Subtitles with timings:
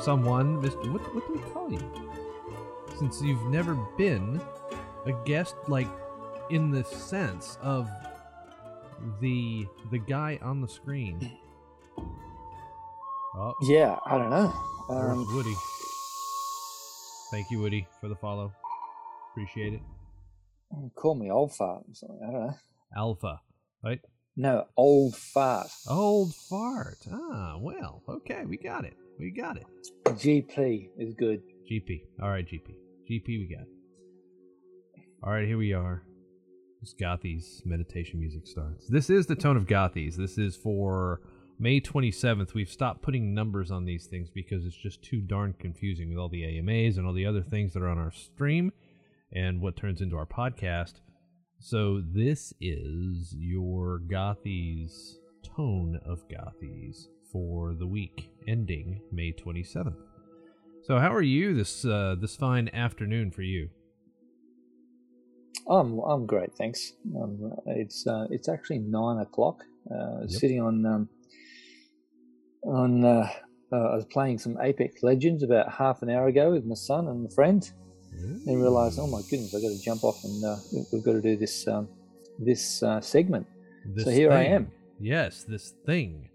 [0.00, 0.92] Someone, Mr.
[0.92, 1.80] What, what do we call you?
[2.98, 4.40] Since you've never been
[5.06, 5.88] a guest, like
[6.50, 7.88] in the sense of
[9.20, 11.38] the the guy on the screen.
[13.36, 14.52] Oh, Yeah, I don't know.
[14.90, 15.54] Um, Woody.
[17.30, 18.52] Thank you, Woody, for the follow.
[19.32, 19.82] Appreciate it.
[20.96, 22.20] call me old fart or something.
[22.26, 22.54] I don't know.
[22.96, 23.40] Alpha,
[23.84, 24.00] right?
[24.36, 25.68] No, old fart.
[25.88, 26.98] Old fart.
[27.12, 28.94] Ah, well, okay, we got it.
[29.18, 29.66] We got it.
[30.06, 31.42] GP is good.
[31.70, 32.02] GP.
[32.22, 32.76] All right, GP.
[33.10, 35.02] GP, we got it.
[35.24, 36.04] All right, here we are.
[36.80, 38.86] This Gothies meditation music starts.
[38.86, 40.14] This is the tone of Gothies.
[40.14, 41.20] This is for
[41.58, 42.54] May 27th.
[42.54, 46.28] We've stopped putting numbers on these things because it's just too darn confusing with all
[46.28, 48.72] the AMAs and all the other things that are on our stream
[49.32, 51.00] and what turns into our podcast.
[51.58, 59.96] So this is your Gothies tone of Gothies for the week ending May 27th.
[60.84, 63.68] So how are you this uh, this fine afternoon for you?
[65.68, 66.92] I'm I'm great, thanks.
[67.20, 69.64] Um, it's uh, it's actually nine o'clock.
[69.90, 70.30] Uh, Yep.
[70.30, 71.08] Sitting on um,
[72.64, 73.28] on uh,
[73.72, 77.08] uh, I was playing some Apex Legends about half an hour ago with my son
[77.08, 77.68] and a friend.
[78.46, 81.12] and realised, oh my goodness, I've got to jump off and uh, we- we've got
[81.12, 81.88] to do this um,
[82.38, 83.46] this uh, segment.
[83.94, 84.72] This so here I am.
[84.98, 86.27] Yes, this thing.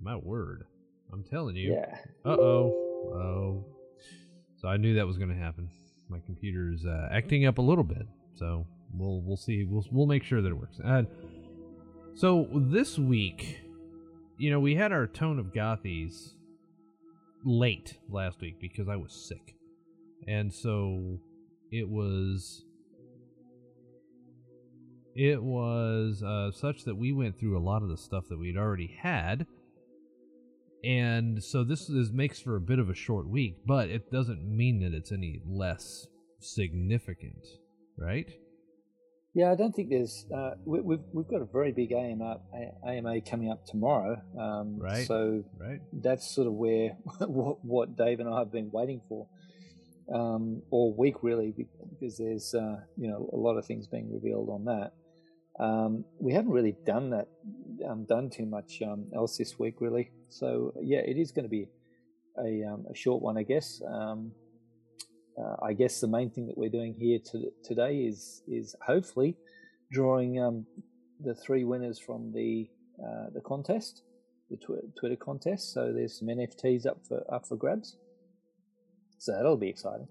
[0.00, 0.64] My word.
[1.12, 1.72] I'm telling you.
[1.74, 1.96] Yeah.
[2.24, 2.74] Uh oh.
[3.14, 3.64] Oh.
[4.60, 5.70] So I knew that was going to happen.
[6.08, 9.64] My computer's uh, acting up a little bit, so we'll we'll see.
[9.64, 10.78] We'll we'll make sure that it works.
[10.84, 11.02] Uh,
[12.14, 13.60] so this week,
[14.38, 16.32] you know, we had our tone of gothies
[17.44, 19.54] late last week because I was sick,
[20.26, 21.18] and so
[21.70, 22.64] it was
[25.14, 28.56] it was uh, such that we went through a lot of the stuff that we'd
[28.56, 29.46] already had
[30.84, 34.44] and so this is makes for a bit of a short week but it doesn't
[34.44, 36.06] mean that it's any less
[36.40, 37.46] significant
[37.96, 38.30] right
[39.34, 40.26] Yeah, I don't think there's.
[40.34, 42.40] Uh, we, we've we've got a very big AMA,
[42.84, 44.20] AMA coming up tomorrow.
[44.38, 45.06] Um, Right.
[45.06, 49.28] So right that's sort of where what, what Dave and I have been waiting for
[50.12, 51.54] um, all week, really,
[51.90, 54.92] because there's uh, you know a lot of things being revealed on that.
[55.58, 57.28] Um, we haven't really done that,
[57.88, 60.10] um, done too much um, else this week, really.
[60.28, 61.68] So yeah, it is going to be
[62.38, 63.82] a, um, a short one, I guess.
[63.86, 64.32] Um,
[65.38, 69.36] uh, I guess the main thing that we're doing here to, today is is hopefully
[69.90, 70.66] drawing um,
[71.20, 72.68] the three winners from the
[73.00, 74.02] uh, the contest,
[74.50, 75.72] the tw- Twitter contest.
[75.72, 77.96] So there's some NFTs up for up for grabs.
[79.18, 80.08] So that'll be exciting.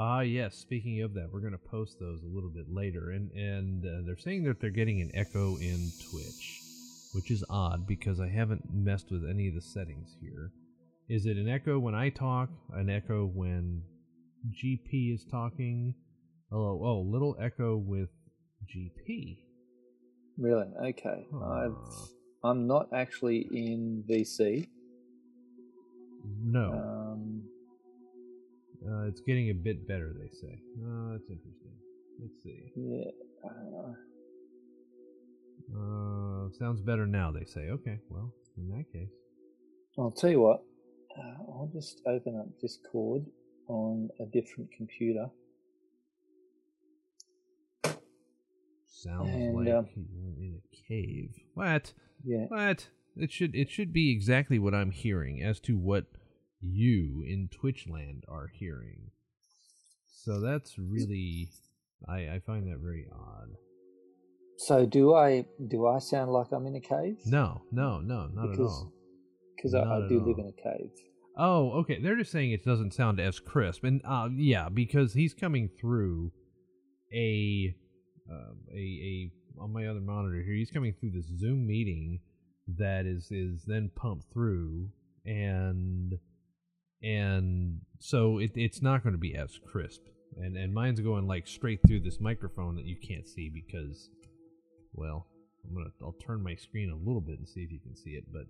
[0.00, 3.30] Ah yes speaking of that we're going to post those a little bit later and
[3.32, 6.62] and uh, they're saying that they're getting an echo in twitch
[7.12, 10.52] which is odd because i haven't messed with any of the settings here
[11.10, 13.82] is it an echo when i talk an echo when
[14.64, 15.94] gp is talking
[16.50, 18.08] oh oh little echo with
[18.74, 19.36] gp
[20.40, 20.68] Really?
[20.82, 21.26] Okay.
[21.34, 22.06] I've, Huh.
[22.44, 24.66] I'm not actually in VC.
[26.42, 27.42] no Um,
[28.86, 30.58] Uh, it's getting a bit better, they say.
[30.82, 31.72] Uh, that's interesting.
[32.20, 32.72] Let's see.
[32.76, 33.10] yeah.
[33.44, 33.94] Uh,
[35.72, 37.68] Uh, sounds better now, they say.
[37.70, 39.10] Okay, well, in that case.
[39.98, 40.62] I'll tell you what.
[41.16, 43.24] Uh, I'll just open up Discord
[43.68, 45.26] on a different computer.
[48.86, 51.34] Sounds And, like um, you're in a cave.
[51.54, 51.92] What?
[52.24, 52.46] Yeah.
[52.48, 52.88] What?
[53.16, 56.06] It should it should be exactly what I'm hearing as to what
[56.60, 59.10] you in Twitchland are hearing.
[60.24, 61.48] So that's really
[62.08, 63.48] I, I find that very odd.
[64.58, 67.16] So do I do I sound like I'm in a cave?
[67.26, 68.92] No, no, no, not at Because- all.
[69.56, 70.44] because I, I at do live all.
[70.44, 70.90] in a cave.
[71.36, 72.00] Oh, okay.
[72.02, 76.32] They're just saying it doesn't sound as crisp, and uh, yeah, because he's coming through
[77.14, 77.74] a
[78.30, 79.32] uh, a a
[79.62, 80.54] on my other monitor here.
[80.54, 82.20] He's coming through this Zoom meeting
[82.78, 84.90] that is is then pumped through,
[85.24, 86.12] and
[87.02, 90.02] and so it, it's not going to be as crisp.
[90.40, 94.10] And and mine's going like straight through this microphone that you can't see because,
[94.92, 95.26] well,
[95.66, 98.10] I'm gonna I'll turn my screen a little bit and see if you can see
[98.10, 98.44] it, but.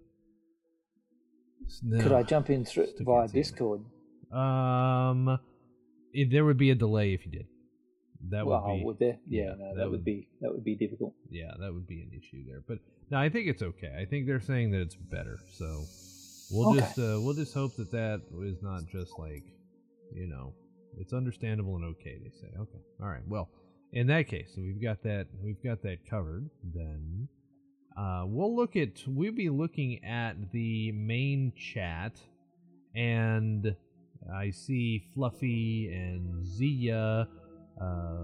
[2.03, 2.13] Could.
[2.13, 3.33] I jump in through via it.
[3.33, 3.85] Discord?
[4.33, 5.39] Um,
[6.13, 7.47] it, there would be a delay if you did.
[8.31, 8.85] That well, would be.
[8.85, 9.19] would there?
[9.29, 11.15] Yeah, yeah, no, that that, would would- be that would be difficult.
[11.31, 12.63] Yeah, that would be an issue there.
[12.67, 12.79] But
[13.11, 13.93] no, I think it's okay.
[14.01, 15.39] I think they're saying that it's better.
[15.53, 15.85] So
[16.51, 16.81] we'll Okay.
[16.81, 19.45] just uh, we'll just hope that that is not just like,
[20.15, 20.55] you know,
[20.99, 22.19] it's understandable and okay.
[22.23, 22.81] They say okay.
[23.03, 23.27] All right.
[23.27, 23.49] Well,
[23.93, 26.49] in that case, so we've got that we've got that covered.
[26.75, 27.29] Then,
[27.97, 32.17] uh, we'll look at we'll be looking at the main chat,
[32.95, 33.75] and
[34.35, 37.27] I see Fluffy and Zia
[37.81, 38.17] uh,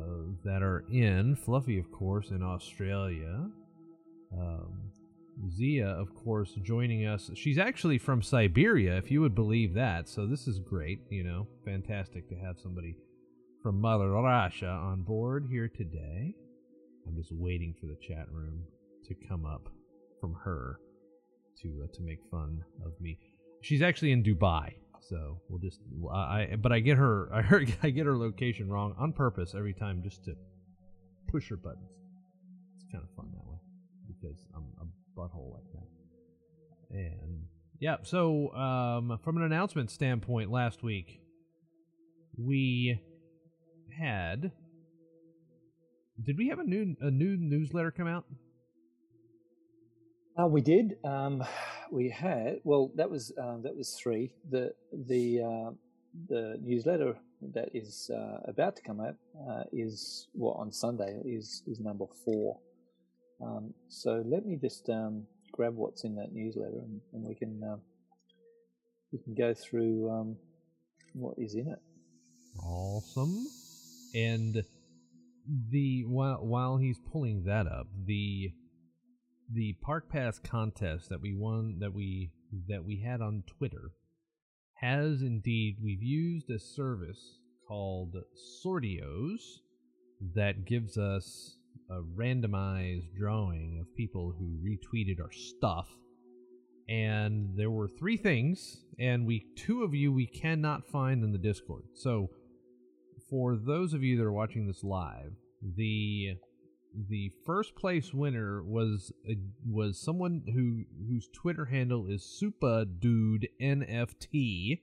[0.44, 3.48] that are in Fluffy, of course, in Australia.
[4.36, 4.85] Um,
[5.50, 7.30] Zia, of course, joining us.
[7.34, 10.08] She's actually from Siberia, if you would believe that.
[10.08, 11.00] So this is great.
[11.10, 12.96] You know, fantastic to have somebody
[13.62, 16.34] from Mother Russia on board here today.
[17.06, 18.62] I'm just waiting for the chat room
[19.06, 19.68] to come up
[20.20, 20.80] from her
[21.62, 23.18] to uh, to make fun of me.
[23.60, 25.80] She's actually in Dubai, so we'll just
[26.12, 30.02] I but I get her I I get her location wrong on purpose every time
[30.02, 30.34] just to
[31.28, 31.90] push her buttons.
[32.76, 33.58] It's kind of fun that way
[34.06, 34.64] because I'm
[35.16, 36.96] butthole like that.
[36.96, 37.46] And
[37.80, 41.20] yeah, so um, from an announcement standpoint, last week
[42.36, 43.00] we
[43.98, 44.52] had.
[46.22, 48.24] Did we have a new a new newsletter come out?
[50.38, 50.96] Uh, we did.
[51.04, 51.44] Um,
[51.90, 52.60] we had.
[52.64, 54.32] Well, that was um, that was three.
[54.50, 55.70] The the uh,
[56.28, 57.16] the newsletter
[57.54, 59.16] that is uh, about to come out
[59.48, 62.58] uh, is well, on Sunday is is number four.
[63.42, 67.62] Um, so let me just um, grab what's in that newsletter, and, and we can
[67.62, 67.76] uh,
[69.12, 70.36] we can go through um,
[71.12, 71.78] what is in it.
[72.62, 73.46] Awesome.
[74.14, 74.62] And
[75.70, 78.52] the while while he's pulling that up, the
[79.52, 82.32] the Park Pass contest that we won that we
[82.68, 83.92] that we had on Twitter
[84.80, 88.14] has indeed we've used a service called
[88.64, 89.60] Sortios
[90.34, 91.55] that gives us
[91.90, 95.88] a randomized drawing of people who retweeted our stuff
[96.88, 101.38] and there were three things and we two of you we cannot find in the
[101.38, 102.28] discord so
[103.28, 105.32] for those of you that are watching this live
[105.76, 106.36] the
[107.08, 109.34] the first place winner was uh,
[109.68, 114.80] was someone who whose Twitter handle is Supa Dude NFT.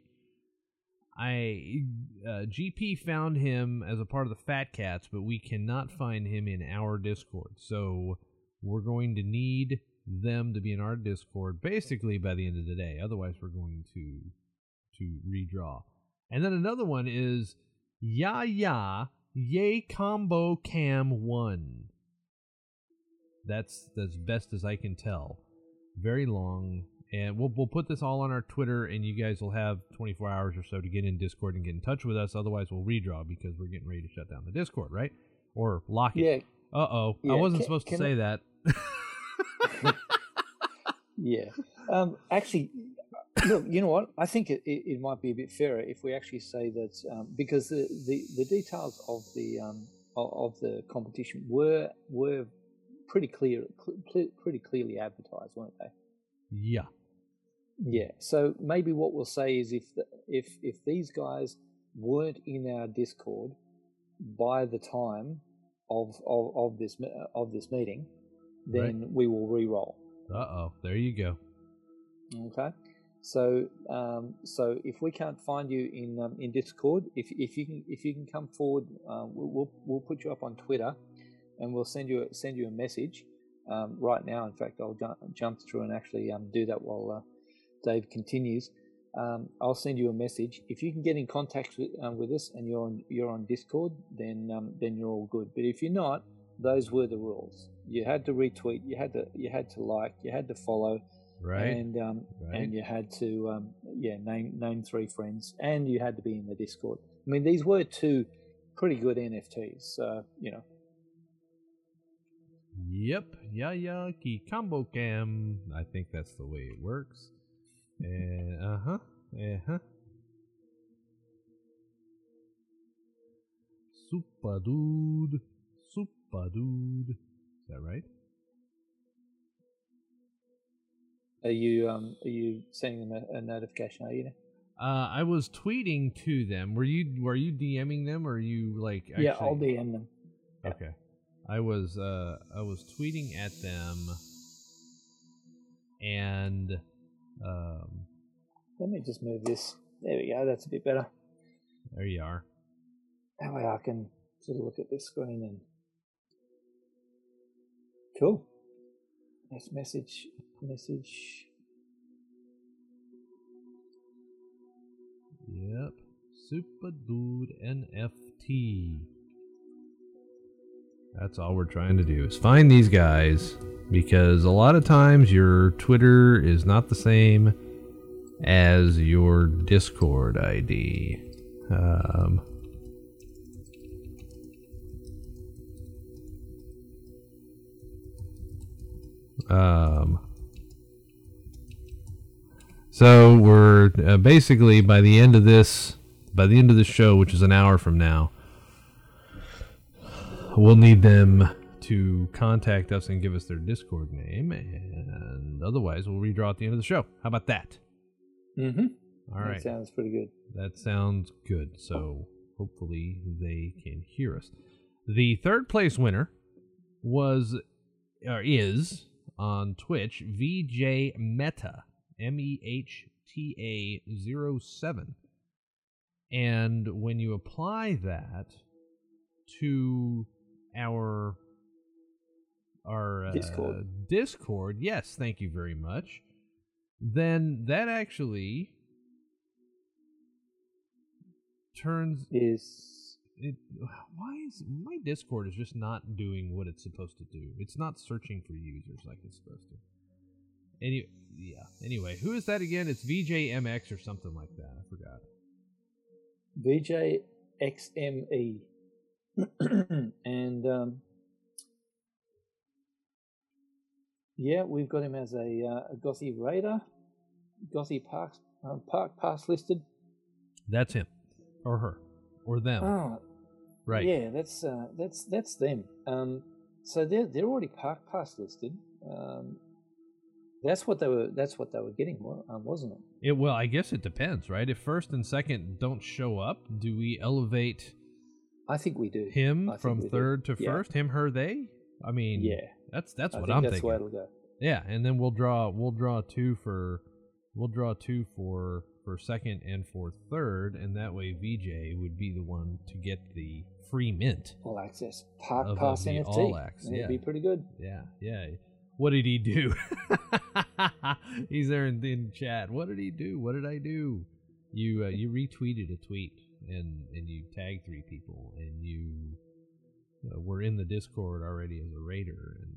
[1.17, 1.83] I
[2.27, 6.25] uh, GP found him as a part of the Fat Cats, but we cannot find
[6.25, 7.53] him in our Discord.
[7.57, 8.17] So
[8.61, 12.65] we're going to need them to be in our Discord basically by the end of
[12.65, 12.99] the day.
[13.03, 14.19] Otherwise, we're going to
[14.97, 15.83] to redraw.
[16.31, 17.55] And then another one is
[17.99, 21.85] Ya Ya Yay Combo Cam One.
[23.45, 25.39] That's as best as I can tell.
[25.99, 29.51] Very long, and we'll we'll put this all on our Twitter, and you guys will
[29.51, 32.35] have 24 hours or so to get in Discord and get in touch with us.
[32.35, 35.11] Otherwise, we'll redraw because we're getting ready to shut down the Discord, right?
[35.55, 36.21] Or lock it.
[36.73, 36.77] Yeah.
[36.77, 38.39] Uh oh, Yeah, I wasn't can- supposed to say I- that.
[41.17, 41.45] Yeah.
[41.89, 42.71] Um, actually,
[43.45, 44.09] look, you know what?
[44.17, 47.03] I think it, it, it might be a bit fairer if we actually say that
[47.11, 52.45] um, because the, the, the details of the um, of, of the competition were were
[53.07, 53.63] pretty clear,
[54.41, 55.85] pretty clearly advertised, weren't they?
[56.51, 56.81] yeah.
[57.77, 58.11] Yeah.
[58.19, 61.57] So maybe what we'll say is if the, if if these guys
[61.95, 63.53] weren't in our Discord
[64.37, 65.41] by the time
[65.89, 66.97] of of, of this
[67.35, 68.05] of this meeting,
[68.67, 69.97] then we will re-roll.
[70.33, 71.37] Uh oh, there you go.
[72.47, 72.73] Okay.
[73.21, 77.65] So um, so if we can't find you in um, in Discord, if if you
[77.65, 80.93] can if you can come forward, uh, we'll, we'll we'll put you up on Twitter,
[81.59, 83.25] and we'll send you a, send you a message
[83.71, 84.45] um, right now.
[84.45, 87.21] In fact, I'll jump, jump through and actually um, do that while uh,
[87.83, 88.71] Dave continues.
[89.15, 90.61] Um, I'll send you a message.
[90.69, 93.45] If you can get in contact with, um, with us and you're on you're on
[93.45, 95.49] Discord, then um, then you're all good.
[95.55, 96.23] But if you're not,
[96.59, 97.67] those were the rules.
[97.87, 100.99] You had to retweet, you had to you had to like, you had to follow,
[101.41, 101.67] Right.
[101.77, 102.61] and um, Right.
[102.61, 106.31] and you had to um, yeah name name three friends, and you had to be
[106.33, 106.97] in the Discord.
[107.27, 108.25] I mean, these were two
[108.75, 109.81] pretty good NFTs.
[109.95, 110.63] So you know,
[112.89, 115.59] Yep, ya ya ki combo cam.
[115.75, 117.29] I think that's the way it works.
[118.03, 118.97] And uh huh,
[119.33, 119.79] uh huh.
[124.09, 125.41] Super dude,
[125.89, 127.09] super dude.
[127.09, 128.03] Is that right?
[131.43, 134.05] are you um are you sending them a, a notification?
[134.05, 134.31] Are you?
[134.79, 136.73] Uh, I was tweeting to them.
[136.73, 139.05] Were you were you DMing them or are you like?
[139.09, 140.07] Actually, yeah, I'll DM them.
[140.65, 140.89] Okay.
[141.49, 143.97] I was uh I was tweeting at them
[146.01, 146.79] and
[147.43, 148.05] um
[148.79, 149.75] Let me just move this.
[150.01, 150.45] There we go.
[150.45, 151.07] That's a bit better.
[151.95, 152.43] there you are.
[153.39, 154.09] That way I can
[154.41, 155.59] sort of look at this screen and
[158.19, 158.45] cool.
[159.51, 160.27] Nice message.
[160.61, 161.47] Message.
[165.47, 165.93] Yep.
[166.49, 169.12] Super Dude NFT.
[171.19, 173.55] That's all we're trying to do is find these guys
[173.91, 177.53] because a lot of times your Twitter is not the same
[178.43, 181.21] as your Discord ID.
[181.69, 182.41] Um,
[189.49, 190.19] um,
[192.89, 195.97] so we're uh, basically by the end of this,
[196.33, 198.31] by the end of the show, which is an hour from now,
[200.57, 201.49] we'll need them
[201.81, 206.65] to contact us and give us their Discord name, and otherwise we'll redraw at the
[206.65, 207.05] end of the show.
[207.21, 207.77] How about that?
[208.57, 208.87] Mm-hmm.
[209.33, 209.55] All right.
[209.55, 210.29] That sounds pretty good.
[210.55, 211.79] That sounds good.
[211.79, 214.51] So hopefully they can hear us.
[215.07, 216.29] The third place winner
[217.01, 217.59] was
[218.25, 219.07] or is
[219.37, 221.83] on Twitch VJ Mehta
[222.19, 225.15] M E H T A 07.
[226.31, 228.47] And when you apply that
[229.59, 230.25] to
[230.75, 231.35] our
[232.85, 234.07] our uh, Discord.
[234.09, 236.21] Discord, yes, thank you very much.
[236.99, 238.71] Then that actually
[241.75, 243.55] turns Is it
[244.15, 247.51] why is my discord is just not doing what it's supposed to do.
[247.57, 249.75] It's not searching for users like it's supposed to.
[250.81, 252.87] Any yeah anyway who is that again?
[252.87, 254.71] It's vjmx or something like that.
[254.77, 255.19] I forgot.
[256.55, 257.21] VJ
[257.61, 258.59] XME,
[260.25, 261.01] and um,
[264.37, 266.81] yeah, we've got him as a, uh, a Gothy Raider,
[267.73, 269.81] Gothy Park um, Park Pass listed.
[270.69, 271.07] that's him
[271.65, 271.97] or her
[272.45, 273.21] or them Oh,
[273.85, 275.83] right Yeah, that's uh, that's that's them.
[276.07, 276.43] Um,
[276.83, 278.77] so they're they're already Park Pass listed.
[279.09, 279.57] Um,
[280.63, 281.27] that's what they were.
[281.27, 282.17] That's what they were getting,
[282.49, 282.99] um, wasn't it?
[283.29, 286.95] it well i guess it depends right if first and second don't show up do
[286.97, 287.93] we elevate
[288.69, 289.29] I think we do.
[289.33, 290.09] him I from we do.
[290.09, 290.71] third to Yeah.
[290.71, 291.65] first him her they
[292.03, 294.27] i mean Yeah, that's that's I what think i'm that's thinking way it'll go.
[294.59, 297.01] Yeah, and then we'll draw we'll draw two for
[297.55, 302.31] we'll draw two for for second and for third, and that way VJ would be
[302.33, 304.55] the one to get the free mint.
[304.63, 306.25] All access of Pass NFT.
[306.25, 306.97] All Access, Yeah.
[306.99, 307.65] It'd be pretty good.
[307.77, 308.45] Yeah, yeah.
[308.95, 309.73] What did he do?
[311.49, 312.69] He's there in, in chat.
[312.69, 313.39] What did he do?
[313.39, 314.25] What did I do?
[314.71, 316.33] You uh, you retweeted a tweet
[316.67, 319.37] and and you tag three people and you
[320.31, 322.73] uh, were in the Discord already as a raider and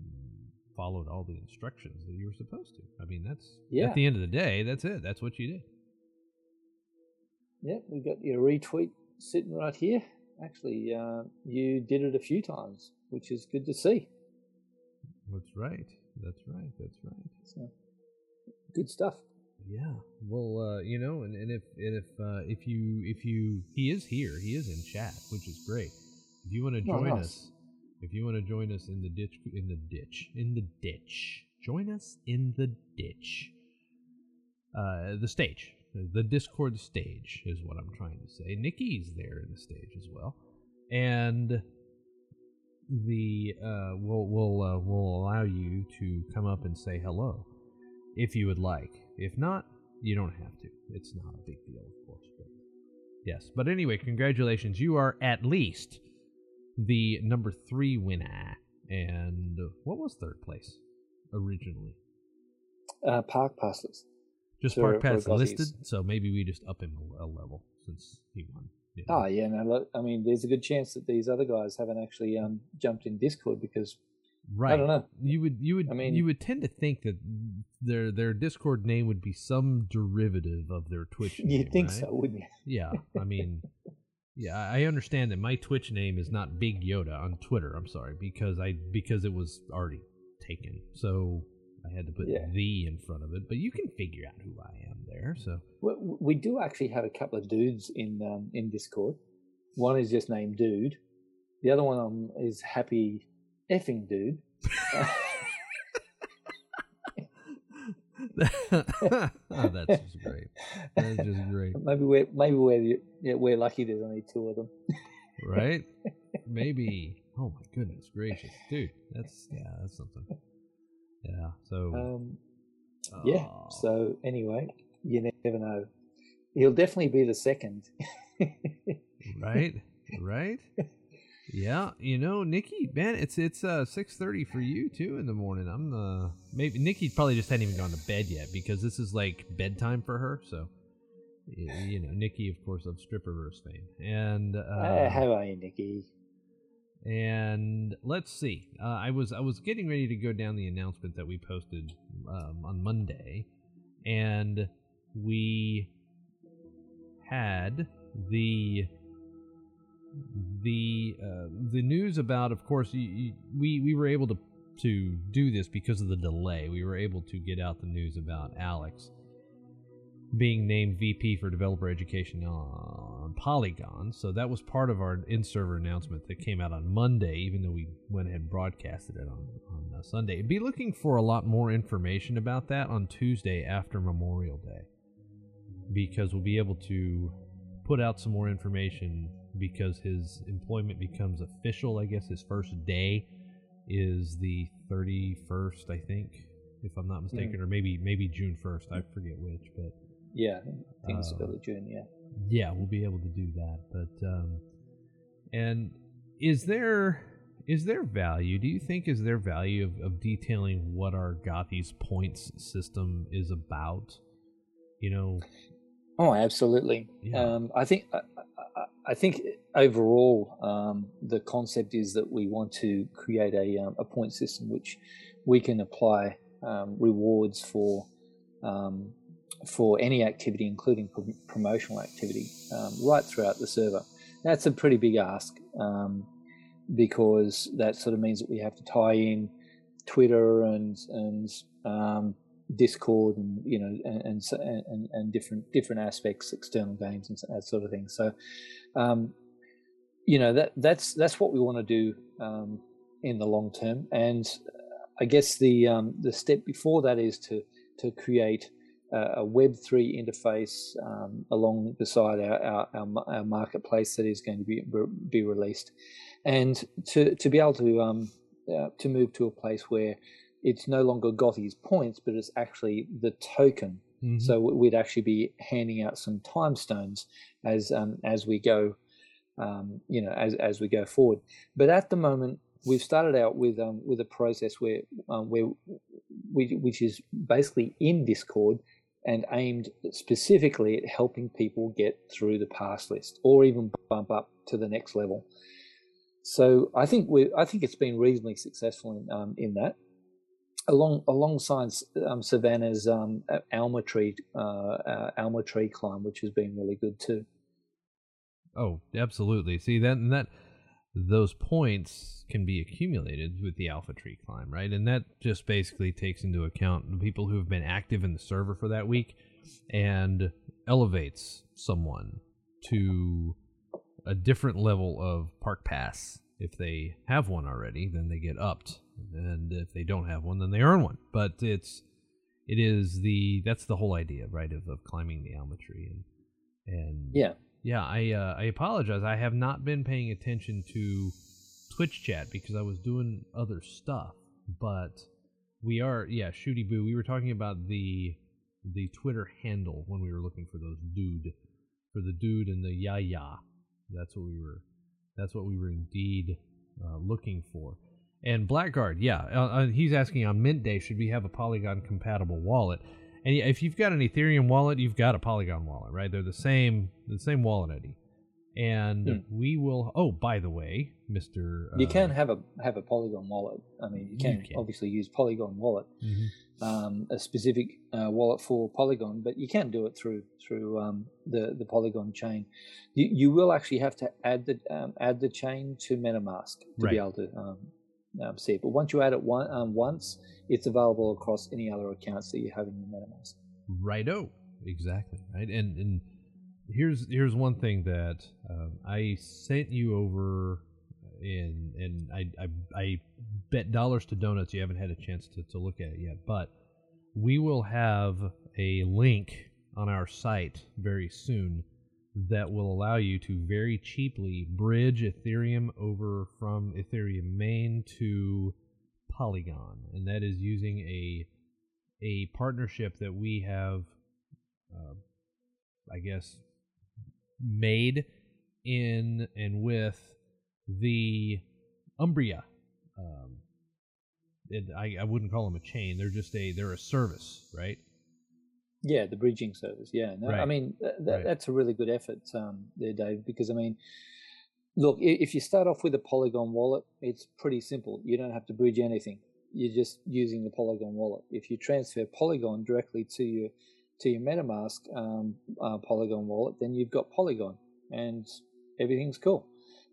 [0.76, 2.83] followed all the instructions that you were supposed to.
[3.00, 3.87] I mean, that's Yeah.
[3.88, 5.02] at the end of the day, that's it.
[5.02, 5.62] That's what you did.
[7.62, 10.02] Yep, we got your retweet sitting right here.
[10.45, 14.07] Actually, uh, you did it a few times, which is good to see.
[15.33, 15.87] That's right.
[16.23, 16.71] That's right.
[16.78, 17.31] That's right.
[17.45, 17.71] So,
[18.75, 19.14] good stuff.
[19.69, 19.93] Yeah.
[20.23, 23.91] Well, uh, you know, and, and if and if uh, if you if you he
[23.91, 25.91] is here, he is in chat, which is great.
[26.45, 27.25] If you want to join nice.
[27.25, 27.51] us,
[28.01, 31.45] if you want to join us in the ditch, in the ditch, in the ditch,
[31.63, 33.51] join us in the ditch.
[34.77, 38.55] Uh, the stage, the Discord stage is what I'm trying to say.
[38.55, 40.37] Nikki's there in the stage as well,
[40.93, 41.61] and
[42.89, 47.45] the uh, we'll we'll uh, we'll allow you to come up and say hello
[48.17, 49.06] if you would like.
[49.19, 49.67] If not,
[50.03, 50.69] you don't have to.
[50.93, 52.27] It's not a big deal, of course.
[52.37, 52.47] But
[53.25, 53.51] yes.
[53.55, 54.79] But anyway, congratulations.
[54.79, 56.01] You are at least
[56.79, 58.57] the number three winner.
[58.89, 60.77] And what was third place
[61.33, 61.95] originally?
[63.07, 64.07] Uh, Park Pass list.
[64.63, 65.87] Just Park for Pass listed.
[65.87, 68.69] So maybe we just up him a, level since he won.
[68.97, 69.05] know.
[69.09, 69.65] Oh yeah, no.
[69.65, 73.07] Look, I mean, there's a good chance that these other guys haven't actually um, jumped
[73.07, 73.99] in Discord because
[74.55, 74.75] Right.
[74.75, 75.05] I don't know.
[75.23, 77.17] You would you would I mean- you would tend to think that
[77.83, 81.49] their their Discord name would be some derivative of their Twitch name.
[81.50, 81.99] you'd think right?
[82.00, 82.47] so, wouldn't you?
[82.79, 83.62] Yeah, I mean,
[84.37, 87.75] yeah, I understand that my Twitch name is not Big Yoda on Twitter.
[87.76, 90.00] I'm sorry because I because it was already
[90.47, 91.43] taken, so
[91.85, 92.47] I had to put Yeah.
[92.53, 93.49] the in front of it.
[93.49, 95.35] But you can figure out who I am there.
[95.38, 99.17] So We, we do actually have a couple of dudes in um, in Discord.
[99.75, 100.97] One is just named Dude.
[101.62, 103.26] The other one um, is Happy
[103.71, 104.39] Effing Dude.
[108.73, 110.49] oh, that's just great.
[110.95, 113.85] That's just great, Maybe we're maybe we're yeah, we're lucky.
[113.85, 114.69] There's only two of them.
[115.47, 115.85] right?
[116.47, 117.23] Maybe.
[117.39, 118.91] Oh my goodness gracious, dude.
[119.13, 120.25] That's yeah, that's something.
[121.23, 121.51] Yeah.
[121.69, 121.95] So.
[121.95, 122.39] Um,
[123.25, 123.47] yeah.
[123.47, 123.69] oh.
[123.71, 124.69] So anyway,
[125.05, 125.87] you never know.
[126.55, 127.89] He'll definitely be the second.
[129.41, 129.75] right
[130.21, 130.61] right
[131.53, 135.69] yeah you know nikki man it's it's uh 6.30 for you too in the morning
[135.69, 139.15] i'm uh maybe nikki probably just hadn't even gone to bed yet because this is
[139.15, 140.69] like bedtime for her so
[141.47, 141.55] y-
[141.88, 146.05] you know nikki of course of stripperverse fame and uh, Uh, how are you, Nikki?
[147.05, 148.67] and let's see.
[148.83, 151.93] Uh, I was I was getting ready to go down the announcement that we posted
[152.29, 153.47] um, on Monday,
[154.05, 154.69] and
[155.15, 155.88] we
[157.25, 157.87] had
[158.31, 158.87] the
[160.63, 162.53] the uh, the news about.
[162.53, 164.39] Of course, we we were able to
[164.79, 166.69] to do this because of the delay.
[166.69, 169.11] We were able to get out the news about Alex
[170.37, 174.13] being named VP for developer education on Polygon.
[174.13, 177.63] So that was part of our in server announcement that came out on Monday, even
[177.63, 180.43] though we went ahead and broadcasted it on, on uh, Sunday.
[180.43, 184.83] Be looking for a lot more information about that on Tuesday after Memorial Day
[185.93, 187.33] because we'll be able to
[187.85, 191.99] put out some more information because his employment becomes official.
[191.99, 193.27] I guess his first day
[193.89, 196.33] is the 31st, I think,
[196.83, 197.63] if I'm not mistaken, mm-hmm.
[197.63, 198.93] or maybe maybe June 1st.
[198.93, 199.93] I forget which, but
[200.35, 200.59] yeah,
[201.03, 201.87] I think it's uh, early June.
[201.89, 202.03] Yeah.
[202.49, 203.79] Yeah, we'll be able to do that.
[203.91, 204.61] But um,
[205.53, 205.91] and
[206.41, 207.23] is there
[207.67, 208.59] is there value?
[208.59, 213.51] Do you think is there value of, of detailing what our Gothi's points system is
[213.51, 214.19] about?
[215.01, 215.41] You know.
[216.19, 217.09] Oh, absolutely.
[217.23, 217.43] Yeah.
[217.43, 218.21] Um, I think I,
[219.07, 219.43] I, think
[219.75, 224.69] overall um, the concept is that we want to create a um, a point system
[224.71, 224.99] which
[225.45, 228.07] we can apply um, rewards for
[228.63, 229.11] um,
[229.67, 231.09] for any activity, including
[231.47, 234.03] promotional activity, um, right throughout the server.
[234.43, 236.27] That's a pretty big ask um,
[236.95, 239.50] because that sort of means that we have to tie in
[240.07, 241.50] Twitter and and
[241.85, 242.35] um,
[242.75, 247.85] Discord and you know and, and and, different different aspects, external games and that sort
[247.85, 248.09] of thing.
[248.09, 248.33] So,
[248.97, 249.33] um,
[250.26, 252.81] you know that that's that's what we want to do um,
[253.23, 254.09] in the long term.
[254.13, 254.47] And
[255.21, 257.63] I guess the um, the step before that is to
[257.99, 258.71] to create
[259.13, 264.65] a Web3 interface um, along beside our, our, our, our, marketplace that is going to
[264.65, 264.83] be
[265.31, 265.93] be released,
[266.45, 268.31] and to to be able to um,
[268.75, 270.17] uh, to move to a place where
[270.67, 274.00] it's no longer Gothi's points, but it's actually the token.
[274.23, 274.41] Mm-hmm.
[274.41, 277.26] So we'd actually be handing out some time stones
[277.65, 278.97] as um, as we go,
[279.59, 281.39] um, you know, as as we go forward.
[281.76, 285.67] But at the moment, we've started out with um, with a process where um, where
[286.52, 288.81] we, which is basically in Discord
[289.25, 294.50] and aimed specifically at helping people get through the pass list or even bump up
[294.67, 295.45] to the next level.
[296.43, 299.95] So I think we I think it's been reasonably successful in um, in that.
[300.89, 301.91] Along alongside
[302.27, 307.19] um, Savannah's um, Alma tree uh, uh, Alma tree climb, which has been really good
[307.19, 307.45] too.
[308.77, 309.79] Oh, absolutely.
[309.79, 310.47] See that and that
[311.17, 314.93] those points can be accumulated with the alpha tree climb, right?
[314.93, 318.39] And that just basically takes into account the people who have been active in the
[318.39, 319.35] server for that week
[319.91, 320.53] and
[320.87, 322.41] elevates someone
[322.91, 323.57] to
[324.27, 326.39] a different level of park pass.
[326.59, 329.01] If they have one already, then they get upped.
[329.35, 331.19] And if they don't have one, then they earn one.
[331.33, 332.02] But it's
[332.69, 336.25] it is the that's the whole idea, right, of, of climbing the alma tree and
[336.87, 337.52] and yeah
[337.87, 339.23] yeah, I uh, I apologize.
[339.23, 341.31] I have not been paying attention to
[341.95, 344.35] Twitch chat because I was doing other stuff.
[344.81, 345.21] But
[345.85, 347.05] we are, yeah, Shooty Boo.
[347.05, 348.35] We were talking about the
[348.85, 351.52] the Twitter handle when we were looking for those dude
[352.13, 353.59] for the dude and the ya ya.
[354.11, 354.83] That's what we were.
[355.37, 356.57] That's what we were indeed
[357.05, 357.99] uh, looking for.
[358.47, 362.00] And Blackguard, yeah, uh, uh, he's asking on Mint Day, should we have a Polygon
[362.00, 363.00] compatible wallet?
[363.45, 366.30] And if you've got an Ethereum wallet, you've got a Polygon wallet, right?
[366.30, 368.15] They're the same, the same wallet ID.
[368.76, 369.39] And hmm.
[369.50, 370.13] we will.
[370.15, 373.80] Oh, by the way, Mister, uh, you can have a have a Polygon wallet.
[374.00, 374.76] I mean, you can, you can.
[374.76, 376.85] obviously use Polygon wallet, mm-hmm.
[376.85, 381.25] um, a specific uh, wallet for Polygon, but you can do it through through um,
[381.47, 382.67] the the Polygon chain.
[383.15, 386.87] You, you will actually have to add the um, add the chain to MetaMask to
[386.99, 387.13] right.
[387.13, 387.49] be able to
[388.43, 388.79] um, see.
[388.79, 392.59] But once you add it one, um, once, it's available across any other accounts that
[392.59, 393.55] you have in your MetaMask.
[394.01, 394.51] Righto,
[394.85, 395.39] exactly.
[395.55, 396.21] Right, and and
[396.93, 400.83] here's here's one thing that um, I sent you over,
[401.41, 403.21] and and I, I I
[403.71, 406.37] bet dollars to donuts you haven't had a chance to to look at it yet,
[406.47, 406.71] but
[407.35, 408.39] we will have
[408.79, 411.85] a link on our site very soon
[412.37, 418.75] that will allow you to very cheaply bridge Ethereum over from Ethereum main to
[419.31, 421.47] Polygon, and that is using a
[422.23, 424.05] a partnership that we have,
[424.95, 425.15] uh,
[426.13, 426.57] I guess,
[427.61, 428.25] made
[428.85, 430.19] in and with
[430.89, 431.61] the
[432.19, 432.65] Umbria.
[433.19, 433.59] Um,
[434.71, 437.99] it, I, I wouldn't call them a chain; they're just a they're a service, right?
[439.06, 440.10] Yeah, the bridging service.
[440.12, 440.60] Yeah, no, right.
[440.60, 441.45] I mean th- right.
[441.45, 443.47] that's a really good effort um, there, Dave.
[443.47, 443.97] Because I mean,
[444.97, 448.21] look, if you start off with a Polygon wallet, it's pretty simple.
[448.25, 449.38] You don't have to bridge anything.
[449.73, 451.45] You're just using the Polygon wallet.
[451.50, 453.69] If you transfer Polygon directly to your
[454.21, 457.76] to your MetaMask um, uh, Polygon wallet, then you've got Polygon,
[458.10, 458.47] and
[458.99, 459.66] everything's cool.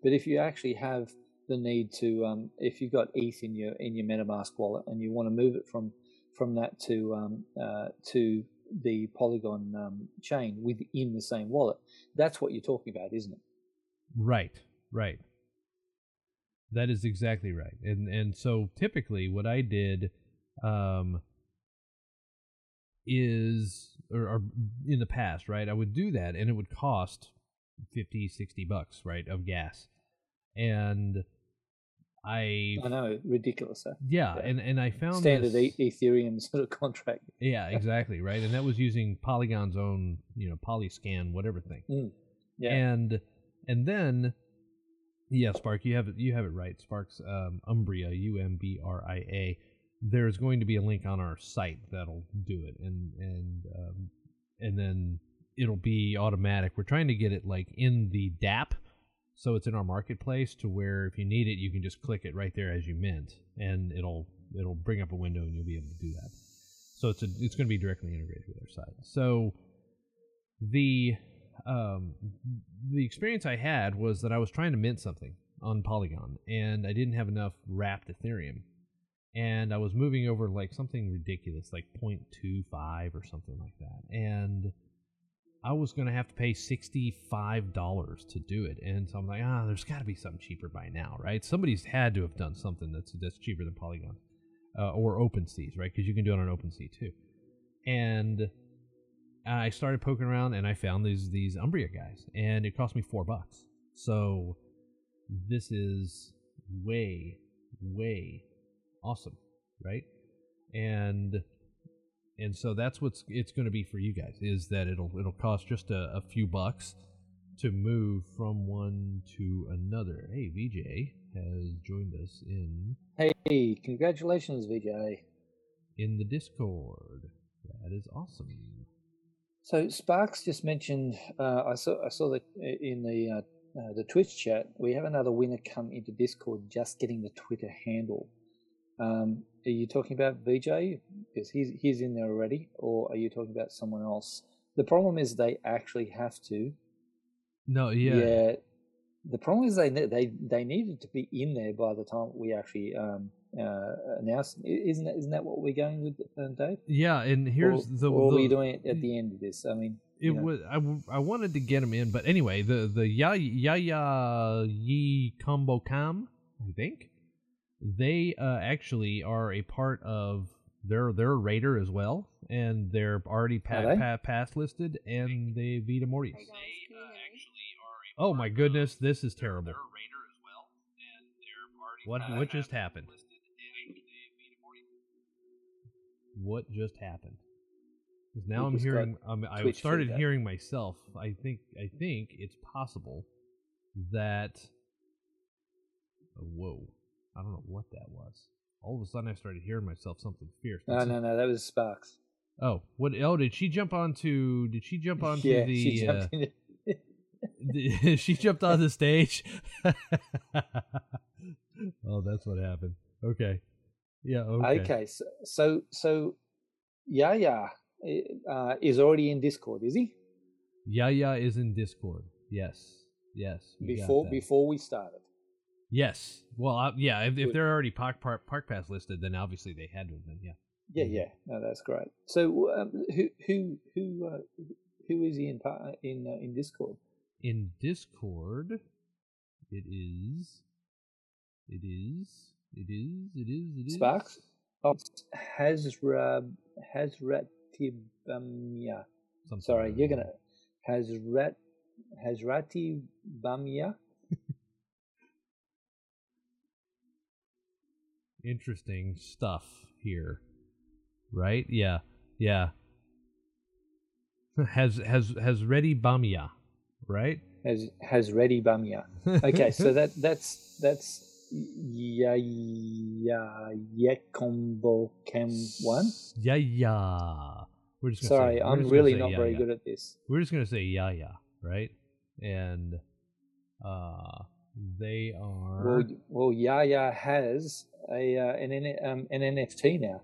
[0.04, 1.12] But if you actually have
[1.48, 5.02] the need to, um, if you've got ETH in your in your MetaMask wallet and
[5.02, 5.92] you want to move it from
[6.38, 8.44] from that to um, uh, to
[8.82, 11.78] the Polygon um, chain within the same wallet,
[12.16, 13.40] that's what you're talking about, isn't it?
[14.18, 14.60] Right,
[14.92, 15.20] right.
[16.72, 17.78] That is exactly right.
[17.84, 20.10] And and so typically what I did
[20.64, 21.22] um
[23.06, 24.42] is or, or
[24.88, 25.70] in the past, right?
[25.70, 27.30] I would do that and it would cost
[27.94, 29.88] 50 60 bucks, right, of gas.
[30.56, 31.24] And
[32.26, 33.84] I I know, ridiculous.
[33.86, 33.96] Huh?
[34.08, 34.42] yeah, yeah.
[34.44, 37.22] and and I found Standard this, e- Ethereum sort of contract.
[37.40, 38.42] Yeah, exactly, right?
[38.42, 41.84] And that was using Polygon's own, you know, Polyscan whatever thing.
[41.90, 42.12] Mm,
[42.58, 42.74] yeah.
[42.74, 43.20] And
[43.68, 44.34] and then
[45.30, 46.80] yeah, Spark, you have it you have it right.
[46.80, 49.58] Spark's um, Umbria, U M B R I A.
[50.02, 54.10] There's going to be a link on our site that'll do it, and and um,
[54.60, 55.20] and then
[55.58, 56.74] it'll be automatic.
[56.76, 58.72] We're trying to get it like in the DApp,
[59.36, 62.22] so it's in our marketplace to where if you need it, you can just click
[62.24, 65.66] it right there as you mint, and it'll it'll bring up a window and you'll
[65.66, 66.30] be able to do that.
[66.96, 68.96] So it's a, it's going to be directly integrated with our site.
[69.02, 69.54] So
[70.62, 71.16] the
[71.66, 72.14] um,
[72.92, 76.86] the experience I had was that I was trying to mint something on Polygon, and
[76.86, 78.62] I didn't have enough wrapped Ethereum,
[79.36, 84.72] and I was moving over like something ridiculous, like 0.25 or something like that, and
[85.66, 88.80] I was going to have to pay $65 to do it.
[88.84, 91.44] And so I'm like, ah, there's got to be something cheaper by now, right?
[91.44, 94.16] Somebody's had to have done something that's that's cheaper than Polygon
[94.78, 95.92] uh, or OpenSeas, right?
[95.94, 97.12] Because you can do it on OpenSea too.
[97.88, 98.50] And
[99.46, 103.02] I started poking around and I found these these Umbria guys, and it cost me
[103.02, 103.64] four bucks.
[103.94, 104.58] So
[105.50, 106.34] this is
[106.84, 107.38] way,
[107.82, 108.44] way
[109.04, 109.38] awesome,
[109.84, 110.04] right?
[110.74, 111.42] And
[112.40, 115.32] and so that's what's it's going to be for you guys is that it'll it'll
[115.32, 116.96] cost just a, a few bucks
[117.60, 120.28] to move from one to another.
[120.34, 125.20] Hey, VJ has joined us in Hey, congratulations, VJ.
[125.98, 127.30] in the Discord.
[127.84, 128.48] That is awesome.
[129.64, 131.16] So Sparkes just mentioned.
[131.40, 132.04] Uh, I saw.
[132.06, 134.68] I saw that in the uh, uh, the Twitch chat.
[134.78, 138.28] We have another winner come into Discord, just getting the Twitter handle.
[139.00, 141.00] Um, are you talking about VJ
[141.34, 144.44] because he's he's in there already, or are you talking about someone else?
[144.76, 146.74] The problem is they actually have to.
[147.68, 148.52] No, yeah, Yeah.
[149.26, 152.54] The problem is they they they needed to be in there by the time we
[152.54, 154.58] actually um, uh, announced.
[154.66, 156.80] Isn't that, isn't that what we're going with, uh, Dave?
[156.88, 157.22] yeah.
[157.22, 158.12] And here's or, the.
[158.12, 159.66] or the were you doing it at the end of this?
[159.66, 160.42] I mean, It you know.
[160.44, 164.64] was I, I wanted to get him in, but anyway, the the ya ya ya
[164.68, 166.28] yi combo cam,
[166.60, 167.10] I think
[167.84, 170.48] they uh, actually are a part of
[170.84, 174.02] they're they're a raider as well, and they're already pa- Are they?
[174.02, 176.34] pa- pass listed, and they Vita Mortis.
[176.36, 178.14] Hey guys, can you hear me?
[178.18, 179.74] Oh my goodness, this is terrible.
[182.06, 183.08] What what just happened?
[186.36, 187.38] What just happened?
[188.34, 189.18] 'Cause now I'm just got hearing.
[189.26, 190.98] Um, I Twitch started hearing myself.
[191.16, 191.60] I think.
[191.80, 193.26] I think it's possible
[194.12, 194.58] that.
[196.40, 196.88] oh, whoa!
[197.36, 198.34] I don't know what that was.
[198.82, 200.84] All of a sudden, I started hearing myself something fierce.
[200.88, 201.38] No, no, no.
[201.38, 202.18] That was Sparkes.
[202.62, 203.14] Oh, what?
[203.22, 204.68] Oh, did she jump onto?
[204.68, 205.84] Did she jump onto yeah, the?
[205.84, 206.40] she uh, jumped in.
[207.72, 209.44] Did- she jumped on the stage.
[212.08, 212.96] oh, that's what happened.
[213.24, 213.62] Okay.
[214.24, 214.42] Yeah.
[214.42, 214.82] Okay.
[214.82, 215.06] Okay.
[215.06, 216.36] so so so
[217.08, 217.70] Yaya
[218.50, 220.14] uh, is already in Discord, is he?
[220.86, 222.24] Yaya is in Discord.
[222.50, 223.04] Yes.
[223.36, 223.76] Yes.
[223.84, 225.20] Before before we started.
[225.94, 226.42] Yes.
[226.58, 227.22] Well, uh, yeah.
[227.22, 230.26] If, if they're already park, park park pass listed, then obviously they had to have
[230.26, 230.40] been.
[230.42, 230.54] Yeah.
[230.92, 231.28] Yeah, yeah.
[231.46, 232.08] No, that's great.
[232.26, 234.40] So um, who who who uh,
[235.08, 235.62] who is he in
[236.02, 236.98] in uh, in Discord?
[237.42, 238.80] In Discord,
[239.72, 240.64] it is.
[241.70, 242.28] It is.
[242.74, 243.30] It is.
[243.36, 243.78] It is.
[243.78, 243.94] It is.
[243.94, 244.40] Sparkes.
[244.84, 244.96] Oh,
[245.60, 246.44] Hazra
[246.96, 249.06] Hazratibamia.
[249.60, 250.34] Sorry, you're gonna
[250.90, 251.54] Hazrat
[252.26, 253.00] Hazrati
[258.44, 259.66] interesting stuff
[260.00, 260.42] here.
[261.32, 261.66] Right?
[261.70, 262.00] Yeah.
[262.38, 262.70] Yeah.
[264.70, 266.50] has has has ready Bamia,
[267.08, 267.40] right?
[267.66, 269.06] Has Hazreti Bamia.
[269.44, 275.50] Okay, so that that's that's yeah yeah yeah combo cam
[275.82, 276.12] one.
[276.36, 277.64] Yeah, yeah.
[278.02, 279.58] We're just Sorry, say, we're I'm just really not yeah, very yeah.
[279.58, 280.18] good at this.
[280.28, 281.90] We're just gonna say yeah, yeah, right?
[282.42, 283.00] And
[283.84, 284.44] uh,
[284.76, 285.84] They are.
[285.86, 290.22] Well, well, Yaya has a uh, an um, an NFT now.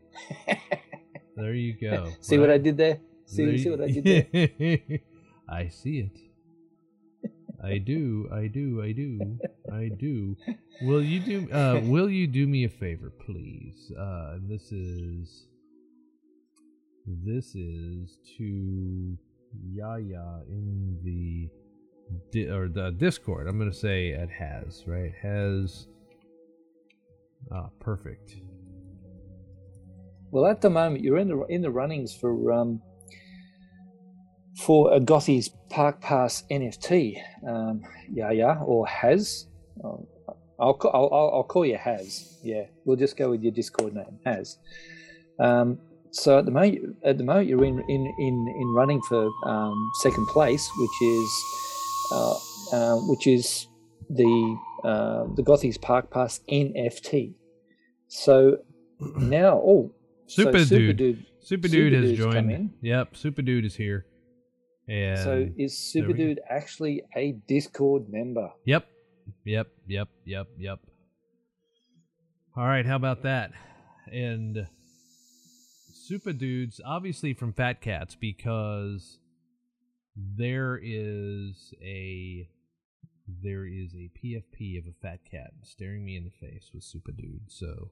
[1.35, 2.11] there you go.
[2.19, 2.99] see what I did there?
[3.25, 4.99] See, There see what I did there?
[5.49, 7.31] I see it.
[7.63, 8.27] I do.
[8.33, 8.81] I do.
[8.81, 9.37] I do.
[9.71, 10.35] I do.
[10.81, 11.51] Will you do?
[11.51, 13.91] Uh, will you do me a favor, please?
[13.97, 15.45] Uh, this is.
[17.05, 19.17] This is to
[19.73, 21.49] Yaya in the
[22.31, 23.47] di- or the Discord.
[23.47, 25.87] I'm gonna say it has right has.
[27.51, 28.35] Ah, perfect.
[30.31, 32.81] Well, at the moment, you're in the in the runnings for um,
[34.55, 37.15] for a Gothies Park Pass NFT.
[37.47, 39.47] Um, yeah, yeah, or has.
[39.83, 40.05] Um,
[40.59, 42.39] I'll, I'll I'll I'll call you has.
[42.43, 44.57] Yeah, we'll just go with your Discord name, has.
[45.39, 45.79] Um,
[46.11, 49.91] so at the moment, at the moment, you're in in in, in running for um,
[50.01, 51.29] second place, which is
[53.07, 53.67] which is
[54.09, 57.33] the uh, the Gothies Park Pass NFT.
[58.07, 58.57] So
[58.99, 59.93] now, oh,
[60.27, 60.97] Super so dude.
[60.97, 61.25] Dude.
[61.41, 62.51] Super Super Dude has joined.
[62.51, 62.73] in.
[62.81, 64.05] Yep, Super Dude is here.
[64.87, 66.13] And So is Super.
[66.13, 68.51] Dude actually a Discord member?
[68.65, 68.87] Yep.
[69.45, 69.67] Yep.
[69.87, 70.09] Yep.
[70.25, 70.47] Yep.
[70.57, 70.79] Yep.
[72.57, 72.85] All right.
[72.85, 73.51] How about that?
[74.11, 74.67] And
[75.93, 79.19] Super Dudes, obviously from Fat Cats, because
[80.37, 82.47] there is a
[83.41, 87.11] there is a PFP of a fat cat staring me in the face with Super
[87.11, 87.41] Dude.
[87.47, 87.89] So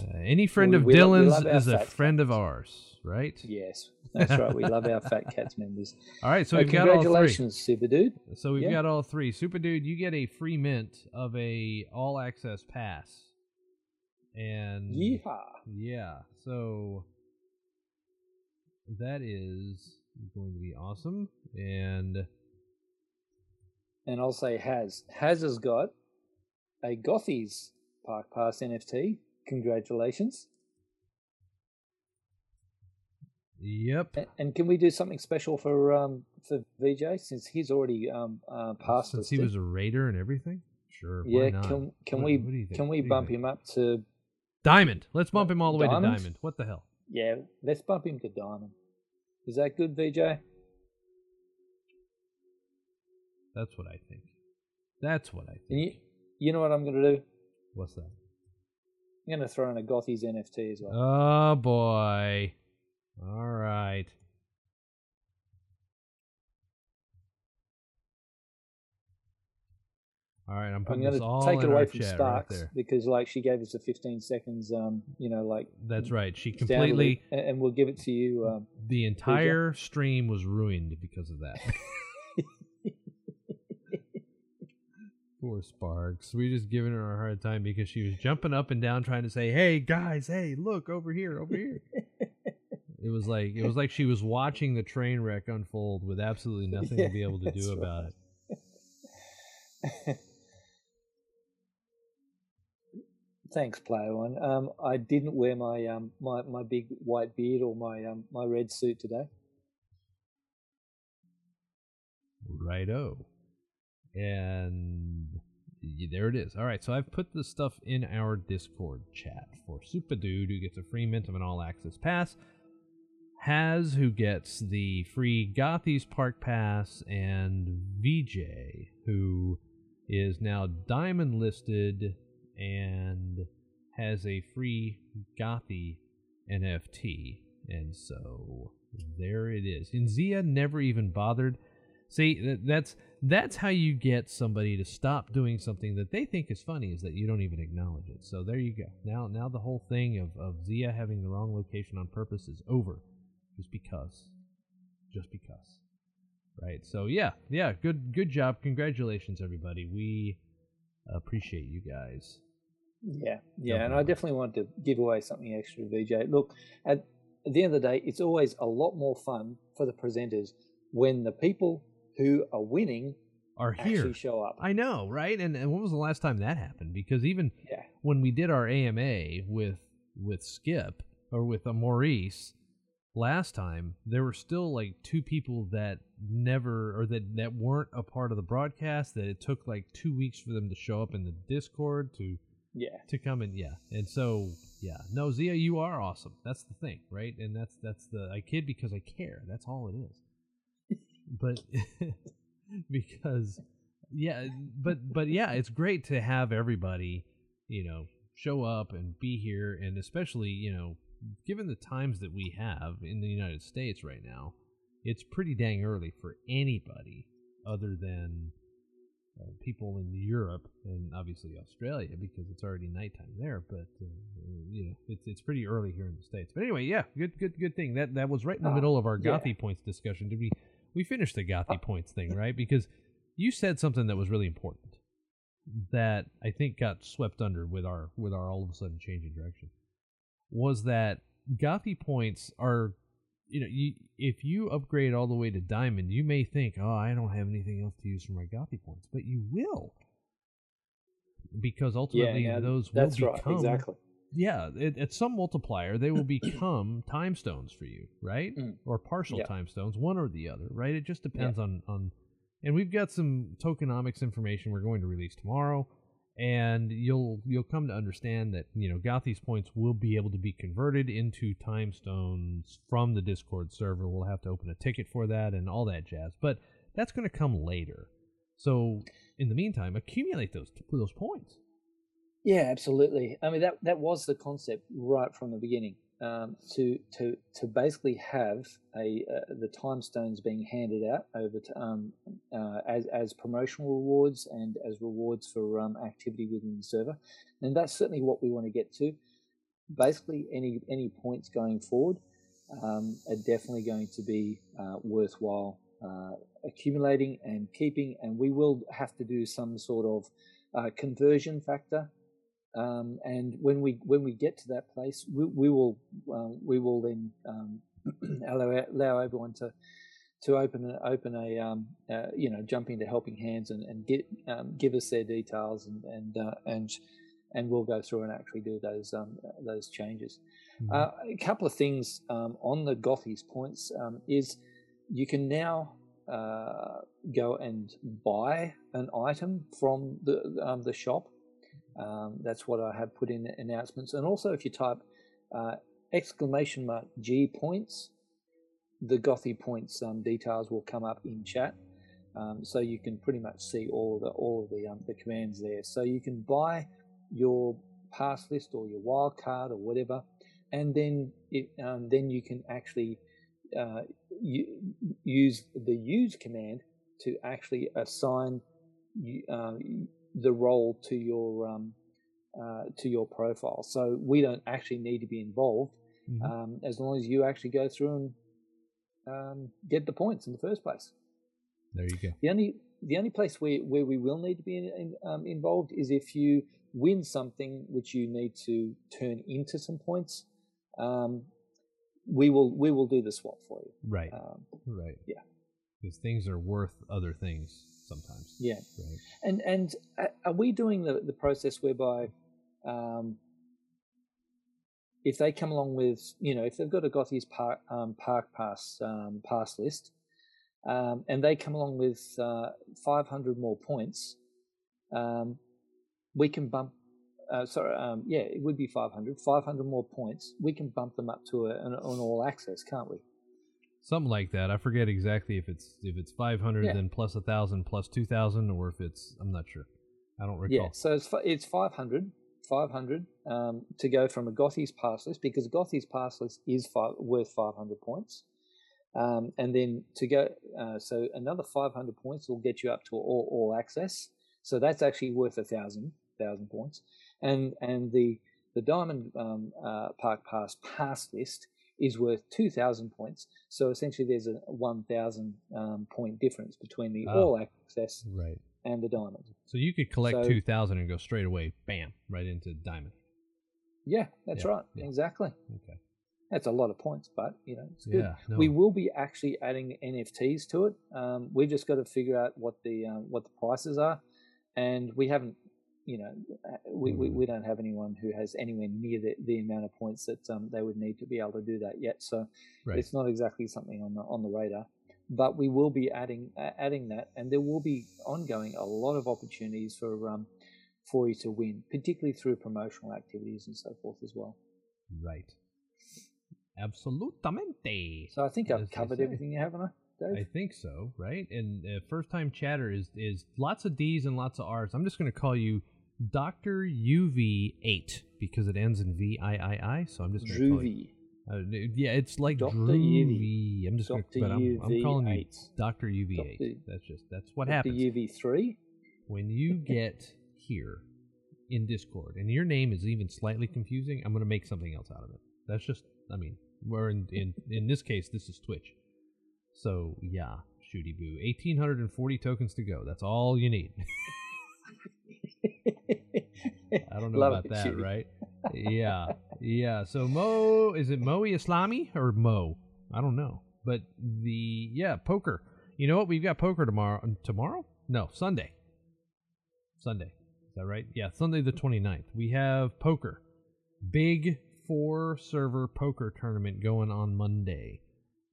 [0.00, 3.38] uh, any friend We- of we Dylan's love our is a friend of ours, right?
[3.44, 4.54] Yes, that's right.
[4.54, 5.94] We love our Fat Cats members.
[6.22, 6.46] All right.
[6.46, 7.02] So Uh, we've got all three.
[7.04, 8.12] congratulations, Super Dude.
[8.34, 8.70] So we've Yeah.
[8.72, 9.32] got all three.
[9.32, 13.24] Super Dude, you get a free mint of a all access pass.
[14.34, 15.40] And Yeehaw!
[15.66, 17.04] yeah, so
[18.98, 19.98] that is
[20.34, 21.28] going to be awesome.
[21.56, 22.26] And
[24.06, 25.04] And I'll say Has.
[25.10, 25.90] Has has got
[26.82, 27.70] a Gothies
[28.04, 29.18] Park Pass NFT.
[29.46, 30.46] Congratulations.
[33.60, 38.40] yep, And can we do something special for um for VJ since he's already um
[38.50, 39.30] uh, passed since us?
[39.30, 40.62] he was a raider and everything.
[40.90, 41.22] Sure.
[41.26, 41.50] yeah.
[41.62, 42.76] Can can What- we what do you think?
[42.76, 44.02] can we bump him up to
[44.62, 45.06] Diamond?
[45.12, 46.36] Let's bump him all the way to diamond.
[46.40, 46.84] What the hell?
[47.10, 47.36] yeah?
[47.62, 48.70] Let's bump him to diamond.
[49.46, 50.38] Is that good, VJ?
[53.54, 54.22] That's what I think.
[55.00, 55.70] That's what I think.
[55.70, 55.92] And you,
[56.38, 57.22] you know what I'm going to do?
[57.74, 58.02] What's that?
[59.26, 60.92] I'm going to throw in a Gothies NFT as well.
[60.94, 62.54] Oh boy.
[63.22, 64.06] All right.
[70.52, 73.06] All right, I'm I'm going this to all take it away from chat right because,
[73.06, 74.70] like, she gave us a 15 seconds.
[74.70, 76.36] Um, you know, like That's right.
[76.36, 78.46] She completely and, and we'll give it to you.
[78.46, 81.58] Um, the entire stream was ruined because of that.
[85.40, 86.34] Poor Sparkes.
[86.34, 89.22] We just giving her a hard time because she was jumping up and down trying
[89.22, 91.80] to say, "Hey guys, hey, look over here, over here."
[93.02, 96.66] it was like it was like she was watching the train wreck unfold with absolutely
[96.66, 97.78] nothing to be able to do right.
[97.78, 98.14] about it.
[103.52, 104.42] Thanks, player one.
[104.42, 108.44] Um, I didn't wear my um my, my big white beard or my um my
[108.44, 109.24] red suit today.
[112.58, 113.26] Righto.
[114.14, 115.40] And
[116.10, 116.54] there it is.
[116.56, 120.60] All right, so I've put the stuff in our Discord chat for Super Dude, who
[120.60, 122.36] gets a free of an all access pass.
[123.40, 127.66] Has, who gets the free Gothies Park Pass, and
[128.00, 128.38] VJ,
[129.04, 129.58] who
[130.08, 132.14] is now diamond listed
[132.58, 133.46] and
[133.96, 134.98] has a free
[135.38, 135.98] Gothy
[136.50, 137.38] NFT.
[137.68, 138.72] And so
[139.18, 139.90] there it is.
[139.92, 141.58] And Zia never even bothered.
[142.08, 146.62] See, that's that's how you get somebody to stop doing something that they think is
[146.62, 148.18] funny is that you don't even acknowledge it.
[148.20, 148.90] So there you go.
[149.04, 152.60] Now now the whole thing of, of Zia having the wrong location on purpose is
[152.68, 153.00] over.
[153.56, 154.28] Just because.
[155.14, 155.78] Just because.
[156.60, 156.84] Right.
[156.84, 158.56] So yeah, yeah, good good job.
[158.62, 159.86] Congratulations everybody.
[159.86, 160.36] We
[161.08, 162.38] appreciate you guys.
[163.02, 166.30] Yeah, yeah, and I definitely want to give away something extra, to VJ.
[166.30, 166.54] Look,
[166.86, 167.04] at,
[167.44, 170.52] the end of the day, it's always a lot more fun for the presenters
[170.92, 171.82] when the people
[172.16, 173.16] who are winning
[173.56, 173.98] Are here.
[173.98, 174.56] actually show up.
[174.60, 175.38] I know, right?
[175.40, 176.92] And, and when was the last time that happened?
[176.92, 179.78] Because even yeah, when we did our AMA with
[180.14, 182.54] with Skip or with uh, Maurice
[183.14, 185.98] last time, there were still like two people that
[186.28, 189.14] never or that that weren't a part of the broadcast.
[189.14, 192.38] That it took like two weeks for them to show up in the Discord to
[192.74, 193.54] yeah, to come in.
[193.54, 196.32] Yeah, and so yeah, no, Zia, you are awesome.
[196.44, 197.34] That's the thing, right?
[197.38, 199.42] And that's that's the I kid because I care.
[199.48, 200.98] That's all it is.
[201.40, 201.60] but
[202.90, 203.60] because
[204.10, 204.46] yeah,
[204.76, 207.24] but but yeah, it's great to have everybody,
[207.68, 210.96] you know, show up and be here, and especially you know,
[211.46, 214.54] given the times that we have in the United States right now,
[215.04, 217.26] it's pretty dang early for anybody
[217.66, 218.50] other than
[219.40, 223.62] uh, people in Europe and obviously Australia because it's already nighttime there.
[223.68, 224.06] But uh,
[224.70, 226.52] you know, it's it's pretty early here in the states.
[226.54, 228.96] But anyway, yeah, good good good thing that that was right in the Uh, middle
[228.96, 229.38] of our yeah.
[229.38, 230.28] Gothy points discussion.
[230.28, 230.50] Did we
[230.94, 232.56] we finished the Gothy points thing right?
[232.56, 232.86] Because
[233.36, 234.98] you said something that was really important
[235.92, 239.32] that I think got swept under with our with our all of a sudden changing
[239.34, 239.70] direction
[240.52, 241.18] was that
[241.56, 242.92] Gothy points are
[243.48, 246.94] you know you if you upgrade all the way to diamond you may think oh
[246.94, 249.92] I don't have anything else to use for my Gothy points but you will
[251.60, 253.34] because ultimately yeah, those will that's right.
[253.34, 253.94] become Exactly.
[254.34, 258.56] yeah, at, at some multiplier, they will become time stones for you, right?
[258.56, 258.76] Mm.
[258.86, 259.46] Or partial Yeah.
[259.46, 260.94] time stones, one or the other, right?
[260.94, 262.12] It just depends on on.
[262.64, 265.86] And we've got some tokenomics information we're going to release tomorrow,
[266.38, 270.38] and you'll you'll come to understand that you know Gothi's points will be able to
[270.38, 274.08] be converted into time stones from the Discord server.
[274.08, 276.58] We'll have to open a ticket for that and all that jazz, but
[276.94, 278.08] that's going to come later.
[278.56, 279.02] So
[279.38, 281.56] in the meantime, accumulate those those points.
[282.44, 283.36] Yeah, absolutely.
[283.42, 285.96] I mean that that was the concept right from the beginning.
[286.22, 288.64] Um, to to to basically have
[288.96, 292.12] a uh, the time stones being handed out over to um,
[292.54, 297.18] uh, as as promotional rewards and as rewards for um, activity within the server,
[297.62, 299.12] and that's certainly what we want to get to.
[299.96, 302.18] Basically, any any points going forward
[302.84, 308.80] um, are definitely going to be uh, worthwhile uh, accumulating and keeping, and we will
[308.92, 310.30] have to do some sort of
[310.74, 312.08] uh, conversion factor
[312.74, 315.98] um, and when we when we get to that place, we, we will
[316.32, 317.80] um, we will then um,
[318.48, 319.72] allow allow everyone to
[320.42, 324.26] to open open a um, uh, you know jump into helping hands and and get
[324.48, 326.90] um, give us their details and and uh, and
[327.54, 330.38] and we'll go through and actually do those um, those changes.
[330.82, 330.92] Mhm.
[330.92, 334.56] Uh, a couple of things um, on the Gothies points um, is
[335.10, 335.92] you can now
[336.28, 337.00] uh,
[337.34, 341.28] go and buy an item from the um, the shop.
[341.98, 344.14] Um, that's what I have put in announcements.
[344.14, 344.98] And also, if you type
[345.54, 345.76] uh,
[346.12, 348.10] exclamation mark G points,
[349.00, 351.74] the Gothy points um, details will come up in chat.
[352.34, 355.14] Um, so you can pretty much see all of the all of the um, the
[355.14, 355.82] commands there.
[355.82, 356.86] So you can buy
[357.30, 357.76] your
[358.10, 360.22] pass list or your wild card or whatever,
[360.72, 363.18] and then it, um, then you can actually
[363.78, 364.02] uh,
[365.24, 366.80] use the use command
[367.20, 368.60] to actually assign
[369.50, 369.74] uh,
[370.34, 371.92] the role to your um,
[372.60, 373.82] uh, to your profile.
[373.82, 375.92] So we don't actually need to be involved
[376.30, 376.42] Mhm.
[376.50, 378.34] um, as long as you actually go through and
[379.26, 381.12] um, get the points in the first place.
[381.94, 382.28] there you go.
[382.40, 385.44] The only the only place where, where we will need to be in, in, um,
[385.46, 386.62] involved is if you
[386.94, 390.44] win something which you need to turn into some points.
[390.98, 391.42] Um,
[392.26, 393.92] we will we will do the swap for you.
[394.08, 394.32] Right.
[394.32, 395.18] Um, Right.
[395.26, 395.40] Yeah.
[396.00, 398.56] Because things are worth other things sometimes.
[398.58, 398.74] yeah.
[398.98, 399.18] Right.
[399.42, 402.28] And and uh, are we doing the, the process whereby
[402.84, 403.36] um,
[405.24, 408.52] if they come along with you know if they've got a Gothies park um, park
[408.54, 410.12] pass um, pass list
[410.84, 412.70] um, and they come along with uh,
[413.04, 414.36] 500 more points,
[415.14, 415.58] um,
[416.34, 416.92] we can bump.
[417.52, 419.38] Uh, sorry, um, yeah, it would be 500.
[419.40, 420.54] 500 more points.
[420.60, 423.18] We can bump them up to a, an, an all access, can't we?
[424.02, 424.70] Something like that.
[424.70, 426.94] I forget exactly if it's if it's five hundred Yeah.
[426.94, 429.86] then plus a thousand plus two thousand or if it's I'm not sure.
[430.40, 430.86] I don't recall.
[430.86, 432.32] Yeah, so it's it's 500,
[432.68, 437.12] 500 um, to go from a Gothies pass list because Gothies pass list is five,
[437.18, 438.42] worth 500 points.
[439.14, 443.16] Um, and then to go, uh, so another 500 points will get you up to
[443.16, 444.28] all, all access.
[444.62, 447.02] So that's actually worth a thousand thousand points.
[447.40, 448.40] And and the
[448.74, 451.68] the Diamond um, uh, Park Pass pass list
[452.02, 453.46] is worth 2,000 points.
[453.68, 457.42] So essentially, there's a 1,000 um, point difference between the Oh.
[457.44, 458.58] all access Right.
[458.84, 459.44] and the Diamond.
[459.66, 463.12] So you could collect So- two thousand and go straight away, bam, right into diamond.
[464.04, 464.84] Yeah, that's Yeah, right.
[464.94, 465.04] yeah.
[465.06, 465.52] Exactly.
[465.76, 465.98] Okay.
[466.50, 468.16] That's a lot of points, but you know, it's good.
[468.24, 468.34] Yeah.
[468.48, 468.58] No.
[468.58, 470.94] We will be actually adding NFTs to it.
[471.12, 474.20] Um, we've just got to figure out what the um, what the prices are,
[474.76, 475.56] and we haven't,
[476.04, 476.32] you know,
[476.68, 477.32] uh, we, we, Mhm.
[477.34, 480.68] we don't have anyone who has anywhere near the, the amount of points that um,
[480.72, 482.22] they would need to be able to do that yet.
[482.22, 482.48] So
[482.84, 482.98] right.
[482.98, 484.86] it's not exactly something on the on the radar,
[485.30, 489.14] but we will be adding uh, adding that, and there will be ongoing a lot
[489.16, 490.46] of opportunities for um
[491.04, 494.56] for you to win, particularly through promotional activities and so forth as well.
[495.20, 495.52] Right.
[496.78, 498.32] Absolutamente.
[498.32, 499.88] So I think I've covered everything you haven't I?
[500.18, 500.36] Dave?
[500.38, 501.46] I think so, right?
[501.50, 504.94] And uh, first time chatter is is lots of D's and lots of R's.
[504.94, 505.82] I'm just going to call you
[506.30, 510.06] Doctor UV8 because it ends in V I I I.
[510.08, 511.06] So I'm just going to call you.
[511.50, 511.58] Uh,
[511.94, 512.76] yeah, it's like Dr.
[512.76, 513.88] Droovy.
[513.88, 515.44] I'm just Gonna, but I'm, I'm calling you
[515.76, 516.76] Doctor UV8.
[516.86, 518.04] That's just that's what happened Dr.
[518.04, 518.76] happens UV3.
[519.26, 520.98] when you get here
[521.70, 524.22] in Discord and your name is even slightly confusing.
[524.24, 525.40] I'm going to make something else out of it.
[525.66, 528.94] That's just, I mean, we're in in in this case, this is Twitch.
[529.72, 531.38] So yeah, shooty boo.
[531.42, 533.02] 1840 tokens to go.
[533.06, 533.92] That's all you need.
[536.92, 538.26] I don't know about that, right?
[538.74, 539.26] yeah,
[539.60, 540.04] yeah.
[540.04, 542.76] So Mo, is it Moe Islami or Mo?
[543.12, 543.62] I don't know.
[543.84, 545.62] But the yeah poker.
[545.96, 546.28] You know what?
[546.28, 547.20] We've got poker tomorrow.
[547.44, 547.84] Tomorrow?
[548.08, 548.72] No, Sunday.
[550.00, 550.32] Sunday.
[550.72, 551.06] Is that right?
[551.14, 552.24] Yeah, Sunday the 29th.
[552.34, 553.42] We have poker.
[554.10, 558.00] Big four server poker tournament going on Monday.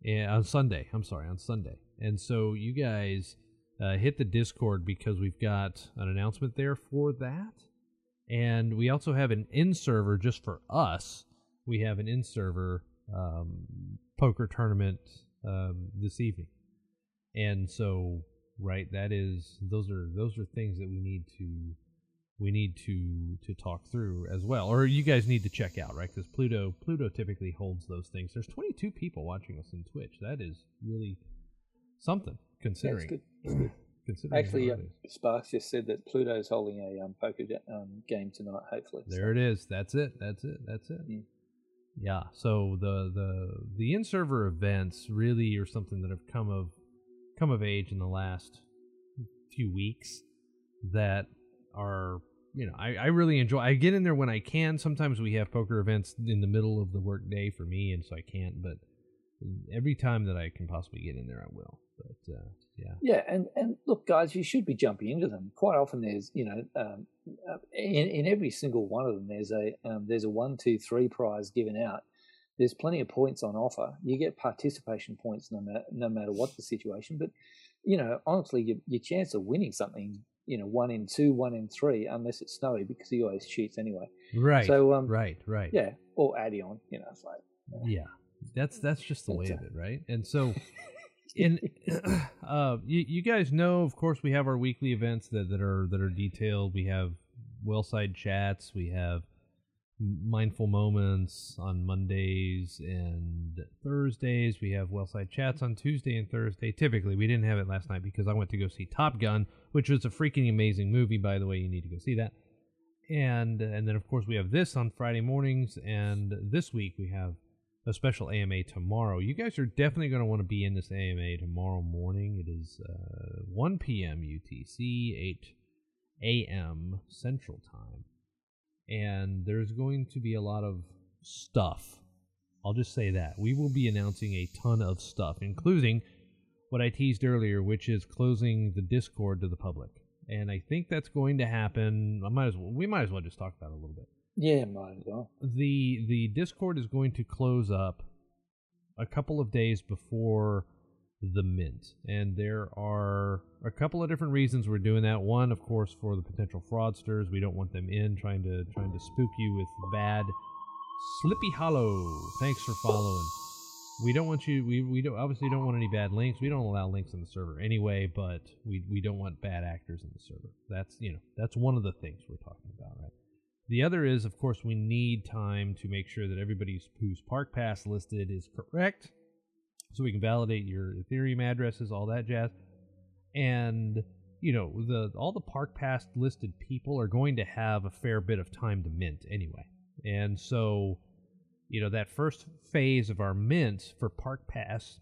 [0.01, 0.87] Yeah, on Sunday.
[0.93, 1.79] I'm sorry, on Sunday.
[1.99, 3.35] And so you guys
[3.81, 7.53] uh, hit the Discord because we've got an announcement there for that.
[8.30, 11.25] And we also have an in server just for us.
[11.65, 12.84] We have an in server
[13.15, 14.99] um, poker tournament
[15.47, 16.47] um, this evening.
[17.36, 18.21] And so,
[18.59, 21.75] right, that is those are those are things that we need to
[22.39, 25.95] we need to to talk through as well, or you guys need to check out,
[25.95, 26.09] right?
[26.13, 28.32] Because Pluto Pluto typically holds those things.
[28.34, 30.17] There's 22 people watching us in Twitch.
[30.21, 31.17] That is really
[31.99, 33.21] something That's considering.
[33.43, 33.71] good.
[34.10, 34.32] That's good.
[34.32, 34.89] considering Actually.
[35.07, 38.62] Sparkes just said that Pluto's holding a um, poker um, game tonight.
[38.70, 39.66] Hopefully, so- There it is.
[39.70, 40.20] That's it.
[40.20, 40.57] That's it.
[40.66, 41.10] That's it.
[41.10, 41.24] Mm.
[42.01, 42.24] Yeah.
[42.34, 46.70] So the the the in server events really are something that have come of
[47.38, 48.62] come of age in the last
[49.55, 50.22] few weeks
[50.93, 51.26] that
[51.76, 52.22] are
[52.53, 54.78] you know I, I really enjoy I get in there when I can.
[54.78, 58.03] Sometimes we have poker events in the middle of the work day for me and
[58.05, 58.78] so I can't, but
[59.74, 61.80] every time that I can possibly get in there I will.
[61.97, 62.41] But uh,
[62.82, 62.93] yeah.
[63.01, 65.51] Yeah, and and look, guys, you should be jumping into them.
[65.55, 67.07] Quite often, there's you know, um,
[67.49, 70.77] uh, in in every single one of them, there's a um, there's a one, two,
[70.77, 72.03] three prize given out.
[72.57, 73.93] There's plenty of points on offer.
[74.03, 77.17] You get participation points no matter no matter what the situation.
[77.17, 77.30] But
[77.84, 81.53] you know, honestly, your your chance of winning something, you know, one in two, one
[81.53, 84.09] in three, unless it's snowy because he always cheats anyway.
[84.36, 84.65] Right.
[84.65, 85.69] So um, right, right.
[85.73, 87.39] yeah, or Addy on, you know, it's like
[87.86, 88.03] Yeah,
[88.55, 90.01] that's that's just the way That's of it, right?
[90.07, 90.53] And so,
[91.39, 91.59] in
[92.47, 95.87] uh, you, you guys know, of course, we have our weekly events that, that are
[95.91, 96.73] that are detailed.
[96.73, 97.13] We have
[97.63, 98.73] Wellside chats.
[98.75, 99.23] We have
[99.99, 104.61] mindful moments on Mondays and Thursdays.
[104.61, 106.71] We have Wellside chats on Tuesday and Thursday.
[106.71, 109.45] Typically, we didn't have it last night because I went to go see Top Gun,
[109.71, 111.17] which was a freaking amazing movie.
[111.17, 112.33] By the way, you need to go see that
[113.09, 117.09] and and then of course we have this on Friday mornings, and this week we
[117.09, 117.33] have
[117.88, 119.19] a special AMA tomorrow.
[119.19, 122.43] You guys are definitely going to want to be in this AMA tomorrow morning.
[122.45, 124.21] It is uh, 1 p.m.
[124.21, 125.45] UTC, 8
[126.21, 126.99] a.m.
[127.07, 128.03] Central Time,
[128.89, 130.84] and there's going to be a lot of
[131.21, 131.99] stuff.
[132.65, 136.01] I'll just say that we will be announcing a ton of stuff, including
[136.69, 139.89] what I teased earlier, which is closing the Discord to the public.
[140.27, 142.21] And I think that's going to happen.
[142.25, 142.71] I might as well.
[142.71, 144.07] We might as well just talk about it a little bit.
[144.39, 145.29] Yeah, might as well.
[145.41, 148.01] the The Discord is going to close up
[148.97, 150.65] a couple of days before
[151.21, 155.21] the mint, and there are a couple of different reasons we're doing that.
[155.21, 157.29] One, of course, for the potential fraudsters.
[157.29, 160.23] We don't want them in trying to trying to spook you with bad.
[161.21, 162.05] Slippy Hollow,
[162.39, 163.25] thanks for following.
[164.05, 164.65] We don't want you.
[164.65, 166.39] We, we don't obviously don't want any bad links.
[166.39, 169.99] We don't allow links in the server anyway, but we we don't want bad actors
[170.01, 170.49] in the server.
[170.69, 173.11] That's you know that's one of the things we're talking about, right?
[173.70, 177.53] The other is, of course, we need time to make sure that everybody's whose Park
[177.53, 179.11] Pass listed is correct,
[179.93, 182.49] so we can validate your Ethereum addresses, all that jazz,
[183.36, 184.03] and
[184.41, 188.22] you know the all the Park Pass listed people are going to have a fair
[188.22, 189.67] bit of time to mint anyway,
[190.03, 190.97] and so
[191.67, 194.99] you know that first phase of our mint for Park Pass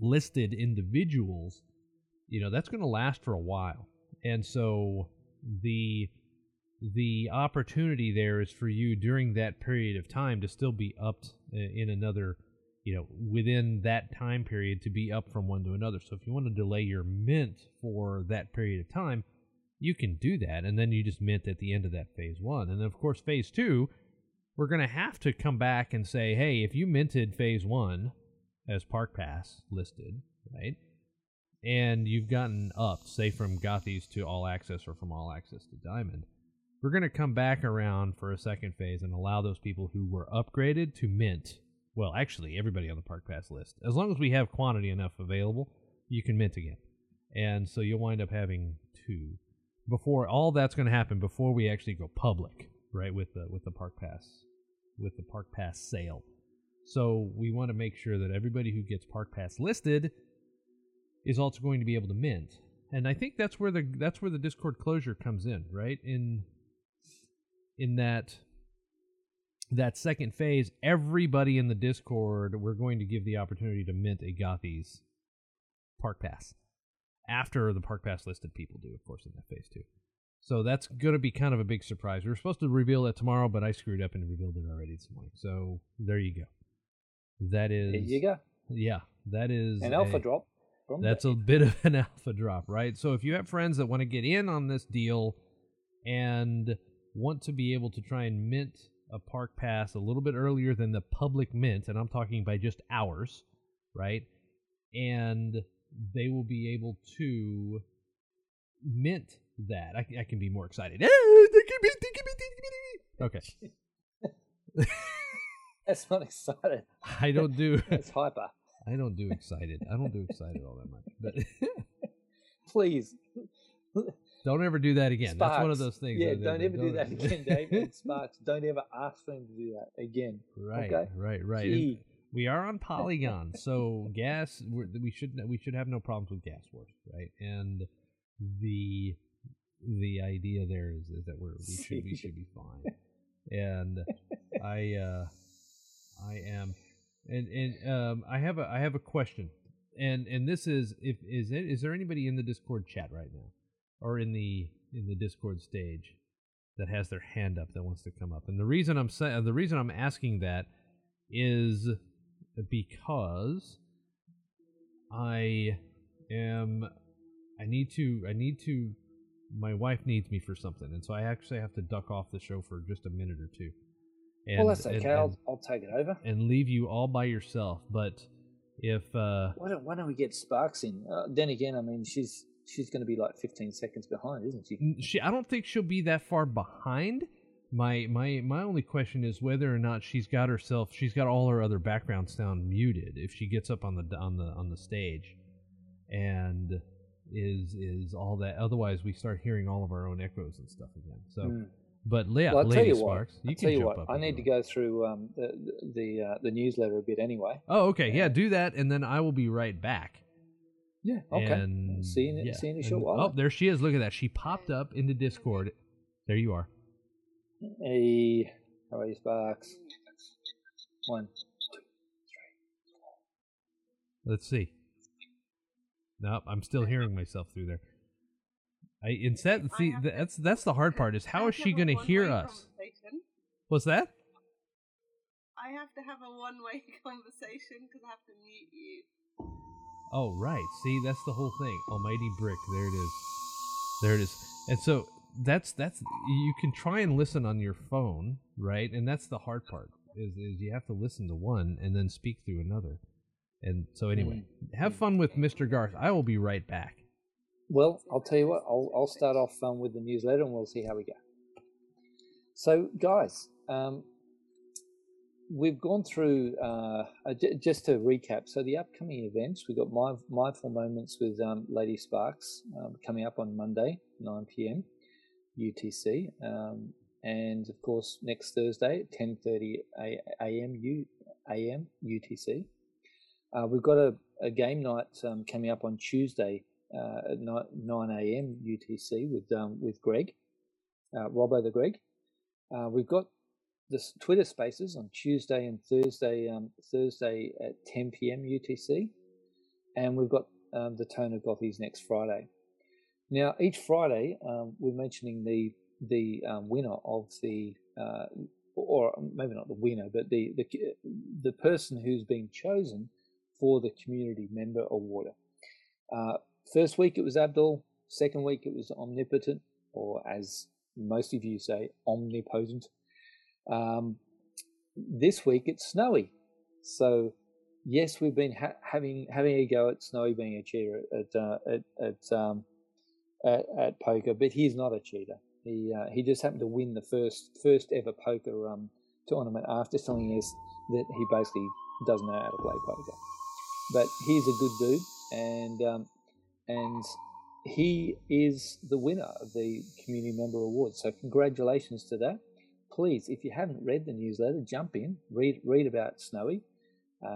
[0.00, 1.60] listed individuals,
[2.28, 3.88] you know that's going to last for a while,
[4.22, 5.08] and so
[5.62, 6.08] the
[6.92, 11.34] the opportunity there is for you during that period of time to still be upped
[11.52, 12.36] uh, in another
[12.84, 15.98] you know within that time period to be up from one to another.
[16.00, 19.24] So if you want to delay your mint for that period of time
[19.80, 22.40] you can do that and then you just mint at the end of that phase
[22.40, 22.70] one.
[22.70, 23.88] And then of course phase two
[24.56, 28.12] we're going to have to come back and say hey if you minted phase one
[28.68, 30.20] as park pass listed
[30.54, 30.76] right
[31.64, 35.76] and you've gotten up say from gothies to all access or from all access to
[35.76, 36.24] diamond
[36.84, 40.06] we're going to come back around for a second phase and allow those people who
[40.06, 41.54] were upgraded to mint
[41.96, 43.76] well, actually, everybody on the Park Pass list.
[43.86, 45.70] As long as we have quantity enough available,
[46.08, 46.76] you can mint again.
[47.36, 48.76] And so you'll wind up having
[49.06, 49.38] two
[49.88, 53.14] before all that's going to happen before we actually go public, right?
[53.14, 54.26] With the with the Park Pass
[54.98, 56.22] with the Park Pass sale.
[56.84, 60.10] So we want to make sure that everybody who gets Park Pass listed
[61.24, 62.58] is also going to be able to mint.
[62.92, 65.98] And I think that's where the that's where the Discord closure comes in, right?
[66.04, 66.44] In
[67.78, 68.36] in that
[69.70, 74.22] that second phase, everybody in the Discord, we're going to give the opportunity to mint
[74.22, 75.00] a Gothies
[76.00, 76.54] Park Pass
[77.28, 79.82] after the Park Pass listed people do, of course, in that phase too.
[80.40, 82.22] So that's going to be kind of a big surprise.
[82.24, 84.94] We were supposed to reveal that tomorrow, but I screwed up and revealed it already
[84.94, 85.32] this morning.
[85.34, 87.48] So there you go.
[87.50, 87.92] That is.
[87.92, 88.36] There you go.
[88.68, 89.00] Yeah,
[89.30, 90.46] that is An alpha a- drop.
[91.00, 92.96] That's a bit of an alpha drop, right?
[92.96, 95.34] So if you have friends that want to get in on this deal
[96.04, 96.76] and
[97.14, 98.78] want to be able to try and mint
[99.12, 102.56] a park pass a little bit earlier than the public mint, and I'm talking by
[102.56, 103.44] just hours,
[103.94, 104.22] right?
[104.94, 105.62] And
[106.14, 107.80] they will be able to
[108.82, 109.38] mint
[109.68, 109.92] that.
[109.96, 111.00] I, I can be more excited.
[113.20, 113.40] Okay,
[115.86, 116.82] That's not excited.
[117.20, 118.48] I don't do That's hyper.
[118.86, 119.86] I don't do excited.
[119.90, 121.34] I don't do excited all that much, but.
[122.68, 123.14] Please.
[124.44, 125.38] Don't ever do that again.
[125.38, 126.20] That's one of those things.
[126.20, 127.94] Yeah, don't ever do that again, David.
[127.94, 130.40] Sparkes, don't ever ask them to do that again.
[130.56, 131.08] Right, Okay.
[131.16, 131.98] right, right.
[132.32, 134.62] We are on Polygon, so gas.
[134.68, 137.30] We're, we should we should have no problems with gas wars, right?
[137.38, 137.86] And
[138.60, 139.14] the
[139.86, 142.92] the idea there is, is that we're we should we should be fine.
[143.50, 144.00] And
[144.62, 145.26] I uh
[146.28, 146.74] I am
[147.28, 149.50] and and um I have a I have a question.
[149.96, 153.30] And and this is if is it is there anybody in the Discord chat right
[153.32, 153.46] now
[154.00, 156.14] or in the in the Discord stage
[156.78, 158.44] that has their hand up that wants to come up?
[158.48, 160.66] And the reason I'm saying the reason I'm asking that
[161.30, 161.88] is
[162.70, 163.78] because
[165.12, 165.76] I
[166.30, 166.88] am
[167.60, 168.90] I need to I need to
[169.56, 172.40] my wife needs me for something and so I actually have to duck off the
[172.40, 173.70] show for just a minute or two.
[174.46, 174.96] And, well, that's okay.
[174.96, 176.18] and- I'll, I'll take it over.
[176.24, 177.80] and leave you all by yourself.
[177.90, 178.20] But
[178.78, 181.02] if uh, Why don't, why don't we get Sparkes in?
[181.10, 184.66] Uh, then again, I mean, she's she's going to be like 15 seconds behind, isn't
[184.66, 184.96] she?
[185.00, 187.24] she, I don't think she'll be that far behind.
[187.72, 190.90] My my my only question is whether or not she's got herself.
[190.92, 193.14] She's got all her other background sound muted.
[193.16, 195.36] If she gets up on the on the on the stage,
[196.08, 196.80] and
[197.32, 198.56] is is all that.
[198.58, 201.18] Otherwise, we start hearing all of our own echoes and stuff again.
[201.34, 201.66] So, Mm.
[202.06, 203.44] but yeah, well, I'll tell you Sparkes, what.
[203.44, 203.98] you I'll can tell you jump what.
[204.00, 204.10] up.
[204.10, 205.50] I need to go through um, the
[205.94, 207.60] the uh, the newsletter a bit anyway.
[207.68, 208.28] Oh, okay, Yeah.
[208.28, 210.20] do that, and then I will be right back.
[211.04, 211.20] Yeah.
[211.30, 211.44] Okay.
[211.52, 213.20] And, see you in, yeah, see you in a and- short.
[213.20, 213.80] Oh, there she is.
[213.82, 214.12] Look at that.
[214.14, 215.70] She popped up into Discord.
[216.26, 216.66] There you are.
[217.80, 218.52] Hey,
[218.90, 219.74] how are you, Sparkes?
[221.06, 221.28] One.
[224.24, 224.72] Let's see.
[226.20, 227.80] Nope, I'm still hearing myself through there.
[229.04, 231.88] I instead see that's that's the hard part is how I is have she going
[231.88, 232.66] to hear us?
[233.68, 234.08] What's that?
[235.62, 239.02] I have to have a one-way conversation because I have to mute you.
[240.14, 240.64] Oh right.
[240.84, 241.80] See, that's the whole thing.
[241.90, 242.56] Almighty brick.
[242.72, 243.10] There it is.
[244.00, 244.34] There it is.
[244.68, 245.08] And so
[245.42, 248.90] that's that's you can try and listen on your phone, right?
[248.92, 252.08] And that's the hard part is is you have to listen to one and then
[252.08, 253.00] speak through another.
[253.62, 254.44] And so anyway,
[254.74, 255.68] have fun with Mr.
[255.68, 255.94] Garth.
[255.98, 256.94] I will be right back.
[257.68, 258.62] Well, I'll tell you what.
[258.68, 261.14] I'll I'll start off um, with the newsletter, and we'll see how we go.
[262.54, 264.04] So, guys, um,
[265.50, 266.56] we've gone through.
[266.62, 271.40] Uh, uh, just to recap, so the upcoming events we've got Mind- mindful moments with
[271.40, 274.84] um, Lady Sparkes um, coming up on Monday, nine pm
[275.58, 276.92] UTC, um,
[277.22, 280.74] and of course next Thursday, ten thirty a.m.
[280.74, 281.06] U
[281.50, 281.86] a.m.
[282.04, 282.64] UTC.
[283.52, 287.64] Uh, we've got a, a game night um, coming up on Tuesday uh, at 9,
[287.72, 288.56] 9 a.m.
[288.66, 290.32] UTC with um, with Greg,
[291.16, 291.98] uh, Robbo the Greg.
[292.74, 293.26] Uh, we've got
[293.90, 298.42] the Twitter Spaces on Tuesday and Thursday, um, Thursday at 10 p.m.
[298.42, 299.08] UTC,
[299.96, 302.48] and we've got um, the Tone of Gothies next Friday.
[303.30, 305.72] Now, each Friday, um, we're mentioning the
[306.08, 308.26] the um, winner of the, uh,
[308.74, 310.66] or maybe not the winner, but the the
[311.42, 313.08] the person who's been chosen
[313.60, 315.28] for the Community Member Award.
[316.14, 316.34] Uh,
[316.72, 317.84] first week it was Abdul.
[318.08, 319.60] Second week it was Omnipotent,
[319.92, 320.66] or as
[320.96, 322.88] most of you say, Omnipotent.
[323.70, 324.16] Um,
[324.96, 326.30] this week it's Snowy.
[326.82, 327.34] So
[327.84, 331.58] yes, we've been ha- having having a go at Snowy being a cheater at uh,
[331.66, 332.64] at at, um,
[333.44, 335.38] at at poker, but he's not a cheater.
[335.64, 338.90] He uh, he just happened to win the first first ever poker um,
[339.26, 340.54] tournament after telling us
[340.90, 341.66] that he basically
[342.06, 343.16] doesn't know how to play poker.
[343.92, 345.00] But he's a good dude,
[345.32, 346.06] and um,
[346.68, 347.04] and
[347.64, 350.94] he is the winner of the community member award.
[350.96, 352.38] So congratulations to that.
[352.94, 356.62] Please, if you haven't read the newsletter, jump in, read read about Snowy.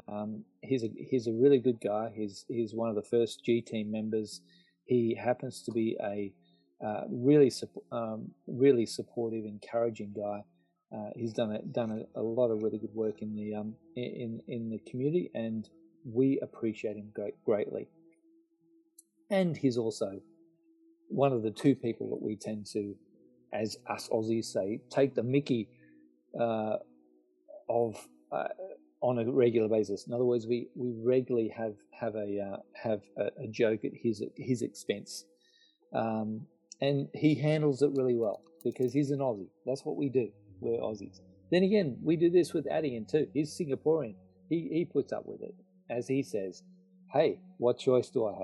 [0.07, 2.13] Um, he's a he's a really good guy.
[2.15, 4.41] He's he's one of the first G team members.
[4.85, 6.33] He happens to be a
[6.85, 7.51] uh, really
[7.91, 10.45] um, really supportive, encouraging guy.
[10.97, 13.75] Uh, he's done a, done a, a, lot of really good work in the um,
[13.97, 15.69] in in the community, and
[16.05, 17.89] we appreciate him great, greatly.
[19.31, 20.21] And he's also
[21.09, 22.95] one of the two people that we tend to,
[23.53, 25.69] as us Aussies say, take the Mickey
[26.39, 26.77] uh,
[27.69, 27.97] of
[28.33, 28.49] uh,
[29.01, 30.07] on a regular basis.
[30.07, 33.93] In other words, we, we regularly have have a uh, have a, a, joke at
[33.95, 35.25] his his expense,
[35.95, 36.43] um,
[36.81, 39.49] and he handles it really well because he's an Aussie.
[39.67, 40.31] That's what we do.
[40.61, 41.21] We're Aussies.
[41.51, 43.29] Then again, we do this with Adian too.
[43.33, 44.15] He's Singaporean.
[44.49, 45.55] He he puts up with it,
[45.91, 46.63] as he says.
[47.13, 48.35] Hey, what choice do I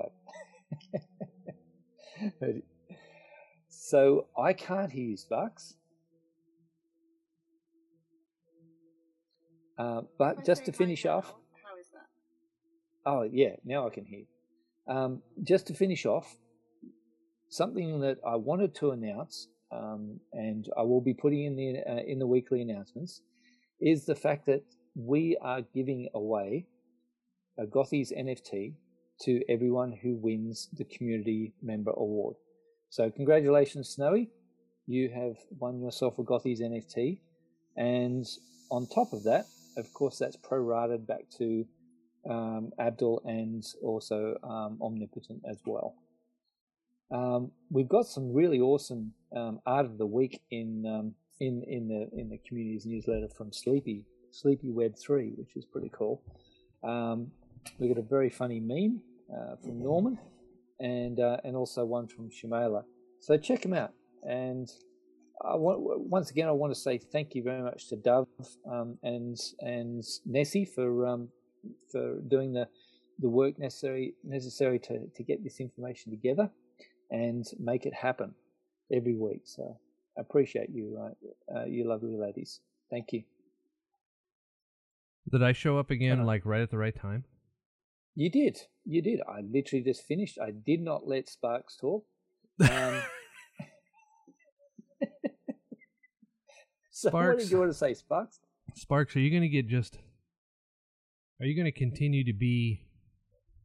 [2.21, 2.61] have?
[3.85, 5.75] so I can't hear you, Sparkes.
[9.77, 11.27] Uh, but just to finish off.
[11.27, 12.07] How is that?
[13.05, 14.23] Oh, yeah, now I can hear.
[14.87, 16.35] Um, just to finish off,
[17.49, 22.01] something that I wanted to announce, um, and I will be putting in the uh,
[22.07, 23.21] in the weekly announcements,
[23.79, 24.63] is the fact that
[24.95, 26.65] we are giving away
[27.59, 28.73] a Gothies NFT
[29.21, 32.35] to everyone who wins the community member award.
[32.89, 34.29] So congratulations, Snowy!
[34.87, 37.19] You have won yourself a Gothies NFT,
[37.75, 38.25] and
[38.69, 39.45] on top of that,
[39.77, 41.65] of course, that's prorated back to
[42.29, 45.95] um, Abdul and also um, Omnipotent as well.
[47.11, 51.87] Um, we've got some really awesome um, art of the week in um, in in
[51.87, 56.23] the in the community's newsletter from Sleepy Sleepy Web Three, which is pretty cool.
[56.83, 57.31] Um,
[57.79, 60.19] we got a very funny meme uh, from Norman,
[60.79, 62.83] and uh, and also one from Shamela.
[63.19, 63.93] So check them out.
[64.23, 64.69] And
[65.43, 68.27] I want, once again, I want to say thank you very much to Dove
[68.71, 71.29] um, and and Nessie for um,
[71.91, 72.67] for doing the
[73.19, 76.49] the work necessary necessary to, to get this information together
[77.11, 78.33] and make it happen
[78.91, 79.41] every week.
[79.45, 79.77] So
[80.17, 82.61] I appreciate you, uh, uh, you lovely ladies.
[82.89, 83.23] Thank you.
[85.31, 87.23] Did I show up again, Uh, like right at the right time?
[88.15, 89.19] You did, you did.
[89.27, 90.39] I literally just finished.
[90.41, 92.05] I did not let Sparkes talk.
[92.61, 92.69] Um,
[96.91, 97.43] so what Sparkes.
[97.43, 98.39] did you want to say, Sparkes?
[98.75, 99.97] Sparkes, are you going to get just?
[101.39, 102.85] Are you going to continue to be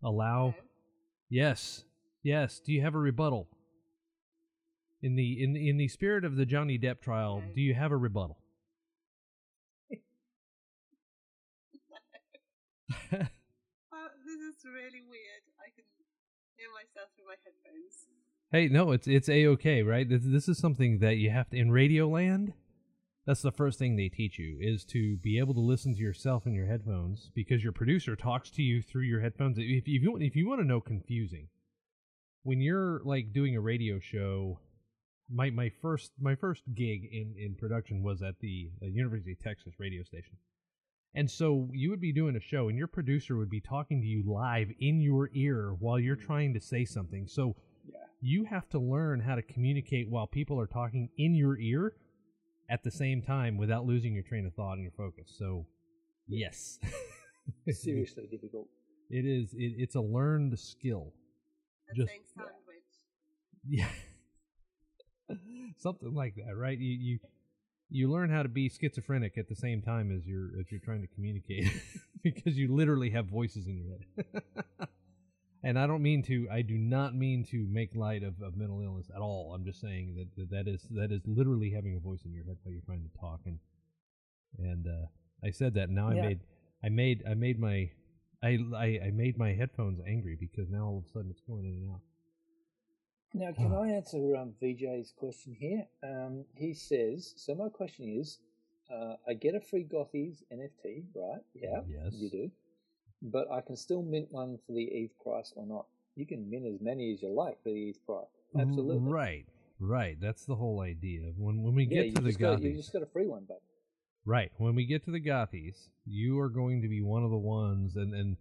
[0.02, 0.54] allow?
[1.28, 1.84] Yes,
[2.24, 2.60] yes.
[2.64, 3.46] Do you have a rebuttal?
[5.02, 7.54] In the in in the spirit of the Johnny Depp trial, No.
[7.54, 8.38] do you have a rebuttal?
[14.60, 15.42] Is really weird.
[15.58, 15.84] I can
[16.56, 18.08] hear myself through my headphones.
[18.52, 20.06] Hey, no, it's it's a okay, right?
[20.06, 22.52] This, this is something that you have to in Radio Land.
[23.24, 26.46] That's the first thing they teach you is to be able to listen to yourself
[26.46, 29.56] in your headphones because your producer talks to you through your headphones.
[29.56, 31.48] If, if you if you want to know confusing,
[32.42, 34.60] when you're like doing a radio show,
[35.32, 39.42] my my first my first gig in in production was at the uh, University of
[39.42, 40.36] Texas radio station.
[41.14, 44.06] And so you would be doing a show and your producer would be talking to
[44.06, 46.26] you live in your ear while you're mm-hmm.
[46.26, 47.26] trying to say something.
[47.26, 47.98] So Yeah.
[48.20, 51.94] you have to learn how to communicate while people are talking in your ear
[52.68, 55.34] at the same time without losing your train of thought and your focus.
[55.36, 55.66] So,
[56.28, 56.78] yes.
[57.68, 58.68] Seriously difficult.
[59.08, 61.12] It is it, it's a learned skill.
[61.88, 62.56] And Just- sandwich.
[63.68, 63.90] Yeah.
[65.76, 66.78] Something like that, right?
[66.78, 67.18] You you
[67.90, 71.02] you learn how to be schizophrenic at the same time as you're as you're trying
[71.02, 71.68] to communicate
[72.22, 74.88] because you literally have voices in your head.
[75.64, 78.80] and I don't mean to I do not mean to make light of, of mental
[78.80, 79.52] illness at all.
[79.54, 82.44] I'm just saying that, that that is that is literally having a voice in your
[82.44, 83.58] head while you're trying to talk and
[84.58, 85.06] and uh
[85.44, 86.22] I said that and now Yeah.
[86.22, 86.40] I made
[86.84, 87.90] I made I made my
[88.42, 91.66] I, I I made my headphones angry because now all of a sudden it's going
[91.66, 92.00] in and out.
[93.32, 95.86] Now, can I answer um, VJ's question here?
[96.02, 98.38] Um, he says, so my question is,
[98.92, 101.40] uh, I get a free Gothies NFT, right?
[101.54, 102.14] Yeah, Yes.
[102.14, 102.50] you do.
[103.22, 105.86] But I can still mint one for the ETH price or not.
[106.16, 108.26] You can mint as many as you like for the ETH price.
[108.58, 109.12] Absolutely.
[109.12, 109.46] Right,
[109.78, 110.20] right.
[110.20, 111.32] That's the whole idea.
[111.36, 113.44] When when we Yeah, get to the just got, you just got a free one,
[113.46, 113.62] but
[114.24, 114.50] right?
[114.58, 117.96] When we get to the Gothies, you are going to be one of the ones,
[117.96, 118.36] and and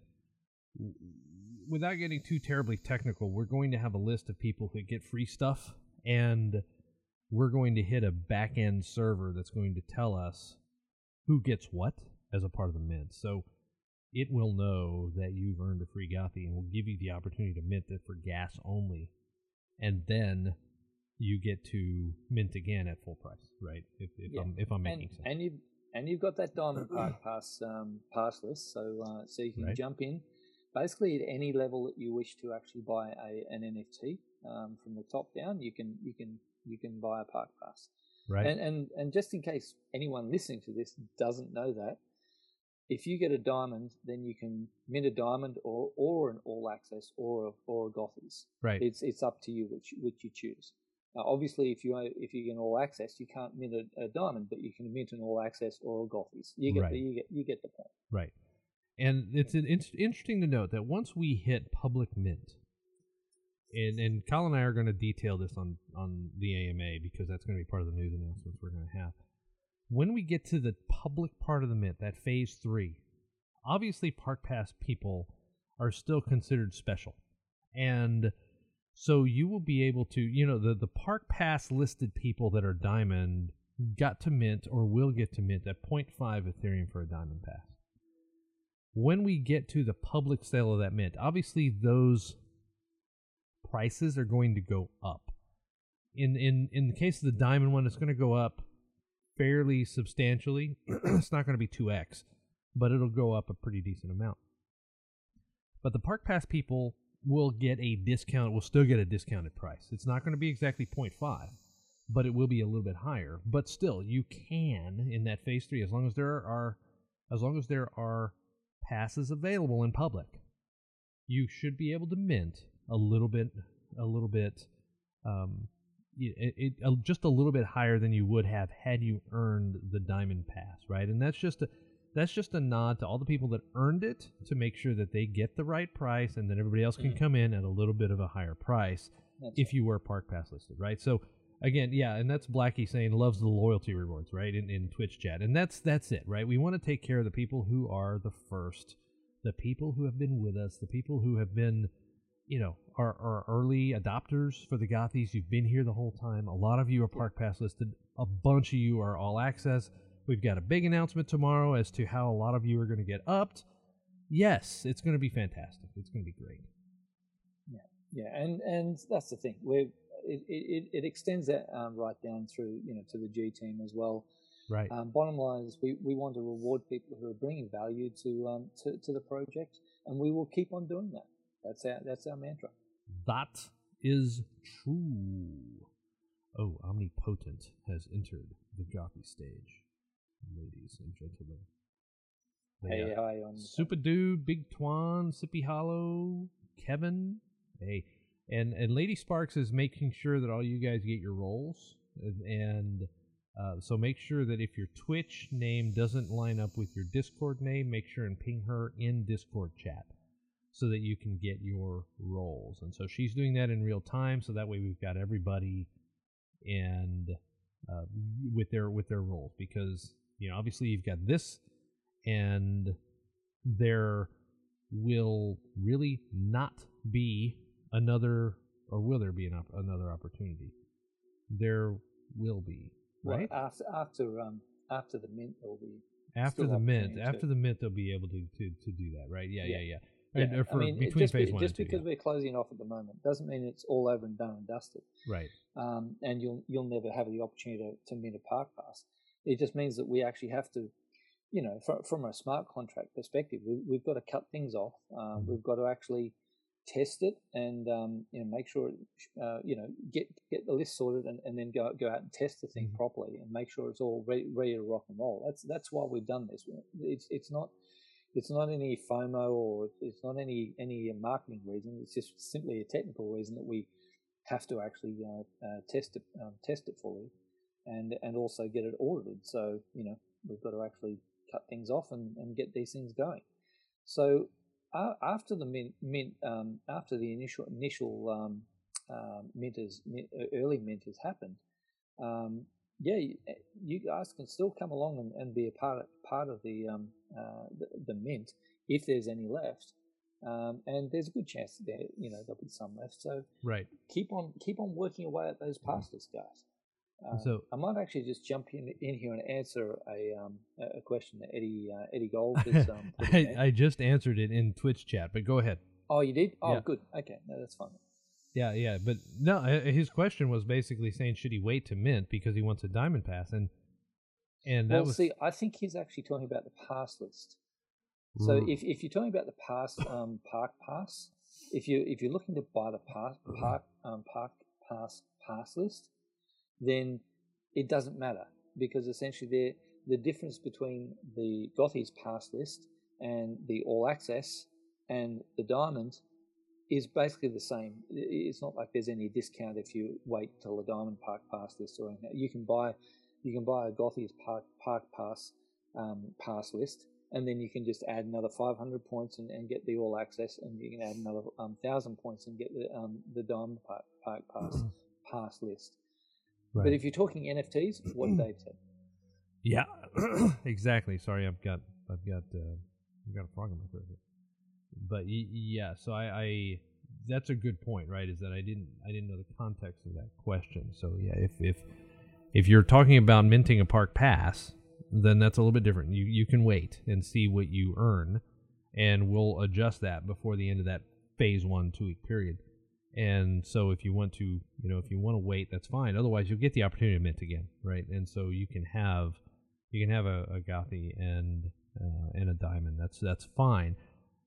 [1.70, 5.04] without getting too terribly technical, we're going to have a list of people who get
[5.04, 5.74] free stuff,
[6.06, 6.64] and
[7.32, 10.56] we're going to hit a back end server that's going to tell us
[11.28, 11.94] who gets what
[12.34, 13.14] as a part of the mint.
[13.14, 13.44] So
[14.12, 17.54] it will know that you've earned a free Gothi and will give you the opportunity
[17.54, 19.10] to mint it for gas only,
[19.80, 20.56] and then
[21.20, 23.84] you get to mint again at full price, right?
[24.00, 24.42] If, if Yeah.
[24.42, 25.52] I'm if I'm making and, sense, and you
[25.94, 29.66] and you've got that Diamond Park Pass um, pass list, so uh, so you can
[29.66, 29.76] Right.
[29.76, 30.22] jump in
[30.74, 34.18] basically at any level that you wish to actually buy a, an NFT
[34.50, 35.60] um, from the top down.
[35.62, 37.88] You can you can you can buy a park pass.
[38.28, 38.46] right?
[38.46, 41.98] And, and and just in case anyone listening to this doesn't know that,
[42.90, 46.70] if you get a diamond, then you can mint a diamond or or an all
[46.70, 48.46] access or a, or a Gothies.
[48.62, 48.82] right.
[48.82, 50.72] It's it's up to you which which you choose.
[51.16, 54.08] Now, obviously, if you if you get an all access, you can't mint a, a
[54.10, 56.54] diamond, but you can mint an all access or a Gothies.
[56.56, 56.92] You get Right.
[56.92, 57.90] the, you get you get the point.
[58.12, 58.32] Right.
[59.00, 62.56] And it's an, interesting to note that once we hit public mint,
[63.72, 67.28] and and Colin and I are going to detail this on on the AMA because
[67.28, 69.14] that's going to be part of the news announcements we're going to have.
[69.90, 72.98] When we get to the public part of the mint, that phase three,
[73.66, 75.28] obviously Park Pass people
[75.80, 77.16] are still considered special,
[77.74, 78.34] and
[78.94, 82.66] so you will be able to, you know, the the Park Pass listed people that
[82.66, 83.52] are diamond
[83.98, 87.69] got to mint or will get to mint at 0.5 Ethereum for a diamond pass
[89.00, 92.36] when we get to the public sale of that mint, obviously those
[93.70, 95.32] prices are going to go up.
[96.16, 98.62] In in in the case of the diamond one, it's going to go up
[99.38, 100.76] fairly substantially.
[100.88, 102.26] it's not going to be two x,
[102.76, 104.38] but it'll go up a pretty decent amount.
[105.82, 106.96] But the park pass people
[107.26, 108.54] will get a discount.
[108.54, 109.88] Will still get a discounted price.
[109.92, 111.50] It's not going to be exactly 0.5,
[112.10, 113.40] but it will be a little bit higher.
[113.46, 116.78] But still, you can in that phase three, as long as there are,
[117.32, 118.34] as long as there are
[118.90, 120.26] passes available in public,
[121.28, 123.48] you should be able to mint a little bit,
[124.00, 124.66] a little bit,
[125.26, 125.68] um,
[126.18, 129.76] it, it, uh, just a little bit higher than you would have had you earned
[129.92, 131.08] the diamond pass, right?
[131.08, 131.68] And that's just a,
[132.16, 135.14] that's just a nod to all the people that earned it to make sure that
[135.14, 137.18] they get the right price, and then everybody else can Mhm.
[137.20, 140.28] come in at a little bit of a higher price That's if you were park
[140.28, 141.00] pass listed, right?
[141.00, 141.22] So
[141.62, 144.54] again, yeah, and that's Blackie saying loves the loyalty rewards, right?
[144.54, 145.42] In in Twitch chat.
[145.42, 146.48] And that's that's it, right?
[146.48, 148.96] We want to take care of the people who are the first,
[149.44, 151.90] the people who have been with us, the people who have been,
[152.48, 155.34] you know, are, are early adopters for the Gothies.
[155.34, 156.48] You've been here the whole time.
[156.48, 157.94] A lot of you are park pass listed.
[158.18, 159.90] A bunch of you are all access.
[160.28, 163.00] We've got a big announcement tomorrow as to how a lot of you are going
[163.00, 163.64] to get upped.
[164.30, 165.90] Yes, it's going to be fantastic.
[165.96, 166.62] It's going to be great.
[167.72, 167.80] Yeah,
[168.12, 169.56] yeah, and and that's the thing.
[169.64, 169.88] We're
[170.30, 173.80] it, it, it extends that um, right down through you know to the G team
[173.84, 174.26] as well.
[174.70, 174.92] Right.
[174.92, 178.48] Um, bottom line is we, we want to reward people who are bringing value to
[178.48, 181.26] um to, to the project, and we will keep on doing that.
[181.64, 182.70] That's our that's our mantra.
[183.26, 183.68] That
[184.04, 184.44] is
[184.84, 185.88] true.
[186.58, 189.84] Oh, Omnipotent has entered the Gothy stage,
[190.56, 191.60] ladies and gentlemen.
[192.88, 197.38] Hey, got how are you on Super Dude, Big Twan, Sippy Hollow, Kevin.
[197.80, 198.06] Hey,
[198.50, 202.42] and and Lady Sparkes is making sure that all you guys get your roles, and,
[202.42, 203.08] and
[203.60, 207.62] uh, so make sure that if your Twitch name doesn't line up with your Discord
[207.62, 210.06] name, make sure and ping her in Discord chat
[210.72, 212.80] so that you can get your roles.
[212.82, 215.88] And so she's doing that in real time, so that way we've got everybody
[216.66, 217.30] and
[217.92, 218.04] uh,
[218.54, 221.60] with their with their roles because you know obviously you've got this
[222.26, 222.94] and
[223.66, 224.30] there
[224.92, 226.74] will really not
[227.12, 227.56] be
[227.92, 228.56] another
[228.90, 230.72] or will there be an op- another opportunity
[231.50, 231.96] there
[232.36, 232.92] will be
[233.24, 234.62] Well, right after after um
[234.92, 236.00] after the mint there will be
[236.36, 239.28] after the mint after to- the mint they'll be able to to, to do that
[239.30, 239.80] right yeah yeah Yeah.
[239.80, 239.98] yeah,
[240.36, 242.06] yeah, And, uh, for I mean, between just, phase be- one just because yeah.
[242.10, 245.02] we're closing off at the moment doesn't mean it's all over and done and dusted.
[245.28, 249.06] right um, and you'll you'll never have the opportunity to, to mint a park pass.
[249.46, 250.90] It just means that we actually have to,
[251.52, 254.94] you know, from, from a smart contract perspective, we, we've got to cut things off.
[255.18, 255.46] Um, Mhm.
[255.48, 256.34] We've got to actually
[256.94, 258.92] test it and um, you know make sure,
[259.42, 262.34] uh, you know, get get the list sorted and, and then go go out and
[262.34, 262.98] test the thing Mhm.
[262.98, 265.44] properly and make sure it's all ready, ready to rock and roll.
[265.46, 266.68] That's that's why we've done this.
[267.02, 267.70] It's it's not.
[268.36, 272.00] It's not any FOMO or it's not any any marketing reason.
[272.04, 273.86] It's just simply a technical reason that we
[274.44, 277.30] have to actually uh, uh, test it um, test it fully,
[277.88, 279.40] and and also get it audited.
[279.44, 280.18] So you know
[280.48, 281.18] we've got to actually
[281.52, 283.42] cut things off and, and get these things going.
[284.06, 284.48] So
[284.94, 288.62] uh, after the mint, mint um, after the initial initial um,
[289.10, 291.56] um, mint mint, early mint has happened,
[292.20, 292.62] um,
[293.02, 293.38] yeah, you,
[293.86, 296.88] you guys can still come along and, and be a part of, part of the,
[296.88, 298.54] um, uh, the the mint
[298.88, 299.94] if there's any left.
[300.46, 303.22] Um, and there's a good chance that there, you know, there'll be some left.
[303.22, 305.92] So right keep on keep on working away at those Mm-hmm.
[306.34, 306.64] guys.
[307.26, 311.02] Uh, So- I might actually just jump in, in here and answer a um, a
[311.02, 313.56] question that Eddie uh, Eddie Gold has um, I.
[313.58, 315.80] I just answered it in Twitch chat, but go ahead.
[316.10, 316.54] Oh, you did?
[316.62, 316.80] Oh, Yeah.
[316.84, 317.00] good.
[317.16, 317.90] Okay, no, that's fine.
[318.56, 322.56] Yeah, yeah, but no, his question was basically saying should he wait to mint because
[322.56, 323.70] he wants a diamond pass, and
[324.66, 327.58] and that well, was see, I think he's actually talking about the pass list.
[328.38, 331.30] So if, if you're talking about the pass um, park pass,
[331.72, 334.52] if you if you're looking to buy the park park um, park
[334.88, 336.08] pass pass list,
[336.82, 337.20] then
[337.76, 338.46] it doesn't matter
[338.78, 339.76] because essentially the
[340.08, 342.88] the difference between the Gothies pass list
[343.22, 344.66] and the all access
[345.10, 346.20] and the diamond
[346.90, 347.94] is basically the same.
[348.10, 352.00] It's not like there's any discount if you wait till the diamond park pass list
[352.00, 352.32] or anything.
[352.34, 352.94] You can buy
[353.44, 355.54] you can buy a Gothies park park pass
[355.96, 359.86] um, pass list and then you can just add another 500 points and, and get
[359.86, 363.20] the all access, and you can add another um, thousand points and get the um,
[363.36, 364.84] the diamond park, park pass
[365.30, 365.94] pass list.
[366.74, 368.74] But if you're talking NFTs, what Dave said,
[369.64, 369.86] yeah,
[370.66, 371.18] exactly.
[371.18, 372.76] Sorry, I've got I've got uh,
[373.28, 374.18] I've got a frog in my throat here.
[375.10, 376.80] But yeah, so I, I
[377.28, 378.28] that's a good point, right?
[378.30, 380.92] Is that I didn't I didn't know the context of that question.
[380.94, 381.78] So yeah, if if
[382.54, 384.72] if you're talking about minting a park pass,
[385.12, 386.14] then that's a little bit different.
[386.14, 388.42] You you can wait and see what you earn,
[388.96, 391.02] and we'll adjust that before the end of that
[391.38, 392.60] phase one two week period.
[393.20, 396.16] And so if you want to, you know, if you want to wait, that's fine.
[396.16, 398.06] Otherwise, you'll get the opportunity to mint again, right?
[398.10, 399.34] And so you can have
[399.92, 401.66] you can have a, a Gothi and
[402.00, 402.98] uh, and a diamond.
[402.98, 403.98] That's that's fine.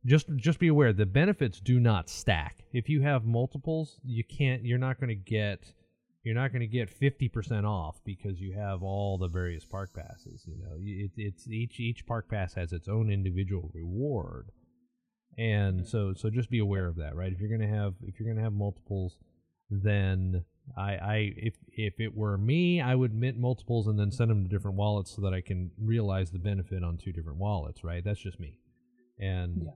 [0.07, 2.65] Just just be aware the benefits do not stack.
[2.73, 4.65] If you have multiples, you can't.
[4.65, 5.75] You're not going to get
[6.25, 10.45] you're not going to get 50% off because you have all the various park passes
[10.47, 14.53] you know it, it's each each park pass has its own individual reward
[15.39, 17.33] and so so just be aware of that right?
[17.33, 19.17] If you're going to have if you're going to have multiples
[19.71, 20.45] then
[20.77, 24.45] I, I if if it were me i would mint multiples and then send them
[24.45, 28.05] to different wallets so that i can realize the benefit on two different wallets right?
[28.05, 28.55] That's just me.
[29.19, 29.69] And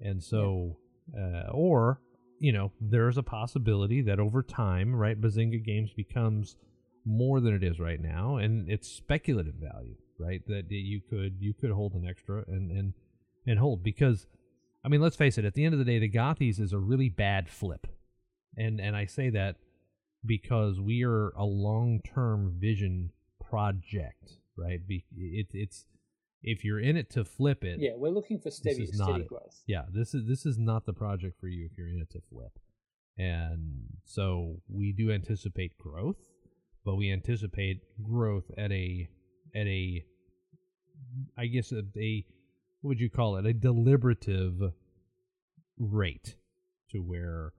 [0.00, 0.76] and so
[1.16, 2.00] uh, or
[2.40, 6.56] you know, there's a possibility that over time, right, Bazinga Games becomes
[7.06, 10.42] more than it is right now, and it's speculative value, right?
[10.46, 12.92] That you could you could hold an extra and and
[13.46, 14.26] and hold because,
[14.84, 15.44] I mean, let's face it.
[15.44, 17.86] At the end of the day, the Gothies is a really bad flip,
[18.56, 19.56] and and I say that
[20.24, 23.10] because we are a long term vision
[23.40, 24.86] project, right?
[24.86, 25.86] Be, it, it's
[26.44, 29.28] if you're in it to flip it, yeah, we're looking for steady steady it.
[29.28, 29.62] growth.
[29.66, 32.20] yeah this is this is not the project for you if you're in it to
[32.28, 32.52] flip
[33.16, 36.20] and so we do anticipate growth
[36.84, 39.08] but we anticipate growth at a
[39.54, 40.04] at a
[41.38, 42.26] i guess a, a
[42.84, 44.60] what would you call it a deliberative
[45.78, 46.36] rate
[46.90, 47.54] to where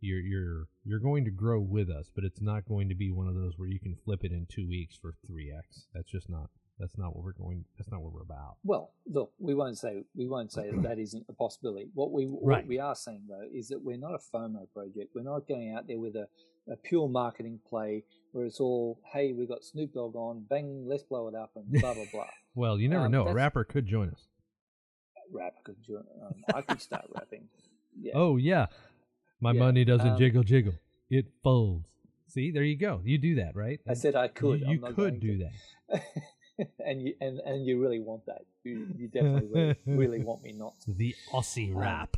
[0.00, 3.28] you're you're you're going to grow with us but it's not going to be one
[3.28, 6.48] of those where you can flip it in two weeks for 3x that's just not
[6.78, 10.02] that's not what we're going that's not what we're about Well, look, we won't say
[10.16, 11.90] we won't say that that isn't a possibility.
[11.92, 12.66] What we Right.
[12.66, 15.10] we are saying though is that we're not a FOMO project.
[15.14, 16.26] We're not going out there with a,
[16.72, 21.02] a pure marketing play where it's all, hey, we got Snoop Dogg on, bang, let's
[21.02, 22.24] blow it up, and blah blah blah.
[22.54, 24.29] well you never Um, know a rapper could join us
[25.32, 26.04] Rap could join.
[26.22, 27.48] Um, I could start rapping.
[28.00, 28.12] Yeah.
[28.14, 28.66] Oh yeah,
[29.40, 30.74] my Yeah, money doesn't um, jiggle jiggle;
[31.10, 31.86] it folds.
[32.28, 33.00] See, there you go.
[33.04, 33.80] You do that, right?
[33.88, 34.60] I said I could.
[34.60, 35.48] You, you could do to.
[35.90, 36.02] that.
[36.86, 38.42] and you and, and you really want that.
[38.62, 40.92] You, you definitely really, really want me not to.
[40.92, 42.16] The Aussie Um, rap.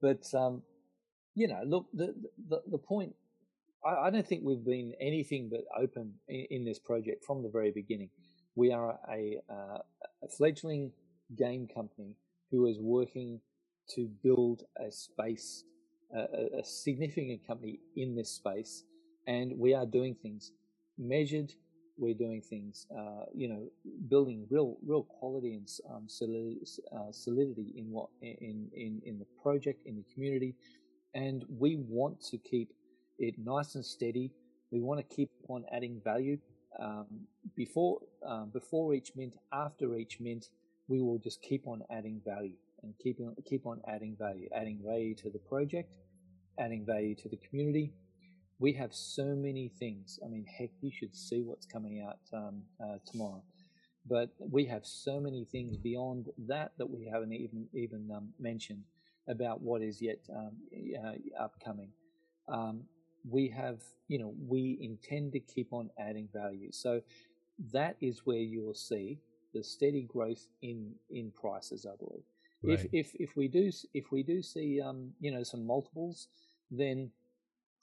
[0.00, 0.62] but um,
[1.34, 2.14] you know, look, the
[2.48, 3.14] the, the point.
[3.84, 7.48] I, I don't think we've been anything but open in, in this project from the
[7.48, 8.10] very beginning.
[8.54, 9.78] We are a, uh,
[10.22, 10.92] a fledgling
[11.34, 12.14] game company
[12.50, 13.40] who is working
[13.94, 15.64] to build a space,
[16.14, 16.20] a,
[16.60, 18.84] a- significant company in this space,
[19.26, 20.52] and we are doing things
[20.98, 21.52] measured.
[21.98, 23.70] We're doing things, uh, you know,
[24.08, 26.60] building real, real quality and um, solidity,
[26.94, 30.54] uh, solidity in what in, in in the project, in the community,
[31.14, 32.72] and we want to keep
[33.18, 34.30] it nice and steady.
[34.70, 36.38] We want to keep on adding value.
[36.78, 37.06] Um,
[37.56, 40.50] before um, before each mint, after each mint,
[40.88, 44.80] we will just keep on adding value and keep on keep on adding value, adding
[44.84, 45.92] value to the project,
[46.58, 47.92] adding value to the community.
[48.58, 50.18] We have so many things.
[50.24, 53.42] I mean, heck, you should see what's coming out um, uh, tomorrow.
[54.08, 58.84] But we have so many things beyond that that we haven't even even um, mentioned
[59.28, 60.52] about what is yet um,
[61.04, 61.90] uh, upcoming.
[62.48, 62.84] Um,
[63.28, 66.70] we have, you know, we intend to keep on adding value.
[66.70, 67.00] So
[67.72, 69.18] that is where you will see
[69.56, 70.78] the steady growth in
[71.10, 71.86] in prices.
[71.86, 72.24] I believe.
[72.62, 72.90] If Right.
[72.92, 76.28] if if we do if we do see um, you know some multiples,
[76.70, 77.10] then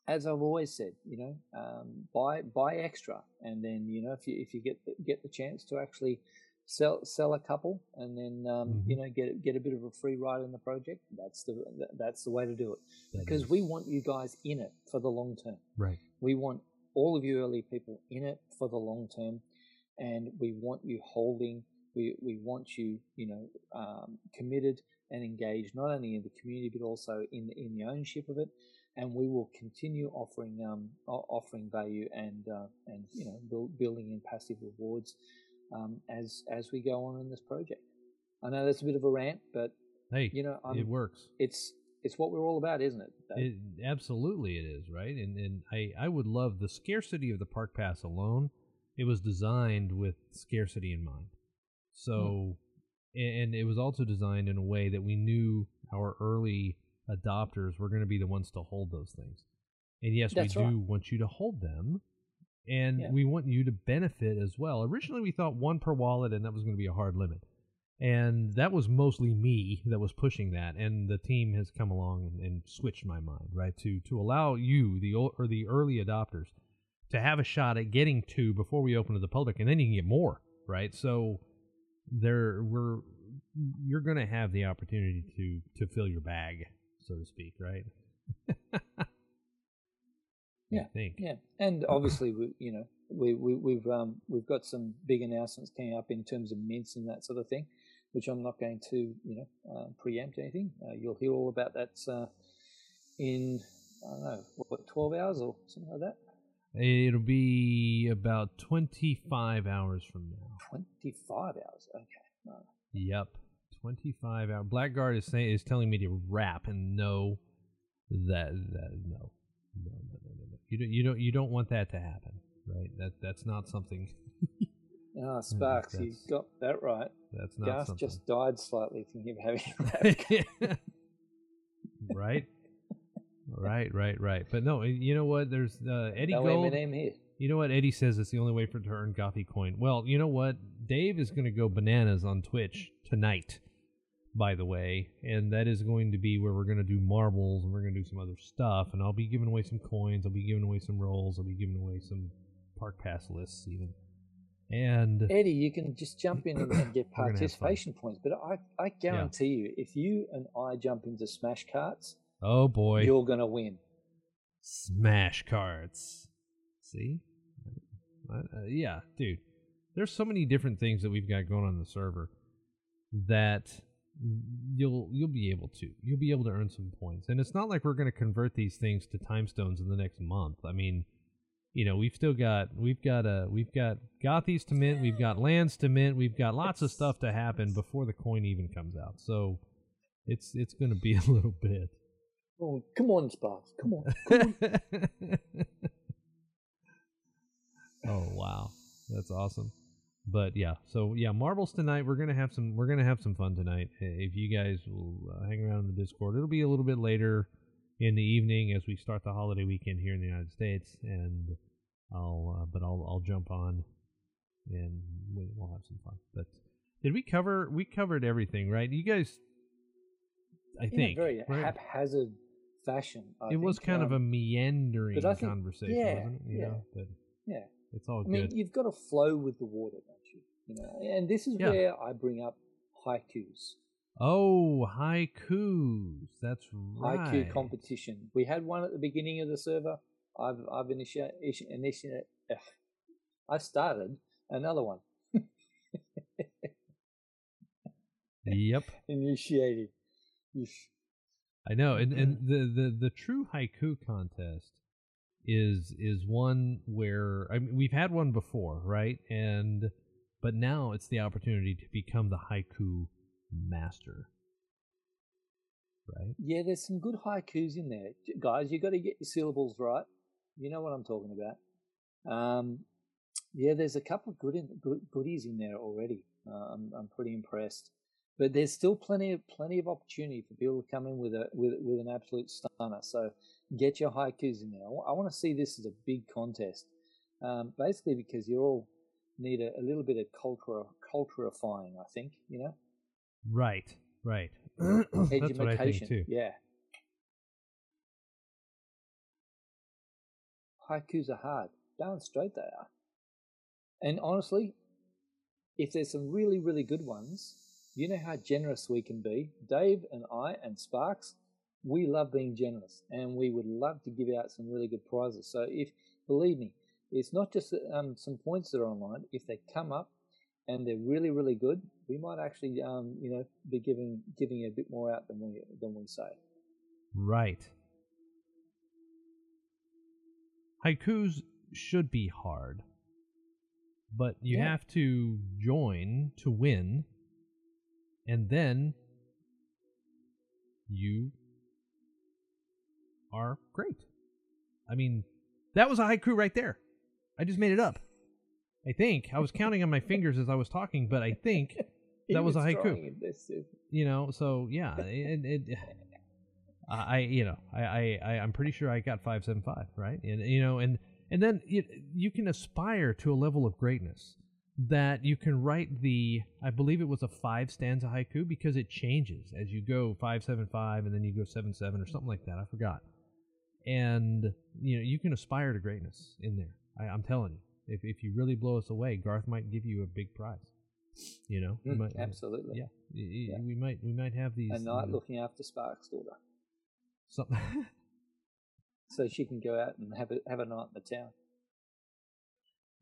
[0.07, 4.27] as I've always said, you know, um, buy buy extra, and then you know if
[4.27, 6.19] you if you get the, get the chance to actually
[6.65, 8.99] sell sell a couple, and then um, you Mhm.
[8.99, 11.01] know get get a bit of a free ride in the project.
[11.17, 11.55] That's the
[11.97, 12.79] that's the way to do it
[13.13, 15.57] That because is- we want you guys in it for the long term.
[15.77, 15.99] right.
[16.19, 16.61] We want
[16.95, 19.41] all of you early people in it for the long term,
[19.99, 21.63] and we want you holding.
[21.95, 24.81] We we want you, you know, um, committed
[25.11, 28.37] and engaged not only in the community but also in the, in the ownership of
[28.37, 28.49] it.
[28.95, 34.11] And we will continue offering um, offering value and uh, and you know build, building
[34.11, 35.15] in passive rewards
[35.73, 37.81] um, as as we go on in this project.
[38.43, 39.71] I know that's a bit of a rant, but
[40.11, 41.27] Hey, you know, I'm, it works.
[41.39, 41.73] it's
[42.03, 43.11] it's what we're all about, isn't it?
[43.35, 47.45] It, absolutely, it is right, and and I I would love the scarcity of the
[47.45, 48.51] park pass alone.
[48.97, 51.27] It was designed with scarcity in mind,
[51.93, 52.57] so
[53.15, 53.19] hmm.
[53.19, 56.77] and it was also designed in a way that we knew our early
[57.09, 59.43] adopters were going to be the ones to hold those things.
[60.01, 60.77] And yes, That's we do right.
[60.77, 62.01] want you to hold them,
[62.67, 63.11] and Yeah.
[63.11, 64.83] we want you to benefit as well.
[64.83, 67.43] Originally, we thought one per wallet, and that was going to be a hard limit.
[67.99, 72.25] And that was mostly me that was pushing that, and the team has come along
[72.25, 73.75] and, and switched my mind, right?
[73.77, 76.47] To to allow you, the or the early adopters,
[77.13, 79.79] to have a shot at getting two before we open to the public, and then
[79.79, 80.93] you can get more, right?
[80.93, 81.39] So
[82.11, 82.97] there, we're
[83.85, 86.65] you're going to have the opportunity to to fill your bag,
[87.01, 87.85] so to speak, right?
[90.73, 90.85] Yeah.
[91.19, 95.71] Yeah, and obviously, we, you know, we, we we've um we've got some big announcements
[95.75, 97.67] coming up in terms of mints and that sort of thing,
[98.13, 100.71] which I'm not going to you know uh, preempt anything.
[100.81, 102.25] Uh, you'll hear all about that uh,
[103.19, 103.61] in
[104.03, 106.17] I don't know what 12 hours or something like that.
[106.79, 110.57] It'll be about 25 hours from now.
[110.71, 111.87] 25 hours.
[111.93, 112.05] Okay.
[112.45, 112.53] No.
[112.93, 113.27] Yep,
[113.81, 114.65] 25 hours.
[114.69, 117.37] Blackguard is saying is telling me to rap and no,
[118.09, 119.17] that that no,
[119.83, 120.57] no, no, no, no, no.
[120.69, 122.33] You don't you don't you don't want that to happen,
[122.67, 122.89] right?
[122.97, 124.09] That that's not something.
[125.23, 127.07] Ah, Sparkes, you got that right.
[127.33, 128.07] That's not Garth something.
[128.07, 129.61] just died slightly thinking of having
[130.59, 130.79] a rap.
[132.15, 132.47] right,
[133.57, 134.45] right, right, right.
[134.51, 135.49] But no, you know what?
[135.49, 136.73] There's uh, Eddie no Gold.
[137.37, 139.75] You know what Eddie says it's the only way for to earn Gothy coin.
[139.77, 140.55] Well, you know what?
[140.85, 143.59] Dave is going to go bananas on Twitch tonight,
[144.35, 147.63] by the way, and that is going to be where we're going to do marbles
[147.63, 148.89] and we're going to do some other stuff.
[148.93, 150.25] And I'll be giving away some coins.
[150.25, 151.37] I'll be giving away some rolls.
[151.37, 152.29] I'll be giving away some
[152.79, 153.89] park pass lists even.
[154.71, 157.59] And Eddie, you can just jump in and, and get We're gonna have fun.
[157.59, 158.19] participation points.
[158.23, 163.01] But I, I guarantee you, if you and I jump into Smash Karts, oh boy,
[163.01, 163.77] you're going to win.
[164.61, 166.27] smash cards.
[166.81, 167.19] See,
[168.31, 169.39] Uh, uh, yeah, dude.
[169.95, 172.29] There's so many different things that we've got going on the server
[173.27, 173.67] that
[174.75, 177.69] you'll you'll be able to you'll be able to earn some points, and it's not
[177.69, 180.57] like we're going to convert these things to time stones in the next month.
[180.65, 181.05] I mean,
[181.73, 185.39] you know, we've still got we've got uh we've got Gothies to mint, we've got
[185.39, 188.95] lands to mint, we've got lots of stuff to happen before the coin even comes
[188.95, 189.15] out.
[189.17, 189.59] So
[190.27, 191.89] it's it's going to be a little bit.
[192.63, 193.73] Oh, come on, Sparkes.
[193.81, 194.03] Come on.
[194.29, 195.39] Come on.
[198.07, 198.69] oh wow,
[199.09, 199.71] that's awesome.
[200.25, 202.05] But yeah, so yeah, marbles tonight.
[202.05, 202.75] We're gonna have some.
[202.75, 203.89] We're gonna have some fun tonight.
[204.01, 206.85] Uh, If you guys will uh, hang around in the Discord, it'll be a little
[206.85, 207.49] bit later
[207.99, 211.49] in the evening as we start the holiday weekend here in the United States, and
[212.15, 212.57] I'll.
[212.61, 213.83] Uh, but I'll I'll jump on,
[214.71, 215.01] and
[215.35, 216.15] we- we'll have some fun.
[216.33, 216.45] But
[217.03, 217.69] did we cover?
[217.69, 218.89] We covered everything, right?
[218.89, 219.29] You guys,
[220.79, 221.65] I In think very right?
[221.65, 222.31] haphazard
[222.85, 223.23] fashion.
[223.41, 226.51] I it was think, kind of a um, meandering think- conversation, yeah, wasn't it?
[226.51, 226.73] You yeah.
[226.93, 227.07] but
[227.45, 227.63] Yeah.
[227.93, 228.29] it's all good.
[228.29, 230.41] I mean, you've got to flow with the water, don't you?
[230.67, 231.69] You know, and this is Yeah.
[231.69, 232.57] where I bring up
[233.05, 233.75] haikus.
[234.21, 236.27] Oh, haikus.
[236.41, 237.19] That's right.
[237.19, 238.29] haiku competition.
[238.33, 239.97] We had one at the beginning of the server.
[240.39, 242.25] I've I've initiated.
[243.49, 244.17] I started
[244.49, 244.99] another one.
[248.45, 249.89] Yep, Initiated.
[251.69, 251.95] I know.
[251.95, 254.71] And and the, the the true haiku contest
[255.45, 259.19] is is one where I mean we've had one before, right?
[259.29, 259.89] And
[260.41, 263.07] but now it's the opportunity to become the haiku
[263.51, 264.27] master.
[266.05, 266.35] Right?
[266.37, 268.71] Yeah, there's some good haikus in there, guys.
[268.71, 270.03] You got to get your syllables right.
[270.57, 272.31] You know what I'm talking about.
[272.31, 272.79] Um,
[273.53, 276.19] yeah, there's a couple of good, in, good goodies in there already.
[276.45, 277.89] Uh, I'm I'm pretty impressed.
[278.39, 281.47] But there's still plenty of plenty of opportunity for people to come in with a
[281.53, 282.99] with with an absolute stunner.
[283.01, 283.29] So
[283.77, 284.87] get your haikus in there.
[285.07, 286.87] I want to see this as a big contest,
[287.41, 288.87] um, basically because you all
[289.37, 291.99] need a, a little bit of culture culturifying.
[291.99, 292.73] I think you know
[293.49, 293.95] Right.
[294.23, 294.51] Right.
[294.77, 296.23] That's what I think too.
[296.27, 296.51] Yeah,
[300.89, 301.69] haikus are hard.
[301.99, 302.87] Darn straight they are.
[304.01, 304.73] And honestly,
[305.77, 307.55] if there's some really, really good ones,
[307.95, 309.49] you know how generous we can be.
[309.67, 311.35] Dave and I and Sparkes,
[311.83, 315.47] we love being generous and we would love to give out some really good prizes.
[315.47, 315.89] So if,
[316.27, 316.71] believe me,
[317.11, 319.23] it's not just um, some points that are online.
[319.31, 320.09] If they come up
[320.67, 324.69] and they're really, really good, we might actually, um, you know, be giving giving a
[324.69, 326.29] bit more out than we than we say.
[327.13, 327.69] Right.
[330.83, 331.41] Haikus
[331.71, 332.81] should be hard,
[334.15, 334.69] but you Yeah.
[334.69, 337.05] have to join to win,
[338.27, 338.93] and then
[340.89, 341.31] you
[343.31, 343.97] are great.
[344.89, 345.23] I mean,
[345.75, 346.77] that was a haiku right there.
[347.39, 347.99] I just made it up.
[348.87, 351.75] I think I was counting on my fingers as I was talking, but I think
[352.29, 352.81] That was a haiku.
[352.81, 354.29] trying his best to- you know.
[354.31, 355.77] So yeah, it, it,
[356.89, 359.87] I I- you know I, I I I'm pretty sure I got five seven five
[359.97, 360.97] right, and you know, and
[361.31, 361.83] and then you,
[362.15, 364.35] you can aspire to a level of greatness
[364.77, 368.89] that you can write the I believe it was a five stanza haiku because it
[368.89, 372.27] changes as you go five seven five and then you go seven seven or something
[372.27, 372.57] like that.
[372.57, 373.01] I forgot.
[373.85, 374.51] And
[374.81, 376.73] you know you can aspire to greatness in there.
[376.99, 377.59] I, I'm telling you,
[377.93, 380.57] if if you really blow us away, Garth might give you a big prize.
[381.47, 382.75] You know, Mm, might- absolutely.
[382.79, 383.59] yeah, Yeah.
[383.59, 384.71] we might we might have these.
[384.71, 386.37] A night uh, looking after Sparkes' daughter,
[387.29, 387.57] Something.
[389.09, 391.29] so she can go out and have a have a night in the town.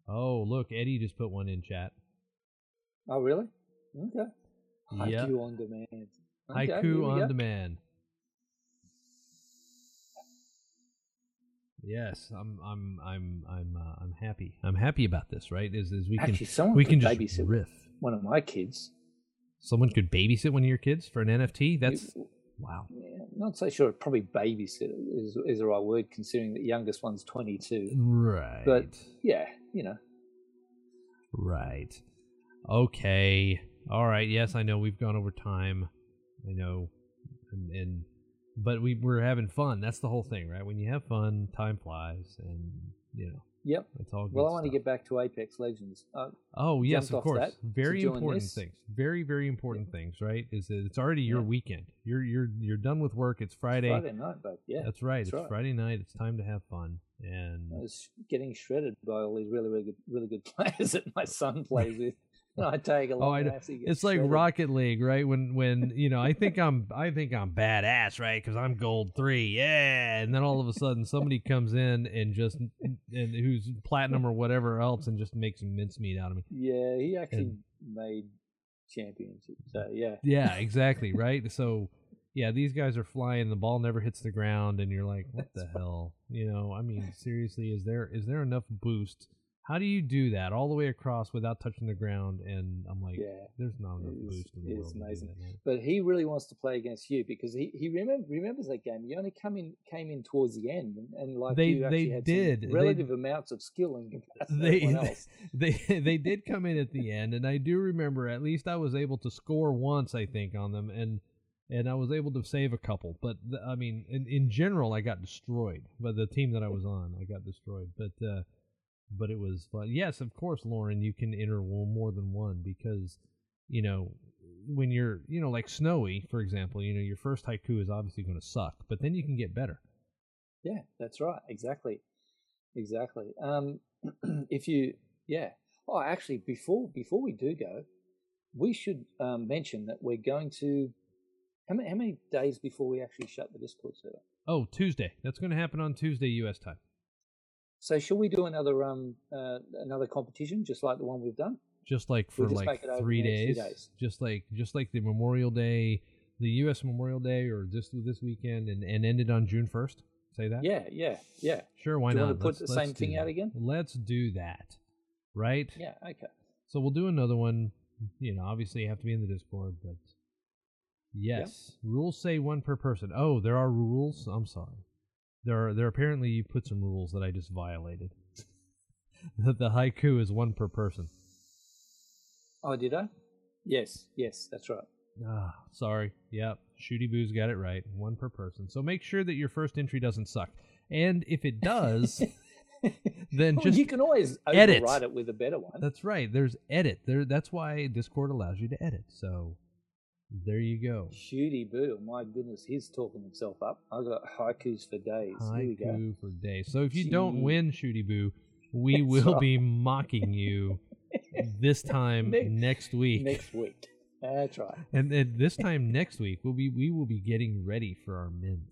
[0.08, 1.91] Oh, look, Eddie just put one in chat.
[3.10, 3.47] Oh, really?
[3.97, 4.30] Okay.
[4.93, 6.08] Haiku on demand.
[6.49, 7.28] Okay, Haiku on go.
[7.28, 7.78] demand.
[11.84, 14.54] Yes, I'm I'm I'm I'm uh, I'm happy.
[14.64, 15.74] I'm happy about this, right?
[15.74, 17.70] Is is we Actually, can someone we could can just babysit riff.
[17.99, 18.91] one of my kids.
[19.60, 21.80] Someone could babysit one of your kids for an NFT.
[21.80, 22.28] That's You-
[22.62, 22.86] wow.
[22.89, 23.91] yeah, not so sure.
[23.91, 27.91] Probably babysit is is the right word, considering the youngest one's twenty two.
[27.97, 28.64] Right.
[28.66, 29.97] But yeah, you know,
[31.34, 31.93] Right.
[32.70, 33.62] Okay.
[33.89, 34.28] All right.
[34.28, 35.89] Yes, I know we've gone over time.
[36.47, 36.89] I know,
[37.51, 38.03] and, and
[38.57, 39.82] but we we're having fun.
[39.82, 40.66] That's the whole thing, right?
[40.66, 42.72] When you have fun, time flies, and
[43.14, 43.86] you know yep.
[43.99, 44.34] it's all good.
[44.36, 46.05] Well, I want to get back to Apex Legends.
[46.14, 47.53] Uh, Oh yes, of course.
[47.64, 48.53] Very important this.
[48.53, 48.76] things.
[48.93, 50.22] Very very important things.
[50.22, 50.47] Right?
[50.51, 51.45] Is that it's already your Yeah.
[51.45, 51.86] weekend.
[52.03, 53.41] You're you're you're done with work.
[53.41, 53.89] It's Friday.
[53.89, 55.20] Friday night, but yeah, That's right.
[55.20, 55.47] that's it's right.
[55.47, 55.99] Friday night.
[56.01, 56.99] It's time to have fun.
[57.24, 61.03] And I was getting shredded by all these really, really good, really good players that
[61.16, 62.16] my son plays with.
[62.58, 63.30] And I take along.
[63.30, 63.56] Oh, I and know.
[63.56, 64.32] actually get it's like shredded.
[64.32, 65.28] Rocket League, right?
[65.28, 68.43] When when you know, I think I'm I think I'm badass, right?
[68.43, 70.20] Because I'm gold three, yeah.
[70.20, 74.32] And then all of a sudden, somebody comes in and just and who's platinum or
[74.32, 76.43] whatever else, and just makes mincemeat out of me.
[76.49, 78.26] Yeah, he actually made
[78.89, 79.56] championship.
[79.72, 81.49] So yeah, Yeah, exactly, right.
[81.52, 81.89] So
[82.34, 83.49] yeah, these guys are flying.
[83.49, 86.14] The ball never hits the ground, and you're like, what the That's hell?
[86.30, 89.28] You know, I mean, seriously, is there is there enough boost?
[89.64, 92.40] How do you do that all the way across without touching the ground?
[92.41, 93.27] And I'm like, yeah.
[93.60, 94.88] there's not enough boost in the world.
[94.88, 95.27] to do amazing.
[95.40, 95.56] that.
[95.64, 99.03] But he really wants to play against you because he he remember, remembers that game.
[99.06, 102.06] You only come in came in towards the end, and, and like They- you actually
[102.07, 102.61] they had did.
[102.64, 105.27] some They- relative amounts of skill in comparison to they everyone else.
[105.53, 108.77] they they did come in at the end, and I do remember at least I
[108.77, 111.19] was able to score once, I think, on them, and
[111.69, 113.18] and I was able to save a couple.
[113.22, 115.84] But the, I mean, in in general, I got destroyed.
[115.99, 117.91] But the team that I was on, I got destroyed.
[117.98, 118.41] But uh,
[119.18, 119.90] but it was fun.
[119.90, 123.20] Yes, of course, Lauren, you can enter more than one because
[123.68, 124.12] you know
[124.68, 128.24] when you're you know like snowy, for example, you know your first haiku is obviously
[128.24, 129.80] going to suck, but then you can get better.
[130.64, 131.42] Yeah, that's right.
[131.50, 132.02] Exactly,
[132.76, 133.34] exactly.
[133.42, 133.80] Um,
[134.50, 134.94] if you,
[135.28, 135.50] yeah.
[135.88, 137.84] Oh, actually, before before we do go,
[138.56, 140.92] we should um, mention that we're going to.
[141.68, 144.20] How many how many days before we actually shut the Discord server?
[144.48, 145.14] Oh, Tuesday.
[145.24, 146.58] That's going to happen on Tuesday, U.S.
[146.58, 146.78] time.
[147.84, 151.58] So, shall we do another um uh, another competition just like the one we've done?
[151.84, 153.90] just like We'll for just like three days, days.
[153.99, 156.02] just like just like the Memorial Day,
[156.40, 156.84] the U.S.
[156.84, 160.03] Memorial Day, or this this weekend, and, and ended on June first.
[160.38, 160.64] Say that.
[160.64, 161.99] Yeah, yeah, yeah, Sure.
[161.99, 162.28] Why Do you not?
[162.28, 163.52] wanna put Let's- the let's same thing out again?
[163.56, 164.78] Let's do that.
[165.34, 165.70] Right.
[165.76, 165.95] yeah.
[166.03, 166.28] Okay.
[166.68, 167.72] So we'll do another one.
[168.20, 169.95] You know, obviously you have to be in the Discord, but
[171.14, 173.12] yes, rules say one per person.
[173.16, 174.28] Oh, there are rules.
[174.32, 174.86] I'm sorry.
[175.43, 178.11] There are there apparently you put some rules that I just violated.
[179.38, 181.07] the the haiku is one per person.
[182.63, 183.09] Oh, did I?
[183.65, 184.84] Yes, yes, that's right.
[185.27, 186.11] Ah, sorry.
[186.31, 186.59] Yep.
[186.80, 187.84] Shooty Boo's got it right.
[187.95, 188.69] One per person.
[188.69, 190.49] So make sure that your first entry doesn't suck.
[190.89, 192.23] And if it does,
[193.31, 194.77] then Well, just you can always edit.
[194.84, 195.73] override it with a better one.
[195.80, 196.31] that's right.
[196.31, 197.01] There's edit.
[197.05, 199.03] There that's why Discord allows you to edit.
[199.09, 199.55] So
[200.45, 201.10] There you go.
[201.14, 201.99] Shooty boo!
[202.03, 203.82] My goodness, he's talking himself up.
[203.91, 205.36] I got haikus for days.
[205.40, 205.86] Here we go.
[205.86, 206.72] Haiku for days.
[206.72, 208.32] So if you don't win, Shooty Boo,
[208.72, 209.41] we That's will right.
[209.41, 210.80] be mocking you
[211.60, 213.24] this time Ne- next week.
[213.24, 213.88] Next week.
[214.22, 214.74] That's right.
[214.94, 218.30] And, and this time next week, we'll be we will be getting ready for our
[218.30, 218.72] mint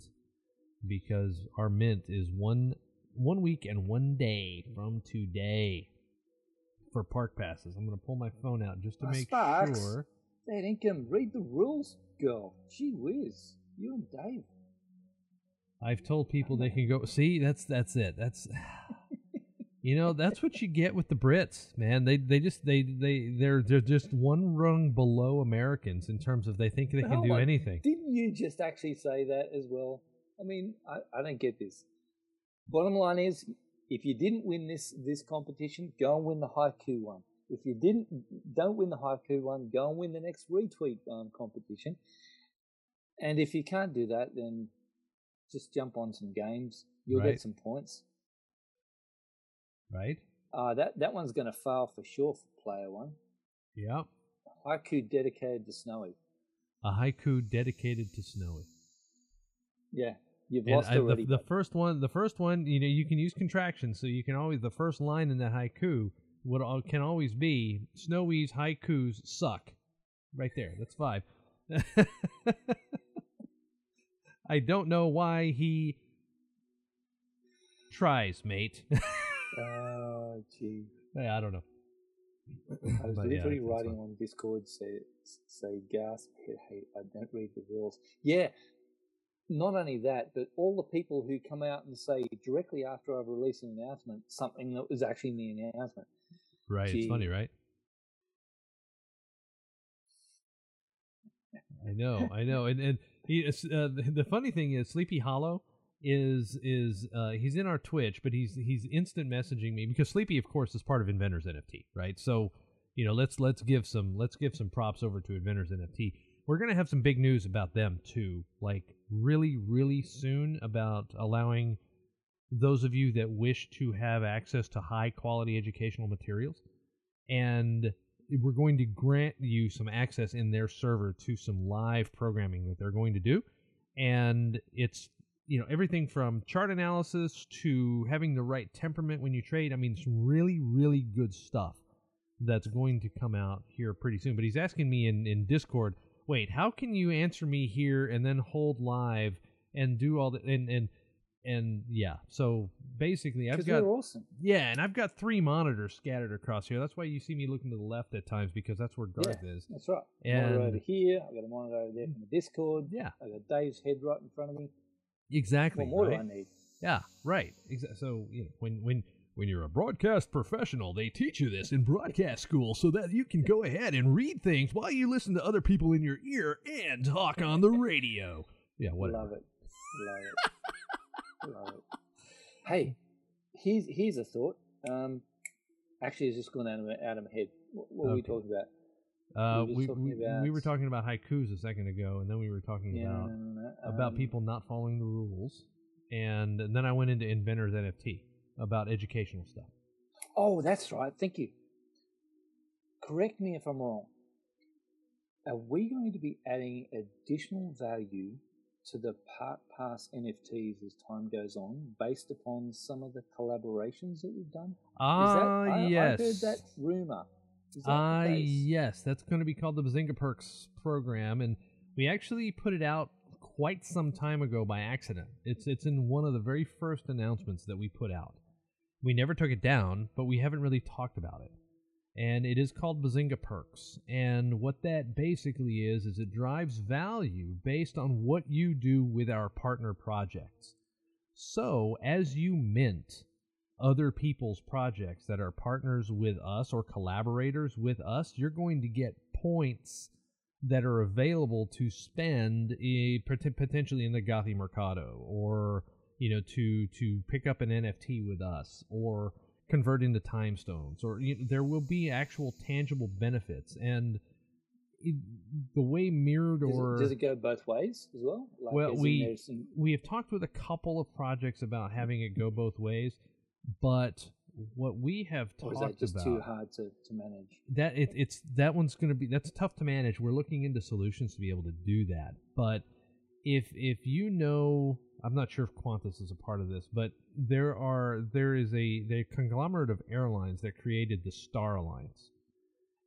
[0.88, 2.74] because our mint is one
[3.16, 5.90] one week and one day from today
[6.94, 7.76] for park passes.
[7.76, 9.78] I'm gonna pull my phone out just to Uh, make Sparkes.
[9.80, 10.06] sure.
[10.50, 12.56] Dad Income, read the rules, girl.
[12.72, 13.54] Gee whiz.
[13.78, 14.44] You and Dave.
[15.82, 17.06] I've told people they can go.
[17.06, 18.16] See, that's that's it.
[18.18, 18.48] That's
[19.84, 22.04] you know that's what you get with the Brits, man.
[22.04, 26.58] They they just they they they're they're just one rung below Americans in terms of
[26.58, 27.82] they think they can Hold do anything.
[27.84, 30.02] Didn't you just actually say that as well?
[30.40, 31.86] I mean, I, I don't get this.
[32.70, 33.46] Bottom line is,
[33.90, 37.22] if you didn't win this this competition, go and win the haiku one.
[37.50, 38.08] If you didn't,
[38.54, 41.96] don't win the haiku one, go and win the next retweet um, competition.
[43.20, 44.68] And if you can't do that, then
[45.52, 46.86] just jump on some games.
[47.06, 47.32] You'll Right.
[47.32, 48.04] get some points.
[49.92, 50.20] Right?
[50.54, 53.12] Uh, that that one's going to fail for sure for player one.
[53.76, 54.06] Yep.
[54.66, 56.16] Haiku dedicated to Snowy.
[56.84, 58.66] A haiku dedicated to Snowy.
[59.92, 60.14] Yeah,
[60.50, 61.26] you've And lost I- the, already.
[61.26, 61.48] the bud.
[61.48, 64.62] first one, the first one, you know, you can use contractions, so you can always
[64.62, 66.12] the first line in that haiku
[66.58, 69.72] al- can always be Snowy's haikus suck.
[70.36, 71.24] Right there, that's five.
[74.50, 75.98] I don't know why he
[77.92, 78.84] tries, mate.
[79.58, 80.86] Oh, gee.
[81.16, 81.64] Yeah, I don't know.
[82.72, 85.00] I was But yeah, literally that's writing on Discord say
[85.48, 88.00] say gasp hit hate I don't read the rules.
[88.24, 88.50] Yeah.
[89.50, 93.28] Not only that, but all the people who come out and say directly after I've
[93.28, 96.08] released an announcement something that was actually in the announcement.
[96.70, 97.50] Right, it's funny, right?
[101.88, 103.52] I know, I know, and and he, uh,
[103.88, 105.64] the, the funny thing is, Sleepy Hollow
[106.02, 110.38] is is uh, he's in our Twitch, but he's he's instant messaging me because Sleepy,
[110.38, 112.20] of course, is part of Inventors NFT, right?
[112.20, 112.52] So
[112.96, 116.14] you know, let's let's give some let's give some props over to Inventors NFT.
[116.48, 121.78] We're gonna have some big news about them too, like really really soon about allowing
[122.52, 126.62] those of you that wish to have access to high quality educational materials
[127.30, 127.94] and
[128.38, 132.78] we're going to grant you some access in their server to some live programming that
[132.78, 133.42] they're going to do.
[133.98, 135.10] And it's
[135.48, 139.74] you know everything from chart analysis to having the right temperament when you trade.
[139.74, 141.76] I mean some really really good stuff
[142.42, 144.36] that's going to come out here pretty soon.
[144.36, 145.96] But he's asking me in in discord
[146.28, 149.34] wait how can you answer me here and then hold live
[149.74, 150.90] and do all the and and
[151.46, 154.26] and yeah so basically i've got awesome.
[154.42, 156.80] yeah, and I've got three monitors scattered across here.
[156.80, 159.44] That's why you see me looking to the left at times because that's where Garth
[159.44, 159.66] is.
[159.70, 160.04] That's right.
[160.26, 161.22] monitor over here.
[161.30, 162.88] I got a monitor over there from the Discord.
[162.92, 164.70] Yeah, I got Dave's head right in front of me.
[165.32, 165.86] exactly.
[165.86, 166.28] What more right?
[166.28, 166.48] do I need?
[166.82, 167.54] Yeah, right.
[167.96, 169.04] So you know when when
[169.36, 173.24] when you're a broadcast professional, they teach you this in broadcast school so that you
[173.24, 176.60] can go ahead and read things while you listen to other people in your ear
[176.66, 178.46] and talk on the radio.
[178.78, 179.20] Yeah, whatever.
[179.20, 179.46] Love it.
[180.06, 180.52] Love it.
[182.66, 182.96] Hey,
[183.54, 184.58] here's here's a thought.
[184.90, 185.22] Um,
[186.04, 187.48] actually, it's just gone out of my, out of my head.
[187.72, 188.68] What, what were we talking about?
[189.36, 192.30] Uh, we were we, talking we, we were talking about haikus a second ago, and
[192.30, 193.72] then we were talking Yeah, about no.
[193.86, 195.66] about Um, people not following the rules,
[196.12, 198.22] and then I went into Inventors NFT
[198.58, 199.70] about educational stuff.
[200.36, 201.14] Oh, that's right.
[201.20, 201.50] Thank you.
[203.02, 204.06] Correct me if I'm wrong.
[205.48, 208.34] Are we going to be adding additional value
[208.92, 214.22] to the park Pass NFTs as time goes on, based upon some of the collaborations
[214.22, 214.76] that we've done?
[215.00, 216.20] Ah, I, yes.
[216.20, 217.24] I heard that rumor.
[217.76, 221.56] Is that Ah, yes, that's going to be called the Bazinga Perks program, and
[221.96, 225.28] we actually put it out quite some time ago by accident.
[225.46, 228.34] It's it's in one of the very first announcements that we put out.
[229.04, 231.52] We never took it down, but we haven't really talked about it.
[232.20, 233.98] And it is called Bazinga Perks.
[234.10, 239.30] And what that basically is is it drives value based on what you do with
[239.30, 240.76] our partner projects.
[241.34, 243.24] So, as you mint
[243.80, 248.90] other people's projects that are partners with us or collaborators with us, you're going to
[248.90, 250.10] get points
[250.64, 252.76] that are available to spend
[253.26, 255.86] pot- potentially in the Gothi Mercado or
[256.18, 259.32] you know to to pick up an NFT with us or
[259.70, 264.20] convert into time stones or you know, there will be actual tangible benefits and
[265.02, 265.16] it,
[265.76, 268.48] the way mirrored Does, or it, does it go both ways as well?
[268.62, 272.38] Like, Well, we- some- we have talked with a couple of projects about having it
[272.38, 273.18] go both ways,
[273.82, 274.30] but
[274.76, 277.60] what we have or is talked that just about too hard to, to manage?
[277.70, 280.20] that it, it's that one's going to be that's tough to manage.
[280.20, 282.34] We're looking into solutions to be able to do that.
[282.58, 282.84] But
[283.46, 287.12] if if you know, I'm not sure if Qantas is a part of this, but
[287.38, 292.32] there are there is a the conglomerate of airlines that created the Star Alliance,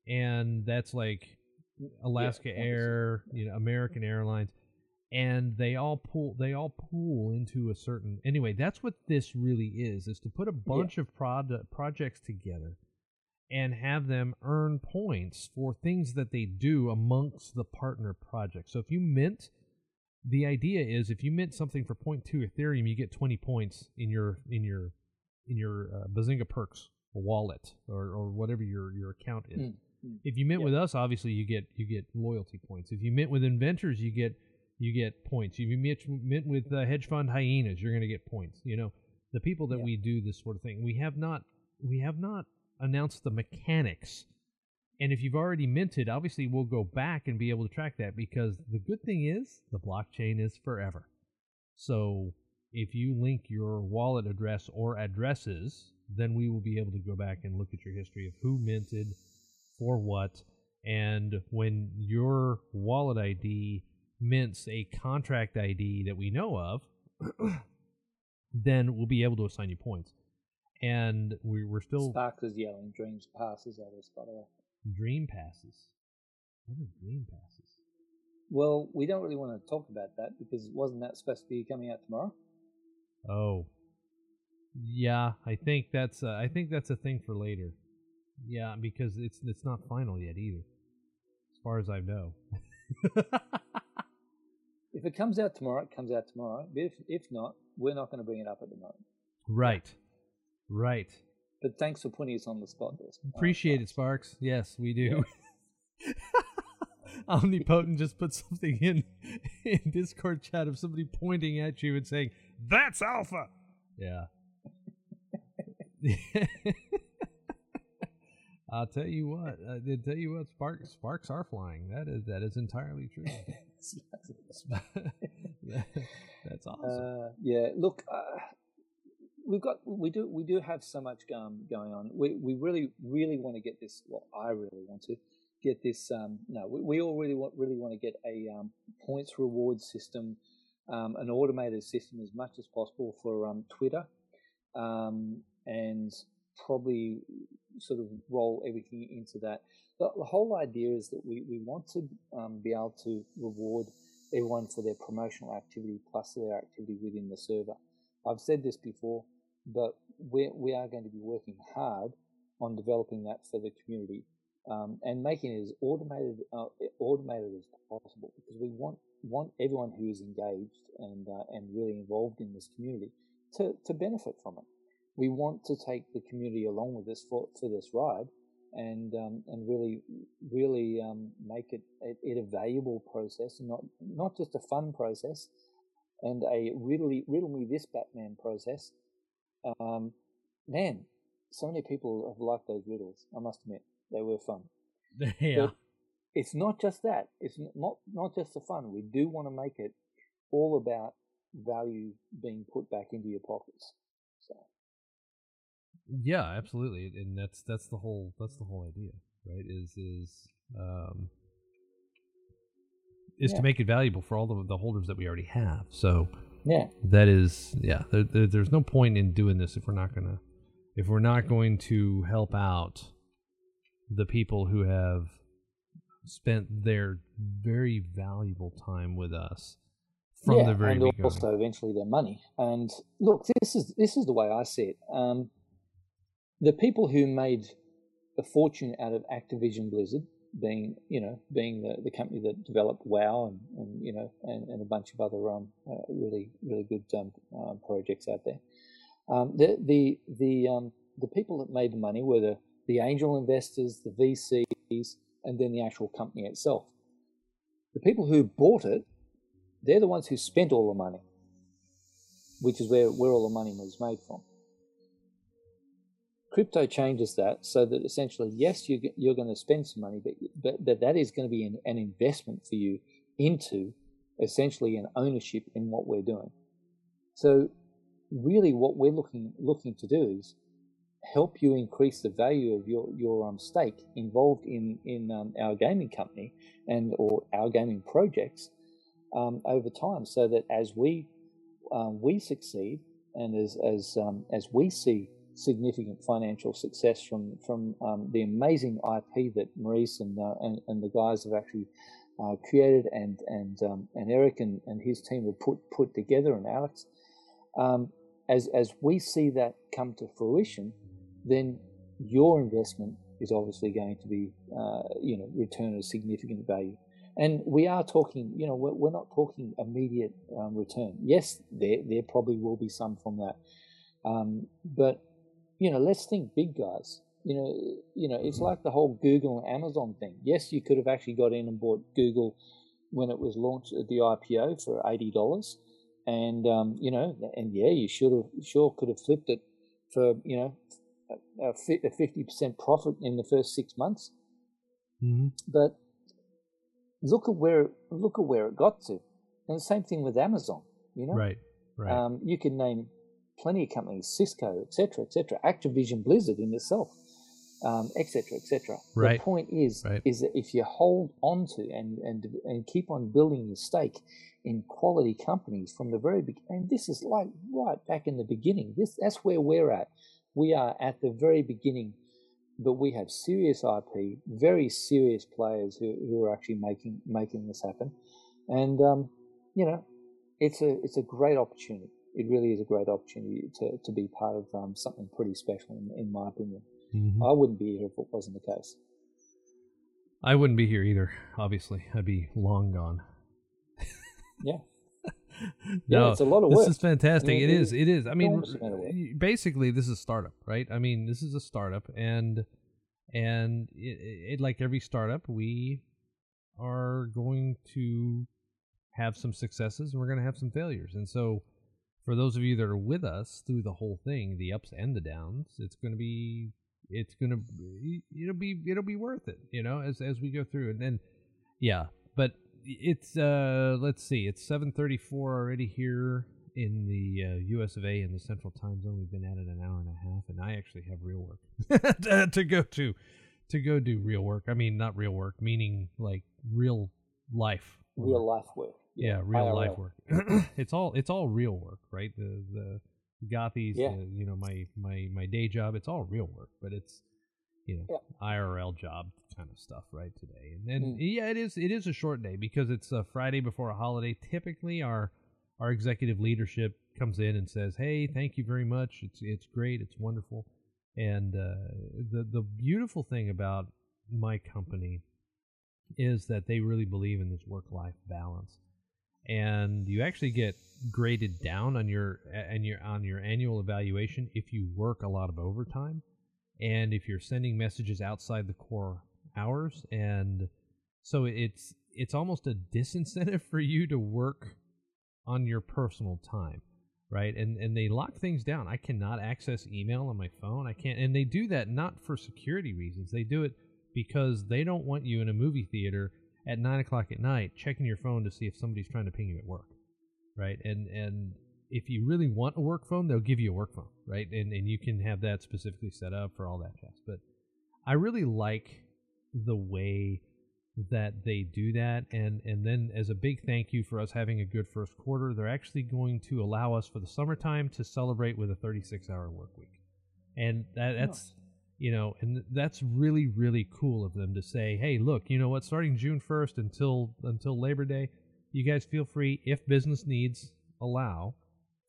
[0.06, 1.36] and that's like
[2.02, 4.50] Alaska Qantas, Air, you know, American Airlines,
[5.10, 8.52] and they all pull they all pool into a certain anyway.
[8.52, 12.76] That's what this really is: is to put a bunch of prod, projects together
[13.52, 18.72] and have them earn points for things that they do amongst the partner projects.
[18.72, 19.50] So if you mint,
[20.28, 24.08] the idea is if you mint something for 0.2 Ethereum, you get 20 points in
[24.10, 24.92] your in your
[25.48, 29.58] in your uh, Bazinga Perks wallet or, or whatever your your account is.
[29.60, 29.74] Mm,
[30.06, 30.16] mm.
[30.24, 30.66] If you mint Yeah.
[30.66, 32.92] with us, obviously you get you get loyalty points.
[32.92, 34.34] If you mint with inventors, you get
[34.78, 35.58] you get points.
[35.58, 38.60] If you mint, mint with uh, hedge fund hyenas, you're going to get points.
[38.64, 38.92] You know,
[39.32, 39.84] the people that Yeah.
[39.84, 41.42] we do this sort of thing, we have not
[41.82, 42.46] we have not
[42.80, 44.24] announced the mechanics.
[45.02, 48.14] And if you've already minted, obviously we'll go back and be able to track that
[48.14, 51.08] because the good thing is the blockchain is forever.
[51.74, 52.32] So
[52.72, 57.16] if you link your wallet address or addresses, then we will be able to go
[57.16, 59.16] back and look at your history of who minted
[59.76, 60.40] for what.
[60.84, 63.82] And when your wallet ID
[64.20, 66.82] mints a contract ID that we know of,
[68.54, 70.12] then we'll be able to assign you points.
[70.80, 74.44] And we, we're still Sparkes is yelling dreams passes at us, by the way.
[74.90, 75.88] Dream passes.
[76.66, 77.78] What are dream passes?
[78.50, 81.64] Well, we don't really want to talk about that because wasn't that supposed to be
[81.64, 82.32] coming out tomorrow?
[83.28, 83.66] Oh,
[84.74, 85.32] yeah.
[85.46, 87.70] I think that's uh, I think that's a thing for later.
[88.46, 90.64] Yeah, because it's it's not final yet either,
[91.52, 92.32] as far as I know.
[94.94, 96.66] If it comes out tomorrow, it comes out tomorrow.
[96.72, 99.04] But if if not, we're not going to bring it up at the moment.
[99.48, 99.90] right,
[100.68, 101.08] right.
[101.62, 104.30] But thanks for putting us on the spot uh, Appreciate it, Sparkes.
[104.30, 104.36] Sparkes.
[104.40, 105.24] Yes, we do.
[107.28, 109.04] Omnipotent just put something in
[109.64, 112.30] in Discord chat of somebody pointing at you and saying,
[112.68, 113.46] "That's alpha."
[113.96, 114.24] Yeah.
[118.72, 119.58] I'll tell you what.
[119.70, 120.48] I did tell you what.
[120.48, 121.88] Sparks sparks are flying.
[121.90, 123.24] That is that is entirely true.
[126.44, 126.84] That's awesome.
[126.84, 128.38] Uh, yeah, look, uh,
[129.46, 132.10] we've got we do we do have so much um, going on.
[132.12, 134.02] We we really really want to get this.
[134.06, 135.16] Well, I really want to
[135.62, 136.10] get this.
[136.10, 138.70] Um, no, we, we all really want really want to get a um,
[139.04, 140.36] points reward system,
[140.88, 144.04] um, an automated system as much as possible for um, Twitter,
[144.74, 146.12] um, and
[146.64, 147.20] probably
[147.78, 149.62] sort of roll everything into that.
[149.98, 152.08] The, the whole idea is that we, we want to
[152.62, 153.86] be able to reward
[154.34, 157.74] everyone for their promotional activity plus their activity within the server.
[158.26, 159.24] I've said this before,
[159.66, 162.12] but we we are going to be working hard
[162.60, 164.24] on developing that for the community
[164.70, 166.66] um, and making it as automated uh,
[167.00, 171.92] automated as possible because we want want everyone who is engaged and uh, and really
[171.92, 173.10] involved in this community
[173.56, 174.64] to, to benefit from it.
[175.16, 178.28] We want to take the community along with us for, for this ride
[178.72, 180.00] and um, and really
[180.50, 184.92] really um, make it, it it a valuable process and not not just a fun
[184.92, 185.48] process
[186.22, 188.92] and a riddle riddle me this Batman process.
[189.80, 190.12] Um,
[190.68, 191.04] man,
[191.50, 193.26] so many people have liked those riddles.
[193.36, 194.62] I must admit they were fun.
[195.40, 195.66] yeah.
[195.66, 195.74] But
[196.34, 197.28] it's not just that.
[197.40, 198.92] It's not not just the fun.
[198.92, 199.92] We do want to make it
[200.50, 201.14] all about
[201.54, 202.12] value
[202.42, 203.92] being put back into your pockets.
[204.46, 204.56] So
[206.08, 209.12] Yeah, absolutely, and that's that's the whole that's the whole idea,
[209.44, 209.64] right?
[209.66, 211.28] Is is um
[213.42, 213.58] is Yeah.
[213.58, 215.84] to make it valuable for all the the holders that we already have.
[215.90, 216.28] So
[216.64, 218.04] yeah, that is yeah.
[218.10, 220.38] There, there, there's no point in doing this if we're not gonna
[220.96, 223.04] if we're not going to help out
[224.10, 225.26] the people who have
[226.26, 229.76] spent their very valuable time with us
[230.44, 231.24] from yeah, the very and beginning.
[231.24, 232.38] also eventually their money.
[232.58, 232.90] And
[233.20, 234.98] look, this is this is the way I see it.
[235.12, 235.50] Um,
[236.60, 237.66] the people who made
[238.38, 240.22] a fortune out of Activision Blizzard,
[240.60, 244.68] being you know being the, the company that developed WoW and, and you know and,
[244.68, 248.58] and a bunch of other um, uh, really really good um, uh, projects out there.
[249.28, 253.38] Um, the the the um, the people that made the money were the the angel
[253.38, 256.84] investors, the VCs, and then the actual company itself.
[257.94, 259.04] The people who bought it
[259.82, 261.18] they're the ones who spent all the money,
[262.60, 264.42] which is where, where all the money was made from.
[266.52, 270.34] Crypto changes that so that essentially, yes, you, you're going to spend some money, but,
[270.62, 272.98] but, but that is going to be an, an investment for you
[273.38, 273.94] into
[274.38, 276.50] essentially an ownership in what we're doing.
[277.34, 277.70] So,
[278.30, 280.54] really, what we're looking looking to do is
[281.32, 285.74] help you increase the value of your your um, stake involved in in um, our
[285.74, 286.52] gaming company
[286.86, 288.68] and or our gaming projects
[289.34, 291.26] um, over time, so that as we
[291.90, 293.00] um, we succeed
[293.34, 298.98] and as as um, as we see significant financial success from from um, the amazing
[299.16, 301.86] IP that Maurice and, uh, and, and the guys have actually
[302.42, 303.78] uh, created and and
[304.14, 307.06] and Eric and, and his team have put put together and Alex.
[308.48, 310.92] as as we see that come to fruition,
[311.44, 311.78] then
[312.18, 316.96] your investment is obviously going to be, uh, you know, return a significant value.
[317.36, 321.16] And we are talking, you know, we're, we're not talking immediate um, return.
[321.22, 323.56] Yes, there there probably will be some from that,
[324.24, 325.22] um, but
[325.82, 327.22] you know, let's think big guys.
[327.44, 327.74] You know,
[328.14, 330.36] you know, it's like the whole Google and Amazon thing.
[330.44, 332.56] Yes, you could have actually got in and bought Google
[333.10, 335.78] when it was launched at the IPO for eighty dollars,
[336.24, 339.60] and um, you know, and yeah, you should have sure could have flipped it
[340.14, 340.76] for you know
[341.60, 344.30] a fifty percent profit in the first six months.
[345.20, 345.48] Mm-hmm.
[345.66, 345.96] But
[347.22, 349.18] look at where look at where it got to,
[349.66, 350.82] and the same thing with Amazon.
[351.16, 351.58] You know, right,
[351.96, 352.12] right.
[352.12, 353.06] Um, you can name
[353.58, 357.10] plenty of companies, Cisco, etc., etc., Activision, Blizzard in itself,
[358.16, 358.96] etc., um, etc.
[358.96, 359.38] Et right.
[359.38, 360.22] The point is, right.
[360.24, 364.18] is that if you hold on to and and and keep on building your stake
[364.64, 368.44] in quality companies from the very beginning, and this is like right back in the
[368.44, 368.94] beginning.
[368.96, 370.08] This that's where we're at
[370.54, 372.14] we are at the very beginning,
[372.78, 377.82] but we have serious IP, very serious players who, who are actually making making this
[377.82, 378.12] happen,
[378.68, 379.30] and um,
[379.74, 380.04] you know,
[380.60, 382.10] it's a it's a great opportunity.
[382.34, 385.96] It really is a great opportunity to, to be part of um, something pretty special,
[385.96, 386.82] in, in my opinion.
[387.14, 387.42] Mm-hmm.
[387.42, 388.96] I wouldn't be here if it wasn't the case.
[390.42, 391.30] I wouldn't be here either.
[391.58, 393.22] Obviously, I'd be long gone.
[394.64, 394.78] yeah.
[396.08, 396.86] no, yeah, it's a lot of work.
[396.86, 397.50] This is fantastic.
[397.50, 397.92] I mean, it is.
[397.92, 398.26] It is.
[398.26, 400.88] I mean, basically, this is a startup, right?
[400.90, 402.64] I mean, this is a startup, and
[403.32, 406.00] and it, it, like every startup, we
[406.78, 408.46] are going to
[409.12, 411.14] have some successes and we're going to have some failures.
[411.14, 411.62] And so,
[412.24, 415.16] for those of you that are with us through the whole thing, the ups and
[415.16, 416.70] the downs, it's going to be
[417.10, 420.64] it's going to it'll be it'll be worth it, you know, as as we go
[420.64, 420.90] through.
[420.90, 421.20] And then,
[421.80, 422.52] yeah, but
[422.84, 428.32] it's uh let's see it's 7.34 already here in the uh, us of a in
[428.32, 429.18] the central time zone.
[429.18, 432.52] We've been at it an hour and a half and i actually have real work
[432.52, 433.14] to go to
[433.68, 434.64] to go do real work.
[434.68, 437.10] I mean not real work meaning like real
[437.52, 440.14] life real life work yeah, real life work
[440.76, 443.00] it's all it's all real work right the the
[443.54, 444.08] gothies yeah.
[444.08, 447.22] the, you know my my my day job it's all real work but it's
[447.86, 448.48] you know yeah.
[448.48, 450.74] irl job kind of stuff right today.
[450.74, 451.16] And then mm.
[451.18, 454.36] yeah, it is it is a short day because it's a Friday before a holiday.
[454.50, 455.30] Typically, our
[455.80, 459.20] our executive leadership comes in and says, "Hey, thank you very much.
[459.22, 460.00] It's it's great.
[460.00, 460.66] It's wonderful."
[461.16, 461.74] And uh,
[462.30, 463.86] the the beautiful thing about
[464.30, 465.20] my company
[466.18, 468.78] is that they really believe in this work life balance,
[469.48, 470.76] and you actually get
[471.10, 475.48] graded down on your and your on your annual evaluation if you work a lot
[475.48, 476.22] of overtime
[476.80, 479.22] and if you're sending messages outside the core
[479.56, 480.04] hours.
[480.12, 480.68] And
[481.22, 484.76] so it's it's almost a disincentive for you to work
[485.46, 486.82] on your personal time
[487.32, 487.56] right?
[487.56, 488.86] And and they lock things down.
[488.86, 490.86] I cannot access email on my phone.
[490.86, 493.30] I can't and they do that not for security reasons.
[493.32, 493.72] They do it
[494.14, 496.30] because they don't want you in a movie theater
[496.66, 499.48] at nine o'clock at night checking your phone to see if somebody's trying to ping
[499.48, 499.86] you at work
[500.56, 500.78] right?
[500.84, 501.52] And and
[501.90, 504.46] if you really want a work phone they'll give you a work phone right?
[504.50, 507.20] And and you can have that specifically set up for all that jazz.
[507.26, 507.38] But
[508.06, 509.02] i really like
[509.54, 510.40] the way
[511.10, 512.24] that they do that.
[512.32, 515.54] And and then as a big thank you for us having a good first quarter
[515.54, 519.50] they're actually going to allow us for the summertime to celebrate with a 36 hour
[519.50, 520.00] work week.
[520.56, 521.54] And that, that's
[522.02, 525.68] you know and that's really really cool of them to say hey look you know
[525.68, 528.28] what starting june 1st until until labor day
[528.72, 531.54] you guys feel free if business needs allow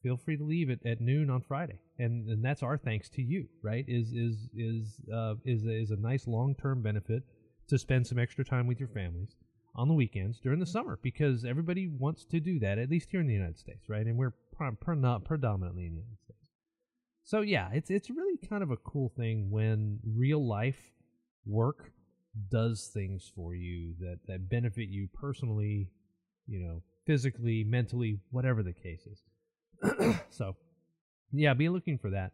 [0.01, 3.21] feel free to leave it at noon on friday and and that's our thanks to
[3.21, 7.21] you right is is is uh is is a nice long-term benefit
[7.67, 9.35] to spend some extra time with your families
[9.75, 13.21] on the weekends during the summer because everybody wants to do that, at least here
[13.21, 14.05] in the United States, right?
[14.05, 16.22] And we're pre- not predominantly in the United.
[17.23, 20.91] So yeah, it's it's really kind of a cool thing when real life
[21.45, 21.91] work
[22.49, 25.89] does things for you that that benefit you personally,
[26.47, 30.15] you know, physically, mentally, whatever the case is.
[30.29, 30.55] so,
[31.31, 32.33] yeah, be looking for that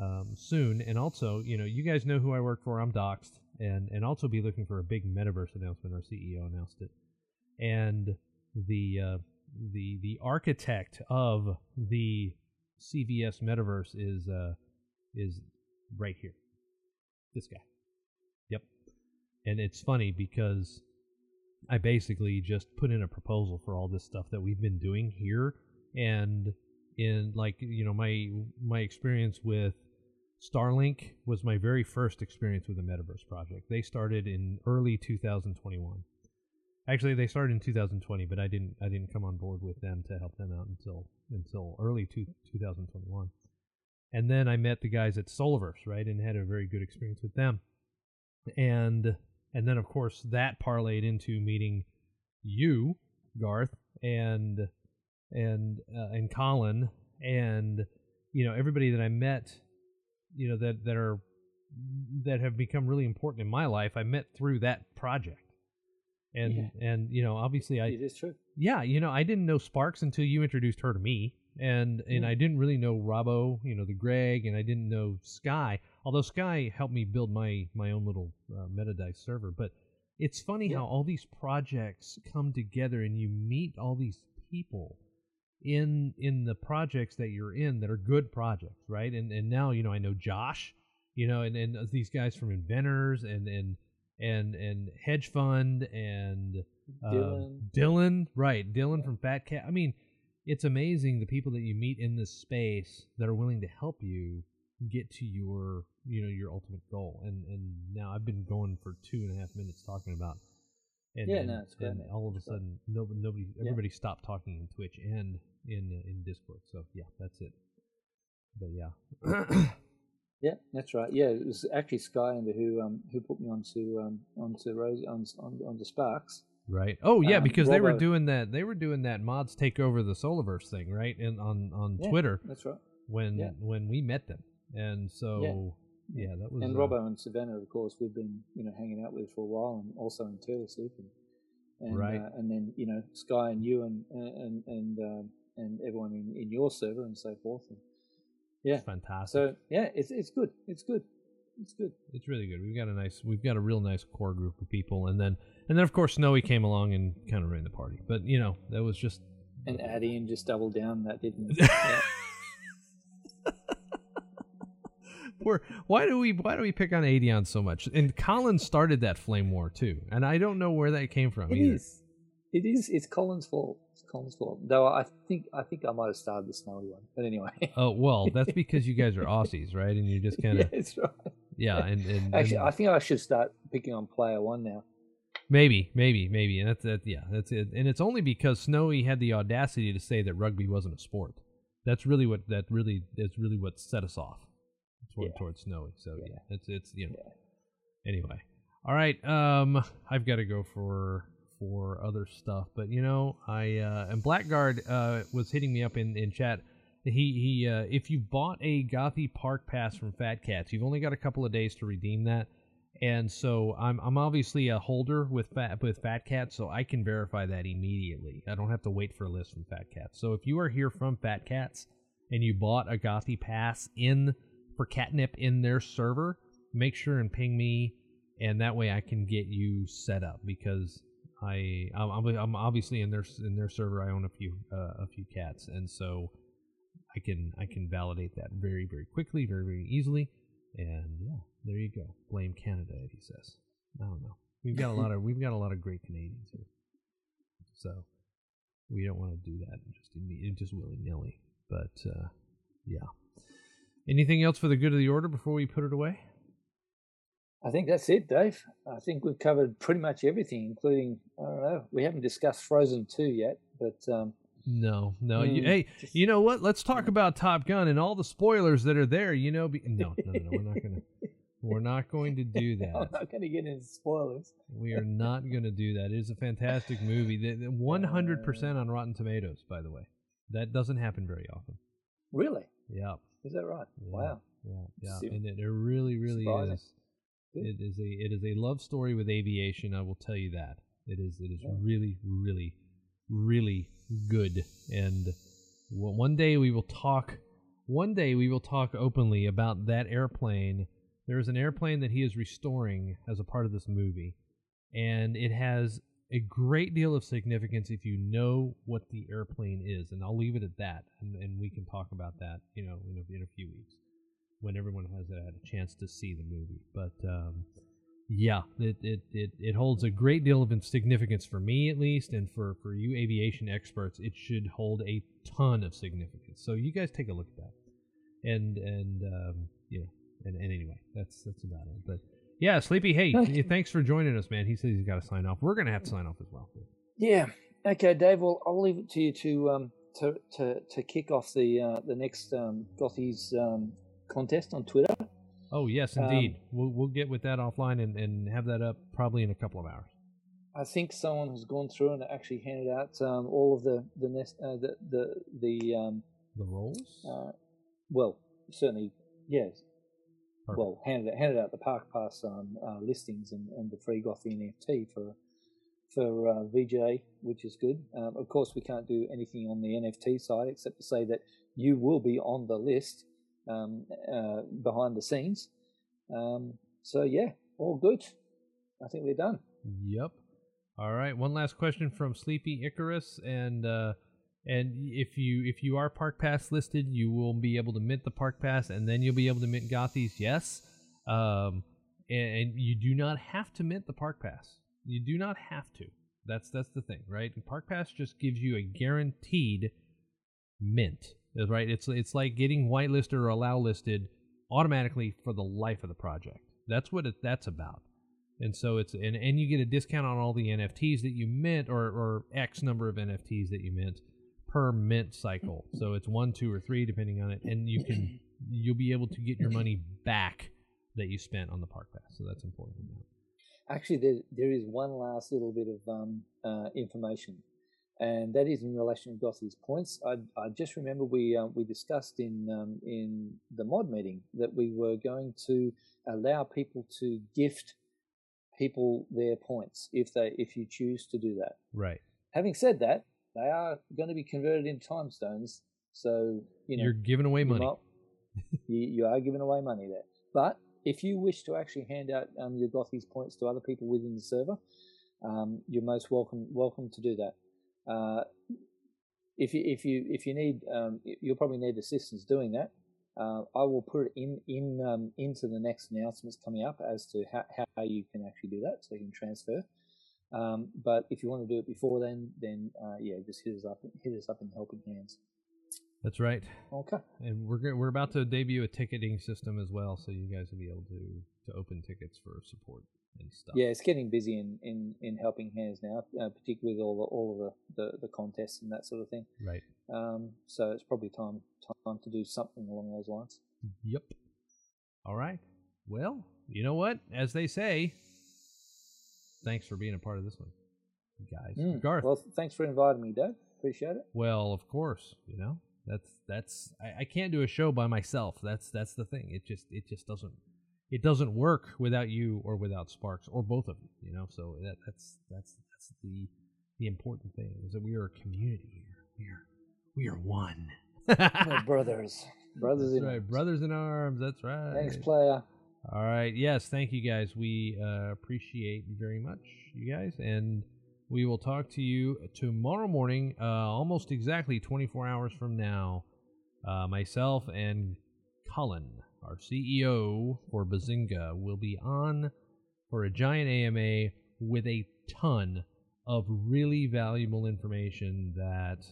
[0.00, 0.80] um, soon.
[0.82, 2.80] And also, you know, you guys know who I work for.
[2.80, 5.94] I'm Doxed and and also be looking for a big metaverse announcement.
[5.94, 6.90] Our CEO announced it,
[7.58, 8.14] and
[8.54, 9.18] the uh,
[9.72, 12.32] the the architect of the
[12.80, 14.54] CVS metaverse is uh,
[15.14, 15.40] is
[15.96, 16.34] right here.
[17.34, 17.60] This guy.
[18.50, 18.62] Yep.
[19.46, 20.80] And it's funny because
[21.70, 25.12] I basically just put in a proposal for all this stuff that we've been doing
[25.16, 25.54] here
[25.96, 26.52] and
[26.98, 28.28] in like you know my
[28.62, 29.74] my experience with
[30.42, 33.62] Starlink was my very first experience with the Metaverse project.
[33.70, 36.04] They started in early 2021.
[36.86, 40.04] Actually, they started in 2020, but I didn't I didn't come on board with them
[40.08, 43.30] to help them out until until early two, 2021.
[44.12, 47.20] And then I met the guys at Solarverse, right, and had a very good experience
[47.22, 47.60] with them.
[48.56, 49.16] And
[49.54, 51.84] and then of course that parlayed into meeting
[52.42, 52.96] you,
[53.40, 54.68] Garth, and
[55.32, 56.90] and uh, and Colin,
[57.22, 57.86] and
[58.32, 59.54] you know everybody that I met,
[60.36, 61.18] you know that that are
[62.24, 63.92] that have become really important in my life.
[63.96, 65.43] I met through that project,
[66.34, 68.34] and and you know obviously I it is true.
[68.56, 72.22] yeah, you know, I didn't know Sparkes until you introduced her to me, and and
[72.22, 72.28] Yeah.
[72.28, 75.78] I didn't really know Robbo, you know, the Greg, and I didn't know Sky.
[76.04, 79.70] Although Sky helped me build my my own little uh, Metadice server, but
[80.18, 80.78] it's funny Yeah.
[80.78, 84.18] how all these projects come together and you meet all these
[84.50, 84.96] people
[85.62, 89.12] in in the projects that you're in that are good projects, right?
[89.12, 90.74] And and now you know I know Josh,
[91.14, 93.76] you know, and and these guys from Inventors and and
[94.20, 96.64] and and Hedge Fund and
[97.04, 97.60] uh, Dylan.
[97.76, 98.72] Dylan, right?
[98.72, 99.64] Dylan from Fat Cat.
[99.66, 99.94] I mean,
[100.46, 104.02] it's amazing the people that you meet in this space that are willing to help
[104.02, 104.42] you
[104.90, 107.22] get to your, you know, your ultimate goal.
[107.24, 110.38] And and now I've been going for two and a half minutes talking about.
[111.16, 113.62] And, Yeah, and, no, it's great, and all of a sudden, nobody, nobody, Yeah.
[113.70, 116.60] everybody stopped talking in Twitch and in in Discord.
[116.70, 117.52] So yeah, that's it.
[118.60, 118.90] But yeah,
[120.40, 121.10] Yeah, that's right.
[121.12, 125.02] Yeah, it was actually Sky and who um who put me onto um onto Rose
[125.08, 126.42] on on onto Sparkes.
[126.68, 126.98] Right.
[127.02, 128.52] Oh yeah, Um, because they were doing that.
[128.52, 131.16] They were doing that mods take over the Solarverse thing, right?
[131.18, 132.78] And on on Yeah, Twitter That's right.
[133.06, 133.50] when yeah.
[133.60, 134.42] when we met them,
[134.74, 135.74] and so
[136.14, 139.02] yeah, that was And uh, Robbo and Savannah, of course, we've been you know hanging
[139.04, 141.08] out with for a while, and also in Turtle Soup, and
[141.80, 142.20] and, Right.
[142.20, 146.34] uh, and then you know Sky and you and and and um, and everyone in,
[146.40, 147.62] in your server and so forth.
[147.70, 147.78] And,
[148.64, 148.80] yeah.
[148.80, 149.32] fantastic.
[149.32, 150.50] So yeah, it's it's good.
[150.66, 151.02] It's good.
[151.62, 151.92] It's good.
[152.12, 152.60] it's really good.
[152.60, 155.36] We've got a nice, we've got a real nice core group of people, and then
[155.68, 158.00] and then of course Snowy came along and kind of ran the party.
[158.08, 159.20] But you know that was just
[159.66, 161.56] And Addy and just doubled down that didn't.
[161.58, 162.00] yeah.
[165.40, 167.86] We're, why do we why do we pick on Adion so much?
[167.92, 171.52] And Colin started that flame war too, and I don't know where that came from.
[171.52, 171.74] It either.
[171.74, 172.02] is.
[172.54, 172.88] It is.
[172.88, 173.76] It's Colin's fault.
[173.92, 174.60] It's Colin's fault.
[174.66, 177.02] Though I think I think I might have started the snowy one.
[177.16, 177.50] But anyway.
[177.76, 179.94] Oh well, that's because you guys are Aussies, right?
[179.96, 181.10] And you just kind yeah, of that's right.
[181.56, 184.84] yeah, and, and Actually, and I think I should start picking on player one now.
[185.50, 187.00] maybe, maybe, maybe, and that's that.
[187.04, 187.68] Yeah, that's it.
[187.76, 191.34] And it's only because Snowy had the audacity to say that rugby wasn't a sport.
[191.84, 194.38] That's really what that really that's really what set us off
[195.14, 195.38] toward Yeah.
[195.38, 195.90] towards Snowy.
[195.96, 196.26] So yeah.
[196.30, 196.54] Yeah.
[196.56, 197.16] it's it's you know.
[197.18, 198.12] Yeah.
[198.12, 198.38] Anyway,
[198.86, 199.16] all right.
[199.24, 201.24] Um, I've got to go for
[201.70, 205.96] for other stuff, but you know, I uh, and Blackguard uh was hitting me up
[205.96, 206.60] in in chat.
[207.04, 207.68] He he.
[207.68, 211.16] Uh, if you bought a Gothy Park pass from Fat Cats, you've only got a
[211.16, 212.48] couple of days to redeem that.
[213.02, 217.04] And so I'm I'm obviously a holder with Fat with Fat Cats, so I can
[217.04, 218.42] verify that immediately.
[218.48, 220.20] I don't have to wait for a list from Fat Cats.
[220.20, 221.86] So if you are here from Fat Cats
[222.30, 224.34] and you bought a Gothy pass in
[224.76, 226.38] for catnip in their server,
[226.72, 227.94] make sure and ping me,
[228.40, 231.02] and that way I can get you set up because
[231.44, 234.02] I I'm, obviously in their in their server.
[234.02, 236.30] I own a few uh, a few cats, and so
[237.14, 240.30] I can I can validate that very very quickly, very very easily,
[240.78, 242.14] and yeah, there you go.
[242.30, 243.56] Blame Canada, Eddie says.
[244.00, 244.36] I don't know.
[244.64, 246.66] We've got a lot of we've got a lot of great Canadians here,
[247.74, 248.04] so
[248.90, 251.38] we don't want to do that just just willy nilly.
[251.68, 252.28] But uh,
[252.86, 253.06] yeah.
[254.06, 256.20] Anything else for the good of the order before we put it away?
[257.64, 258.62] I think that's it, Dave.
[258.86, 261.84] I think we've covered pretty much everything, including I don't know.
[261.92, 264.34] We haven't discussed Frozen Two yet, but um,
[264.66, 265.42] No, no.
[265.42, 266.62] You, Mm, hey, just- you know what?
[266.62, 269.32] Let's talk about Top Gun and all the spoilers that are there.
[269.32, 270.50] You know, be, no, no, no, no.
[270.52, 271.02] We're not gonna.
[271.62, 273.12] We're not going to do I'm that.
[273.12, 274.52] not going to get into spoilers.
[274.70, 276.10] We are not going to do that.
[276.10, 277.38] It is a fantastic movie.
[277.70, 280.06] One hundred percent on Rotten Tomatoes, by the way.
[280.50, 281.78] That doesn't happen very often.
[282.34, 282.64] Really?
[282.90, 283.14] Yeah,
[283.44, 283.86] Is that right?
[283.98, 284.40] yeah, Wow.
[284.62, 285.18] yeah, yeah.
[285.22, 286.74] And it, it really, really surprising.
[286.74, 286.92] is.
[287.54, 289.94] It is a it is a love story with aviation.
[289.94, 290.78] I will tell you that.
[291.06, 291.70] It is it is Yeah.
[291.80, 292.74] really, really,
[293.28, 293.88] really
[294.28, 294.64] good.
[294.92, 295.34] And
[295.90, 297.38] one day we will talk.
[297.86, 300.86] One day we will talk openly about that airplane.
[301.26, 304.34] There is an airplane that he is restoring as a part of this movie,
[304.94, 306.00] and it has
[306.30, 310.12] a great deal of significance if you know what the airplane is.
[310.12, 312.98] And I'll leave it at that, and, and we can talk about that, you know,
[313.08, 313.94] in a, in a few weeks.
[314.64, 316.80] When everyone has had a chance to see the movie.
[316.94, 317.64] But um,
[318.28, 322.32] yeah, it, it, it, it holds a great deal of significance for me, at least,
[322.32, 325.22] and for, for you aviation experts, it should hold a
[325.56, 326.62] ton of significance.
[326.64, 328.50] So you guys take a look at that.
[328.50, 330.06] And, and um, you know,
[330.46, 332.06] and, and anyway, that's that's about it.
[332.06, 332.18] But
[332.60, 334.66] yeah, Sleepy, hey, thanks for joining us, man.
[334.66, 335.58] He says he's got to sign off.
[335.60, 336.68] We're going to have to sign off as well.
[337.16, 337.46] Yeah.
[337.86, 338.40] Okay, Dave.
[338.40, 342.00] Well, I'll leave it to you to um, to, to to kick off the uh,
[342.06, 343.92] the next um, Gothies um,
[344.34, 345.14] contest on Twitter.
[345.72, 346.56] Oh, yes, Um, indeed.
[346.72, 349.80] we'll, we'll get with that offline and, and have that up probably in a couple
[349.80, 350.06] of hours.
[350.76, 354.28] I think someone has gone through and actually handed out um, all of the the
[354.28, 355.24] nest, uh, the the
[355.60, 356.22] the um,
[356.56, 357.00] The rolls?
[357.28, 357.52] uh,
[358.10, 358.36] well
[358.70, 359.12] certainly
[359.48, 359.84] yes
[360.66, 360.78] Perfect.
[360.78, 364.50] well handed handed out the park pass um, uh, listings and, and the free Gothy
[364.58, 365.34] NFT for
[366.12, 367.98] for uh, VJ, which is good.
[368.16, 371.40] Um, of course, we can't do anything on the NFT side except to say that
[371.76, 373.24] you will be on the list
[373.68, 375.68] um, uh, behind the scenes.
[376.34, 378.24] Um, so yeah, all good.
[379.04, 379.58] I think we're done.
[380.06, 380.30] Yep.
[380.98, 381.36] All right.
[381.36, 384.14] One last question from Sleepy Icarus, and uh,
[384.66, 388.24] and if you if you are Park Pass listed, you will be able to mint
[388.24, 390.38] the Park Pass, and then you'll be able to mint Gothies.
[390.38, 390.82] Yes.
[391.26, 391.82] Um,
[392.30, 394.76] and, and you do not have to mint the Park Pass.
[395.04, 396.06] You do not have to.
[396.46, 397.52] That's that's the thing, right?
[397.66, 399.90] Park Pass just gives you a guaranteed
[400.80, 401.34] mint,
[401.68, 401.88] right?
[401.88, 404.28] It's it's like getting whitelisted or allow listed
[404.70, 406.58] automatically for the life of the project.
[406.88, 408.02] That's what it, that's about.
[408.60, 411.46] And so it's and, and you get a discount on all the NFTs that you
[411.46, 414.20] mint or, or X number of NFTs that you mint
[414.68, 415.84] per mint cycle.
[415.98, 419.28] So it's one, two, or three depending on it, and you can you'll be able
[419.28, 420.70] to get your money back
[421.16, 422.36] that you spent on the park pass.
[422.36, 422.96] So that's important.
[423.90, 427.56] Actually, there, there is one last little bit of um, uh, information,
[428.20, 430.20] and that is in relation to Gothy's points.
[430.26, 434.72] I, I just remember we uh, we discussed in um, in the mod meeting that
[434.72, 435.92] we were going to
[436.28, 437.94] allow people to gift
[438.78, 441.76] people their points if they if you choose to do that.
[441.92, 442.20] Right.
[442.52, 443.24] Having said that,
[443.54, 445.82] they are going to be converted into time stones,
[446.12, 447.84] so you know You're giving away money.
[447.86, 447.98] might-
[448.86, 450.22] you, you are giving away money there.
[450.52, 454.06] But if you wish to actually hand out um, your Gothies points to other people
[454.06, 454.76] within the server,
[455.42, 457.54] um, you're most welcome welcome to do that.
[458.06, 458.42] Uh,
[459.56, 462.90] if you if you if you need, um, you'll probably need assistance doing that.
[463.36, 467.26] Uh, I will put it in in um, into the next announcements coming up as
[467.26, 467.64] to how,
[467.96, 469.84] how you can actually do that, so you can transfer.
[470.52, 473.74] Um, but if you want to do it before then, then uh, yeah, just hit
[473.76, 475.38] us up hit us up in helping hands.
[476.22, 476.62] That's right.
[476.92, 477.18] Okay.
[477.40, 480.78] And we're we're about to debut a ticketing system as well, so you guys will
[480.78, 483.04] be able to to open tickets for support
[483.40, 483.74] and stuff.
[483.76, 487.24] Yeah, it's getting busy in, in, in helping hands now, uh, particularly with all the
[487.24, 489.46] all of the, the, the contests and that sort of thing.
[489.64, 489.82] Right.
[490.12, 491.60] Um, so it's probably time
[492.04, 493.60] time to do something along those lines.
[494.04, 494.22] Yep.
[495.26, 495.58] All right.
[496.08, 497.18] Well, you know what?
[497.32, 498.14] As they say,
[499.64, 500.70] thanks for being a part of this one,
[501.50, 501.76] guys.
[501.76, 502.00] Mm.
[502.00, 502.24] Garth.
[502.24, 503.54] Well, thanks for inviting me, Dave.
[503.78, 504.26] Appreciate it.
[504.32, 508.56] Well, of course, you know that's that's I, I can't do a show by myself.
[508.62, 509.48] That's that's the thing.
[509.50, 510.52] It just it just doesn't
[511.14, 514.08] it doesn't work without you or without Sparkes or both of you.
[514.20, 516.48] You know, so that that's that's that's the
[516.98, 519.22] the important thing is that we are a community here.
[519.38, 519.62] We are
[520.16, 520.88] we are one.
[521.28, 522.44] We're brothers,
[522.76, 523.50] brothers That's in right, arms.
[523.50, 524.40] brothers in arms.
[524.40, 524.92] That's right.
[524.94, 525.62] Thanks, player.
[526.12, 526.52] All right.
[526.54, 526.88] Yes.
[526.88, 527.54] Thank you guys.
[527.56, 529.60] We uh, appreciate very much
[529.94, 530.82] you guys, and
[531.30, 536.24] we will talk to you tomorrow morning, uh, almost exactly 24 hours from now.
[536.86, 538.16] Uh, myself and
[538.74, 542.50] Cullen, our CEO for Bazinga, will be on
[543.10, 544.30] for a giant AMA
[544.60, 545.84] with a ton
[546.26, 549.04] of really valuable information that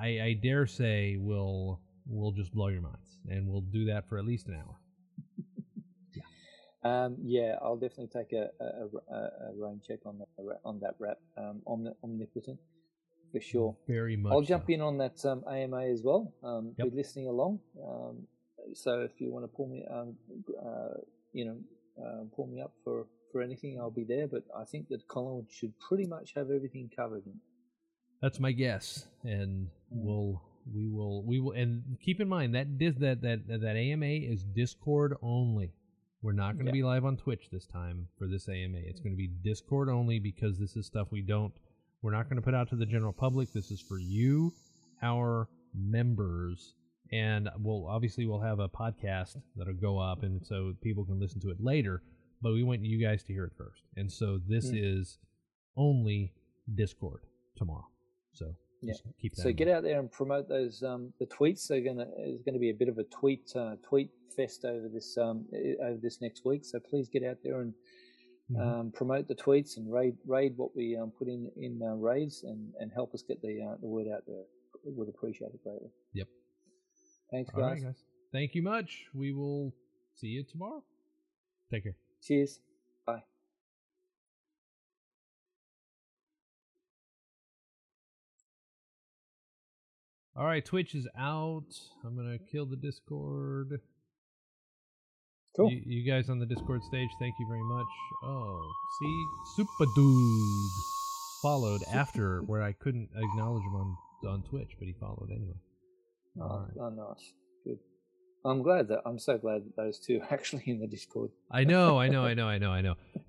[0.00, 4.18] I, I dare say will will just blow your minds, and we'll do that for
[4.18, 4.76] at least an hour.
[6.82, 10.94] Um, yeah, I'll definitely take a, a, a, a rain check on that on that
[10.98, 11.60] rap um,
[12.02, 12.58] omnipotent
[13.32, 13.76] for sure.
[13.86, 14.32] Very much.
[14.32, 14.72] I'll jump so.
[14.72, 16.32] in on that um, AMA as well.
[16.42, 16.90] Um, Yep.
[16.90, 17.60] Be listening along.
[17.86, 18.26] Um,
[18.74, 20.16] so if you want to pull me, um,
[20.64, 20.98] uh,
[21.32, 21.56] you know,
[22.02, 24.26] uh, pull me up for for anything, I'll be there.
[24.26, 27.22] But I think that Colin should pretty much have everything covered.
[28.22, 30.04] That's my guess, and Mm.
[30.04, 30.42] we'll
[30.74, 34.44] we will we will and keep in mind that dis, that that that AMA is
[34.44, 35.72] Discord only.
[36.22, 36.82] We're not going to Yeah.
[36.82, 38.76] be live on Twitch this time for this AMA.
[38.78, 41.54] It's going to be Discord only because this is stuff we don't.
[42.02, 43.52] We're not going to put out to the general public.
[43.52, 44.52] This is for you,
[45.02, 46.74] our members,
[47.12, 51.40] and we'll obviously we'll have a podcast that'll go up, and so people can listen
[51.40, 52.02] to it later.
[52.42, 54.78] But we want you guys to hear it first, and so this Mm.
[55.00, 55.18] is
[55.76, 56.32] only
[56.74, 57.22] Discord
[57.56, 57.86] tomorrow.
[58.32, 58.92] So Yeah.
[58.94, 59.42] Just keep that.
[59.42, 59.76] So get mind.
[59.76, 61.66] out there and promote those um, the tweets.
[61.68, 64.88] They're gonna there's going to be a bit of a tweet uh, tweet fest over
[64.88, 65.46] this um,
[65.82, 66.64] over this next week.
[66.64, 67.74] So please get out there and
[68.50, 68.60] Mhm.
[68.60, 72.42] um, promote the tweets and raid raid what we um, put in in uh, raids
[72.42, 74.44] and, and help us get the uh, the word out there.
[74.84, 75.90] Would appreciate it greatly.
[76.14, 76.28] Yep.
[77.30, 77.84] Thanks, All right, guys.
[77.84, 78.02] guys.
[78.32, 79.06] Thank you much.
[79.14, 79.72] We will
[80.14, 80.82] see you tomorrow.
[81.70, 81.96] Take care.
[82.22, 82.60] Cheers.
[83.06, 83.22] Bye.
[90.36, 91.66] All right, Twitch is out.
[92.04, 93.80] I'm gonna kill the Discord.
[95.56, 95.70] Cool.
[95.70, 97.86] You, you guys on the Discord stage, thank you very much.
[98.22, 99.26] Oh, see,
[99.56, 100.70] Super Dude
[101.42, 103.96] followed after where I couldn't acknowledge him on
[104.28, 105.56] on Twitch, but he followed anyway.
[106.38, 106.78] Oh, All right.
[106.80, 107.32] oh, nice.
[107.64, 107.78] Good.
[108.44, 111.30] I'm glad that I'm so glad that those two are actually in the Discord.
[111.50, 112.94] I know, I know, I know, I know, I know.
[113.14, 113.22] It